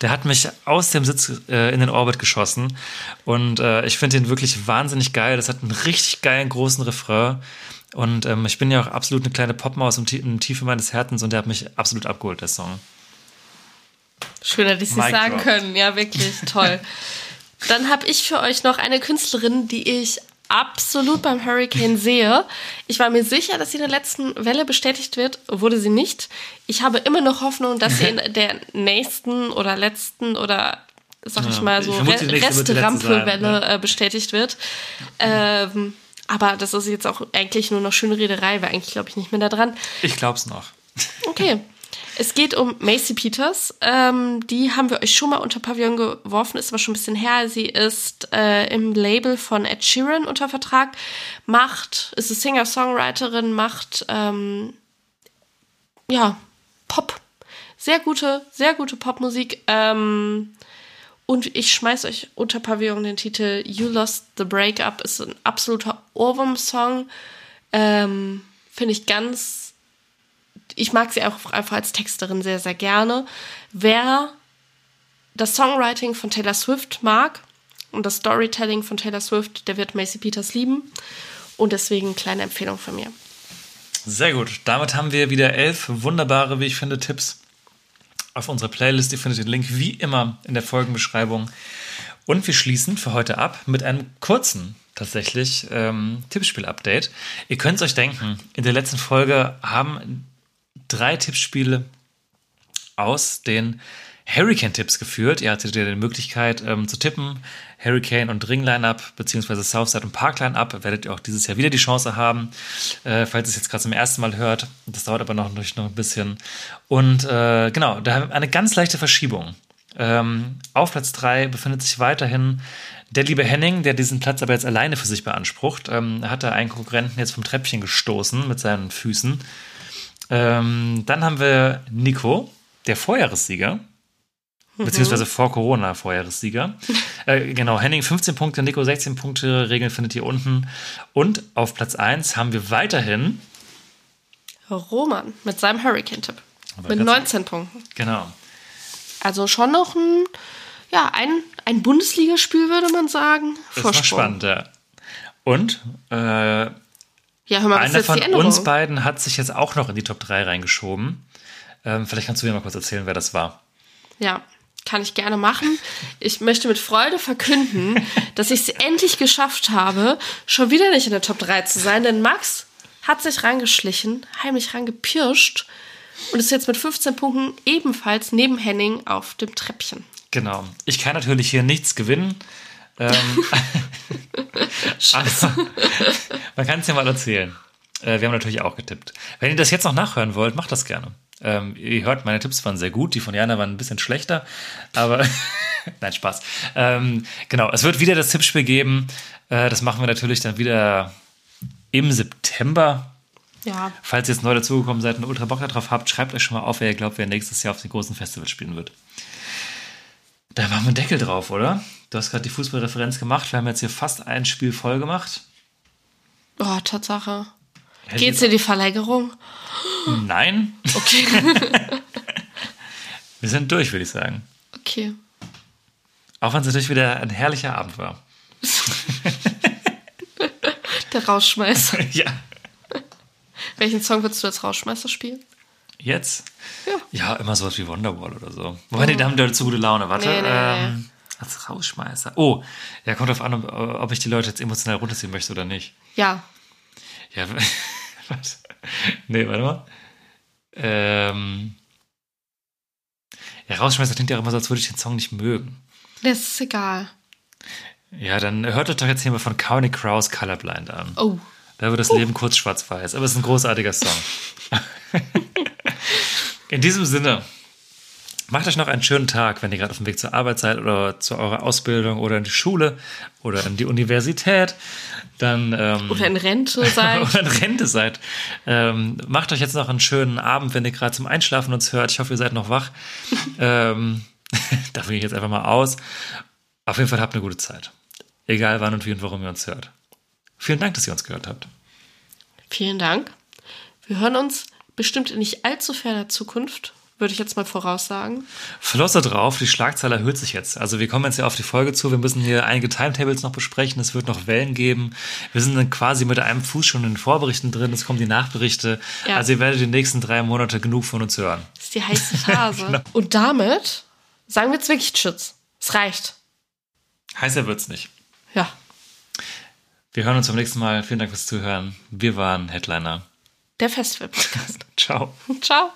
Der 0.00 0.10
hat 0.10 0.24
mich 0.24 0.48
aus 0.64 0.90
dem 0.90 1.04
Sitz 1.04 1.30
äh, 1.48 1.72
in 1.72 1.80
den 1.80 1.88
Orbit 1.88 2.18
geschossen. 2.18 2.76
Und 3.24 3.60
äh, 3.60 3.86
ich 3.86 3.98
finde 3.98 4.16
ihn 4.16 4.28
wirklich 4.28 4.66
wahnsinnig 4.66 5.12
geil. 5.12 5.36
Das 5.36 5.48
hat 5.48 5.62
einen 5.62 5.70
richtig 5.70 6.22
geilen 6.22 6.48
großen 6.48 6.82
Refrain. 6.82 7.36
Und 7.94 8.24
ähm, 8.26 8.46
ich 8.46 8.58
bin 8.58 8.70
ja 8.70 8.80
auch 8.80 8.86
absolut 8.86 9.24
eine 9.24 9.32
kleine 9.32 9.54
Popmaus 9.54 9.98
im, 9.98 10.06
im 10.10 10.40
Tiefe 10.40 10.64
meines 10.64 10.92
Herzens 10.92 11.22
und 11.22 11.32
der 11.32 11.38
hat 11.38 11.46
mich 11.46 11.66
absolut 11.76 12.06
abgeholt, 12.06 12.40
der 12.40 12.48
Song. 12.48 12.78
Schön, 14.42 14.66
hätte 14.66 14.82
ich 14.82 14.90
es 14.90 14.96
sagen 14.96 15.34
drop. 15.34 15.42
können. 15.42 15.76
Ja, 15.76 15.94
wirklich 15.96 16.32
toll. 16.46 16.80
Dann 17.68 17.88
habe 17.88 18.06
ich 18.06 18.22
für 18.26 18.40
euch 18.40 18.64
noch 18.64 18.78
eine 18.78 18.98
Künstlerin, 18.98 19.68
die 19.68 19.88
ich 19.88 20.18
absolut 20.48 21.22
beim 21.22 21.44
Hurricane 21.44 21.96
sehe. 21.96 22.44
Ich 22.86 22.98
war 22.98 23.08
mir 23.08 23.24
sicher, 23.24 23.56
dass 23.56 23.70
sie 23.70 23.78
in 23.78 23.82
der 23.82 23.90
letzten 23.90 24.34
Welle 24.44 24.64
bestätigt 24.64 25.16
wird, 25.16 25.38
wurde 25.48 25.78
sie 25.78 25.88
nicht. 25.88 26.28
Ich 26.66 26.82
habe 26.82 26.98
immer 26.98 27.20
noch 27.20 27.40
Hoffnung, 27.40 27.78
dass 27.78 27.98
sie 27.98 28.04
in 28.04 28.20
der 28.32 28.56
nächsten 28.72 29.50
oder 29.50 29.76
letzten 29.76 30.36
oder 30.36 30.78
sag 31.24 31.48
ich 31.48 31.56
Ja, 31.56 31.62
mal 31.62 31.82
so 31.82 31.92
Reste-Rampelwelle 31.92 33.60
ja. 33.62 33.74
äh, 33.74 33.78
bestätigt 33.78 34.32
wird. 34.32 34.56
Ähm, 35.18 35.94
aber 36.32 36.56
das 36.56 36.72
ist 36.72 36.86
jetzt 36.86 37.06
auch 37.06 37.20
eigentlich 37.34 37.70
nur 37.70 37.80
noch 37.80 37.92
schöne 37.92 38.16
Rederei, 38.16 38.62
weil 38.62 38.70
eigentlich 38.70 38.92
glaube 38.92 39.10
ich 39.10 39.16
nicht 39.16 39.32
mehr 39.32 39.48
daran. 39.48 39.76
Ich 40.00 40.16
glaub's 40.16 40.46
noch. 40.46 40.64
Okay. 41.26 41.60
Es 42.16 42.32
geht 42.32 42.54
um 42.54 42.74
Macy 42.78 43.12
Peters. 43.12 43.74
Ähm, 43.82 44.46
die 44.46 44.72
haben 44.72 44.88
wir 44.88 45.02
euch 45.02 45.14
schon 45.14 45.28
mal 45.30 45.38
unter 45.38 45.60
Pavillon 45.60 45.96
geworfen, 45.98 46.56
ist 46.56 46.70
aber 46.70 46.78
schon 46.78 46.92
ein 46.92 46.96
bisschen 46.96 47.16
her. 47.16 47.50
Sie 47.50 47.66
ist 47.66 48.32
äh, 48.32 48.66
im 48.72 48.94
Label 48.94 49.36
von 49.36 49.66
Ed 49.66 49.84
Sheeran 49.84 50.24
unter 50.24 50.48
Vertrag, 50.48 50.96
macht, 51.44 52.14
ist 52.16 52.30
eine 52.30 52.40
Singer-Songwriterin, 52.40 53.52
macht 53.52 54.06
ähm, 54.08 54.72
ja 56.10 56.36
Pop. 56.88 57.20
Sehr 57.76 57.98
gute, 57.98 58.46
sehr 58.52 58.72
gute 58.72 58.96
Popmusik. 58.96 59.62
Ähm, 59.66 60.54
und 61.32 61.56
ich 61.56 61.72
schmeiß 61.72 62.04
euch 62.04 62.28
unter 62.34 62.60
Pavillon 62.60 63.04
den 63.04 63.16
Titel 63.16 63.62
You 63.64 63.88
Lost 63.88 64.26
the 64.36 64.44
Breakup. 64.44 65.00
Ist 65.00 65.18
ein 65.22 65.34
absoluter 65.44 66.02
Ohrwurm-Song. 66.12 67.08
Ähm, 67.72 68.42
Finde 68.70 68.92
ich 68.92 69.06
ganz. 69.06 69.72
Ich 70.74 70.92
mag 70.92 71.10
sie 71.10 71.22
auch 71.22 71.50
einfach 71.52 71.76
als 71.76 71.92
Texterin 71.92 72.42
sehr, 72.42 72.58
sehr 72.58 72.74
gerne. 72.74 73.24
Wer 73.72 74.30
das 75.32 75.56
Songwriting 75.56 76.14
von 76.14 76.28
Taylor 76.28 76.52
Swift 76.52 77.02
mag 77.02 77.40
und 77.92 78.04
das 78.04 78.16
Storytelling 78.16 78.82
von 78.82 78.98
Taylor 78.98 79.22
Swift, 79.22 79.68
der 79.68 79.78
wird 79.78 79.94
Macy 79.94 80.18
Peters 80.18 80.52
lieben. 80.52 80.92
Und 81.56 81.72
deswegen 81.72 82.08
eine 82.08 82.14
kleine 82.14 82.42
Empfehlung 82.42 82.76
von 82.76 82.94
mir. 82.94 83.10
Sehr 84.04 84.34
gut. 84.34 84.60
Damit 84.66 84.94
haben 84.96 85.12
wir 85.12 85.30
wieder 85.30 85.54
elf 85.54 85.86
wunderbare, 85.88 86.60
wie 86.60 86.66
ich 86.66 86.76
finde, 86.76 86.98
Tipps 86.98 87.41
auf 88.34 88.48
unserer 88.48 88.68
Playlist. 88.68 89.12
Ihr 89.12 89.18
findet 89.18 89.40
den 89.40 89.48
Link 89.48 89.66
wie 89.68 89.90
immer 89.90 90.38
in 90.44 90.54
der 90.54 90.62
Folgenbeschreibung. 90.62 91.50
Und 92.26 92.46
wir 92.46 92.54
schließen 92.54 92.96
für 92.96 93.12
heute 93.12 93.38
ab 93.38 93.60
mit 93.66 93.82
einem 93.82 94.06
kurzen, 94.20 94.76
tatsächlich, 94.94 95.66
ähm, 95.70 96.22
Tippspiel-Update. 96.30 97.10
Ihr 97.48 97.58
könnt 97.58 97.76
es 97.76 97.82
euch 97.82 97.94
denken, 97.94 98.38
in 98.54 98.64
der 98.64 98.72
letzten 98.72 98.98
Folge 98.98 99.56
haben 99.62 100.26
drei 100.88 101.16
Tippspiele 101.16 101.84
aus 102.96 103.42
den 103.42 103.80
Hurricane-Tipps 104.26 104.98
geführt. 104.98 105.40
Ihr 105.40 105.50
hattet 105.50 105.74
ja 105.74 105.84
die 105.84 105.94
Möglichkeit 105.94 106.62
ähm, 106.66 106.88
zu 106.88 106.98
tippen. 106.98 107.38
Hurricane 107.82 108.30
und 108.30 108.48
Ring 108.48 108.62
Line-Up, 108.62 109.16
beziehungsweise 109.16 109.64
Southside 109.64 110.04
und 110.04 110.12
Park 110.12 110.38
Line-Up, 110.38 110.84
werdet 110.84 111.04
ihr 111.04 111.12
auch 111.12 111.20
dieses 111.20 111.46
Jahr 111.46 111.56
wieder 111.56 111.70
die 111.70 111.78
Chance 111.78 112.14
haben, 112.14 112.50
äh, 113.04 113.26
falls 113.26 113.48
ihr 113.48 113.50
es 113.50 113.56
jetzt 113.56 113.70
gerade 113.70 113.82
zum 113.82 113.92
ersten 113.92 114.20
Mal 114.20 114.36
hört. 114.36 114.68
Das 114.86 115.04
dauert 115.04 115.20
aber 115.20 115.34
noch, 115.34 115.52
noch 115.52 115.86
ein 115.86 115.94
bisschen. 115.94 116.38
Und 116.88 117.24
äh, 117.24 117.70
genau, 117.72 118.00
da 118.00 118.14
haben 118.14 118.28
wir 118.28 118.34
eine 118.34 118.48
ganz 118.48 118.76
leichte 118.76 118.98
Verschiebung. 118.98 119.54
Ähm, 119.98 120.56
auf 120.74 120.92
Platz 120.92 121.12
3 121.12 121.48
befindet 121.48 121.82
sich 121.82 121.98
weiterhin 121.98 122.60
der 123.10 123.24
liebe 123.24 123.44
Henning, 123.44 123.82
der 123.82 123.94
diesen 123.94 124.20
Platz 124.20 124.42
aber 124.42 124.54
jetzt 124.54 124.64
alleine 124.64 124.96
für 124.96 125.06
sich 125.06 125.24
beansprucht. 125.24 125.88
Ähm, 125.90 126.28
hat 126.30 126.44
er 126.44 126.52
einen 126.52 126.70
Konkurrenten 126.70 127.18
jetzt 127.18 127.32
vom 127.32 127.44
Treppchen 127.44 127.80
gestoßen 127.80 128.48
mit 128.48 128.58
seinen 128.58 128.90
Füßen. 128.90 129.40
Ähm, 130.30 131.02
dann 131.04 131.24
haben 131.24 131.38
wir 131.38 131.82
Nico, 131.90 132.50
der 132.86 132.96
Vorjahressieger, 132.96 133.80
beziehungsweise 134.78 135.26
vor 135.26 135.52
Corona 135.52 135.94
Vorjahressieger. 135.94 136.74
äh, 137.26 137.52
genau, 137.54 137.80
Henning 137.80 138.02
15 138.02 138.34
Punkte, 138.34 138.62
Nico 138.62 138.82
16 138.82 139.14
Punkte, 139.16 139.68
Regeln 139.70 139.90
findet 139.90 140.14
ihr 140.14 140.24
unten. 140.24 140.68
Und 141.12 141.42
auf 141.54 141.74
Platz 141.74 141.94
1 141.94 142.36
haben 142.36 142.52
wir 142.52 142.70
weiterhin. 142.70 143.40
Roman 144.70 145.32
mit 145.44 145.60
seinem 145.60 145.82
Hurricane-Tipp. 145.82 146.36
Mit 146.88 146.98
ganz- 146.98 147.04
19 147.04 147.44
Punkten. 147.44 147.82
Genau. 147.94 148.26
Also 149.20 149.46
schon 149.46 149.70
noch 149.70 149.94
ein, 149.94 150.24
ja, 150.90 151.10
ein, 151.12 151.28
ein 151.64 151.82
Bundesligaspiel, 151.82 152.68
würde 152.68 152.90
man 152.92 153.08
sagen. 153.08 153.56
Das 153.74 153.84
war 153.84 153.92
spannend, 153.94 154.42
ja. 154.42 154.64
Und 155.44 155.80
äh, 156.10 156.16
Ja, 156.16 156.72
hör 157.46 157.68
mal, 157.68 157.78
einer 157.78 158.02
von 158.02 158.22
uns 158.34 158.64
beiden 158.64 159.04
hat 159.04 159.20
sich 159.20 159.36
jetzt 159.36 159.54
auch 159.54 159.74
noch 159.74 159.88
in 159.88 159.94
die 159.94 160.02
Top 160.04 160.20
3 160.20 160.44
reingeschoben. 160.44 161.24
Ähm, 161.84 162.06
vielleicht 162.06 162.26
kannst 162.26 162.42
du 162.42 162.46
mir 162.46 162.52
mal 162.52 162.60
kurz 162.60 162.74
erzählen, 162.74 163.06
wer 163.06 163.14
das 163.14 163.34
war. 163.34 163.60
Ja, 164.18 164.40
kann 164.84 165.02
ich 165.02 165.14
gerne 165.14 165.36
machen. 165.36 165.78
Ich 166.20 166.40
möchte 166.40 166.68
mit 166.68 166.78
Freude 166.78 167.18
verkünden, 167.18 168.04
dass 168.34 168.50
ich 168.50 168.60
es 168.60 168.68
endlich 168.68 169.18
geschafft 169.18 169.70
habe, 169.70 170.18
schon 170.46 170.70
wieder 170.70 170.90
nicht 170.90 171.06
in 171.06 171.12
der 171.12 171.22
Top 171.22 171.38
3 171.38 171.62
zu 171.62 171.78
sein, 171.78 172.02
denn 172.02 172.20
Max 172.20 172.66
hat 173.02 173.22
sich 173.22 173.42
reingeschlichen, 173.42 174.26
heimlich 174.42 174.74
reingepirscht 174.74 175.66
und 176.32 176.38
ist 176.38 176.50
jetzt 176.50 176.68
mit 176.68 176.76
15 176.76 177.16
Punkten 177.16 177.54
ebenfalls 177.66 178.32
neben 178.32 178.58
Henning 178.58 179.06
auf 179.06 179.34
dem 179.34 179.54
Treppchen. 179.54 180.04
Genau. 180.30 180.64
Ich 180.84 180.98
kann 180.98 181.14
natürlich 181.14 181.50
hier 181.50 181.62
nichts 181.62 181.94
gewinnen. 181.94 182.36
Ähm, 182.98 183.14
aber 185.12 185.66
man 186.56 186.66
kann 186.66 186.80
es 186.80 186.86
ja 186.86 186.94
mal 186.94 187.06
erzählen. 187.06 187.54
Äh, 188.02 188.20
wir 188.20 188.28
haben 188.28 188.34
natürlich 188.34 188.60
auch 188.60 188.76
getippt. 188.76 189.12
Wenn 189.40 189.50
ihr 189.50 189.56
das 189.56 189.70
jetzt 189.70 189.84
noch 189.84 189.92
nachhören 189.92 190.34
wollt, 190.34 190.54
macht 190.54 190.72
das 190.72 190.84
gerne. 190.84 191.12
Ähm, 191.42 191.74
ihr 191.76 192.04
hört, 192.04 192.24
meine 192.24 192.38
Tipps 192.38 192.64
waren 192.64 192.76
sehr 192.76 192.90
gut. 192.90 193.14
Die 193.14 193.20
von 193.20 193.34
Jana 193.34 193.58
waren 193.58 193.70
ein 193.70 193.76
bisschen 193.76 193.98
schlechter. 193.98 194.44
Aber 194.94 195.26
nein, 196.00 196.12
Spaß. 196.12 196.40
Ähm, 196.74 197.24
genau, 197.48 197.70
es 197.72 197.82
wird 197.82 198.00
wieder 198.00 198.14
das 198.14 198.30
Tippspiel 198.30 198.64
geben. 198.64 199.06
Äh, 199.48 199.68
das 199.68 199.82
machen 199.82 200.00
wir 200.00 200.06
natürlich 200.06 200.40
dann 200.40 200.58
wieder 200.58 201.12
im 201.90 202.12
September. 202.12 203.12
Ja, 203.64 203.92
Falls 204.02 204.28
ihr 204.28 204.34
jetzt 204.34 204.42
neu 204.42 204.54
dazugekommen 204.54 205.02
seid 205.02 205.18
und 205.18 205.24
ultra 205.24 205.44
Bock 205.44 205.60
darauf 205.60 205.90
habt, 205.90 206.10
schreibt 206.10 206.34
euch 206.34 206.42
schon 206.42 206.56
mal 206.56 206.64
auf, 206.64 206.80
wer 206.80 206.88
ihr 206.88 206.96
glaubt, 206.96 207.18
wer 207.18 207.26
nächstes 207.26 207.62
Jahr 207.62 207.74
auf 207.74 207.80
den 207.80 207.90
großen 207.90 208.16
Festivals 208.16 208.50
spielen 208.50 208.74
wird. 208.74 208.90
Da 210.54 210.64
machen 210.64 210.82
wir 210.82 210.88
einen 210.88 210.94
Deckel 210.94 211.18
drauf, 211.18 211.50
oder? 211.50 211.82
Du 212.10 212.18
hast 212.18 212.30
gerade 212.30 212.42
die 212.42 212.50
Fußballreferenz 212.50 213.18
gemacht. 213.18 213.50
Wir 213.52 213.58
haben 213.58 213.66
jetzt 213.66 213.80
hier 213.80 213.88
fast 213.88 214.26
ein 214.26 214.44
Spiel 214.44 214.72
voll 214.72 214.98
gemacht. 214.98 215.42
oh, 216.58 216.78
Tatsache. 216.84 217.46
Geht's 218.16 218.42
in 218.42 218.50
die 218.50 218.58
Verlängerung? 218.58 219.32
Nein, 220.26 220.74
Okay. 220.94 221.26
wir 223.40 223.48
sind 223.48 223.70
durch, 223.72 223.92
würde 223.92 224.02
ich 224.02 224.10
sagen. 224.10 224.42
okay. 224.76 225.14
Auch 226.40 226.52
wenn 226.52 226.60
es 226.60 226.66
natürlich 226.66 226.88
wieder 226.88 227.20
ein 227.20 227.30
herrlicher 227.30 227.76
Abend 227.78 227.96
war. 227.98 228.20
Der 231.12 231.24
Rausschmeißer. 231.24 232.00
ja. 232.12 232.24
Welchen 233.76 234.02
Song 234.02 234.22
würdest 234.22 234.42
du 234.42 234.48
als 234.48 234.64
Rausschmeißer 234.64 235.08
spielen? 235.08 235.40
Jetzt? 235.98 236.44
Ja. 236.86 236.94
Ja, 237.12 237.36
immer 237.36 237.54
sowas 237.54 237.78
wie 237.78 237.86
Wonderwall 237.86 238.32
oder 238.32 238.50
so. 238.50 238.76
Wobei, 238.90 239.06
die 239.06 239.22
haben 239.22 239.54
zu 239.54 239.64
gute 239.64 239.76
Laune. 239.76 240.08
Warte. 240.08 240.28
Nee, 240.28 240.42
nee, 240.42 240.48
ähm, 240.48 241.10
als 241.38 241.68
Rausschmeißer. 241.68 242.32
Oh, 242.36 242.64
ja, 243.04 243.14
kommt 243.14 243.28
drauf 243.28 243.40
an, 243.40 243.54
ob, 243.54 243.72
ob 243.72 244.10
ich 244.12 244.18
die 244.18 244.28
Leute 244.28 244.48
jetzt 244.48 244.60
emotional 244.60 244.98
runterziehen 244.98 245.30
möchte 245.30 245.52
oder 245.52 245.64
nicht. 245.64 245.94
Ja. 246.16 246.42
Ja, 247.34 247.46
was? 248.28 248.62
Nee, 249.28 249.46
warte 249.46 249.62
mal. 249.62 249.86
Ähm. 250.74 251.74
Ja, 253.68 253.76
rausschmeißen 253.76 254.14
klingt 254.14 254.30
ja 254.30 254.38
immer 254.38 254.50
so, 254.50 254.56
als 254.56 254.70
würde 254.70 254.80
ich 254.80 254.88
den 254.88 254.98
Song 254.98 255.16
nicht 255.16 255.32
mögen. 255.32 255.82
Das 256.22 256.38
ist 256.38 256.60
egal. 256.60 257.08
Ja, 258.10 258.38
dann 258.38 258.66
hört 258.66 258.90
euch 258.90 258.96
doch 258.96 259.06
jetzt 259.06 259.22
hier 259.22 259.32
mal 259.32 259.38
von 259.38 259.56
County 259.56 259.90
Crows 259.90 260.30
Colorblind 260.30 260.90
an. 260.90 261.12
Oh. 261.16 261.38
Da 261.78 261.88
wird 261.90 261.98
das 261.98 262.12
Leben 262.12 262.34
kurz 262.34 262.56
schwarz-weiß, 262.56 263.14
aber 263.14 263.24
es 263.24 263.32
ist 263.32 263.38
ein 263.38 263.42
großartiger 263.42 263.92
Song. 263.92 264.16
In 266.68 266.80
diesem 266.80 267.04
Sinne, 267.04 267.42
macht 268.52 268.68
euch 268.68 268.76
noch 268.76 268.86
einen 268.86 269.02
schönen 269.02 269.26
Tag, 269.26 269.62
wenn 269.62 269.72
ihr 269.72 269.78
gerade 269.78 269.90
auf 269.90 269.96
dem 269.96 270.06
Weg 270.06 270.18
zur 270.18 270.34
Arbeit 270.34 270.58
seid 270.58 270.78
oder 270.78 271.18
zu 271.18 271.38
eurer 271.38 271.62
Ausbildung 271.62 272.18
oder 272.18 272.36
in 272.36 272.44
die 272.44 272.50
Schule 272.50 272.98
oder 273.42 273.66
in 273.66 273.78
die 273.78 273.86
Universität. 273.86 274.74
Dann 275.38 275.74
ähm, 275.76 276.10
Oder 276.10 276.26
in 276.26 276.36
Rente 276.36 276.84
sein. 276.86 277.22
oder 277.22 277.40
in 277.40 277.46
Rente 277.46 277.86
seid. 277.86 278.20
Ähm, 278.66 279.16
macht 279.26 279.52
euch 279.52 279.60
jetzt 279.60 279.74
noch 279.74 279.88
einen 279.88 280.00
schönen 280.00 280.38
Abend, 280.38 280.74
wenn 280.74 280.84
ihr 280.84 280.92
gerade 280.92 281.16
zum 281.16 281.26
Einschlafen 281.26 281.72
uns 281.72 281.92
hört. 281.92 282.12
Ich 282.12 282.20
hoffe, 282.20 282.34
ihr 282.34 282.36
seid 282.36 282.52
noch 282.52 282.68
wach. 282.68 282.90
ähm, 283.58 284.22
da 284.92 285.00
gehe 285.00 285.16
ich 285.16 285.22
jetzt 285.22 285.34
einfach 285.34 285.48
mal 285.48 285.64
aus. 285.64 285.96
Auf 286.84 286.98
jeden 286.98 287.08
Fall 287.08 287.20
habt 287.20 287.34
eine 287.34 287.42
gute 287.42 287.56
Zeit. 287.56 287.90
Egal 288.46 288.80
wann 288.80 288.92
und 288.92 289.06
wie 289.06 289.12
und 289.12 289.22
warum 289.22 289.42
ihr 289.42 289.48
uns 289.48 289.66
hört. 289.66 289.90
Vielen 290.58 290.78
Dank, 290.78 290.94
dass 290.94 291.06
ihr 291.06 291.12
uns 291.12 291.24
gehört 291.24 291.46
habt. 291.46 291.66
Vielen 292.70 292.98
Dank. 292.98 293.30
Wir 294.06 294.20
hören 294.20 294.36
uns 294.36 294.66
bestimmt 294.94 295.30
in 295.30 295.38
nicht 295.38 295.64
allzu 295.64 295.94
ferner 295.94 296.28
Zukunft, 296.28 296.92
würde 297.22 297.32
ich 297.32 297.38
jetzt 297.38 297.56
mal 297.56 297.64
voraussagen. 297.64 298.46
Flosse 298.80 299.22
drauf, 299.22 299.56
die 299.56 299.66
Schlagzahl 299.66 300.12
erhöht 300.12 300.36
sich 300.36 300.52
jetzt. 300.52 300.76
Also 300.76 300.98
wir 300.98 301.08
kommen 301.08 301.24
jetzt 301.24 301.38
ja 301.38 301.46
auf 301.46 301.54
die 301.54 301.62
Folge 301.62 301.94
zu. 301.94 302.10
Wir 302.10 302.18
müssen 302.18 302.42
hier 302.42 302.66
einige 302.66 302.90
Timetables 302.90 303.42
noch 303.42 303.52
besprechen. 303.52 304.02
Es 304.02 304.14
wird 304.14 304.26
noch 304.26 304.46
Wellen 304.46 304.74
geben. 304.74 305.14
Wir 305.52 305.62
sind 305.62 305.74
dann 305.76 305.88
quasi 305.88 306.26
mit 306.26 306.38
einem 306.40 306.62
Fuß 306.62 306.84
schon 306.84 307.04
in 307.04 307.12
den 307.12 307.16
Vorberichten 307.16 307.70
drin. 307.70 307.92
Es 307.92 308.04
kommen 308.04 308.18
die 308.18 308.26
Nachberichte. 308.26 309.00
Ja. 309.26 309.36
Also 309.36 309.52
ihr 309.52 309.60
werdet 309.60 309.80
die 309.80 309.86
nächsten 309.86 310.20
drei 310.20 310.42
Monate 310.42 310.80
genug 310.80 311.04
von 311.04 311.22
uns 311.22 311.38
hören. 311.38 311.62
Das 311.76 311.84
ist 311.84 311.94
die 311.94 312.02
heiße 312.02 312.36
Phase. 312.36 313.02
Und 313.12 313.34
damit 313.34 314.02
sagen 314.48 314.70
wir 314.70 314.78
jetzt 314.78 314.88
wirklich 314.88 315.14
Tschüss. 315.14 315.54
Es 315.80 315.94
reicht. 315.94 316.34
Heißer 317.40 317.66
wird's 317.66 317.88
nicht. 317.88 318.10
Ja. 318.52 318.68
Wir 320.12 320.24
hören 320.24 320.36
uns 320.36 320.48
beim 320.48 320.56
nächsten 320.56 320.80
Mal. 320.80 321.02
Vielen 321.02 321.20
Dank 321.20 321.30
fürs 321.30 321.46
Zuhören. 321.46 321.96
Wir 322.10 322.36
waren 322.36 322.68
Headliner. 322.68 323.22
Der 323.80 323.88
Festival-Podcast. 323.88 324.80
Ciao. 324.96 325.32
Ciao. 325.60 325.92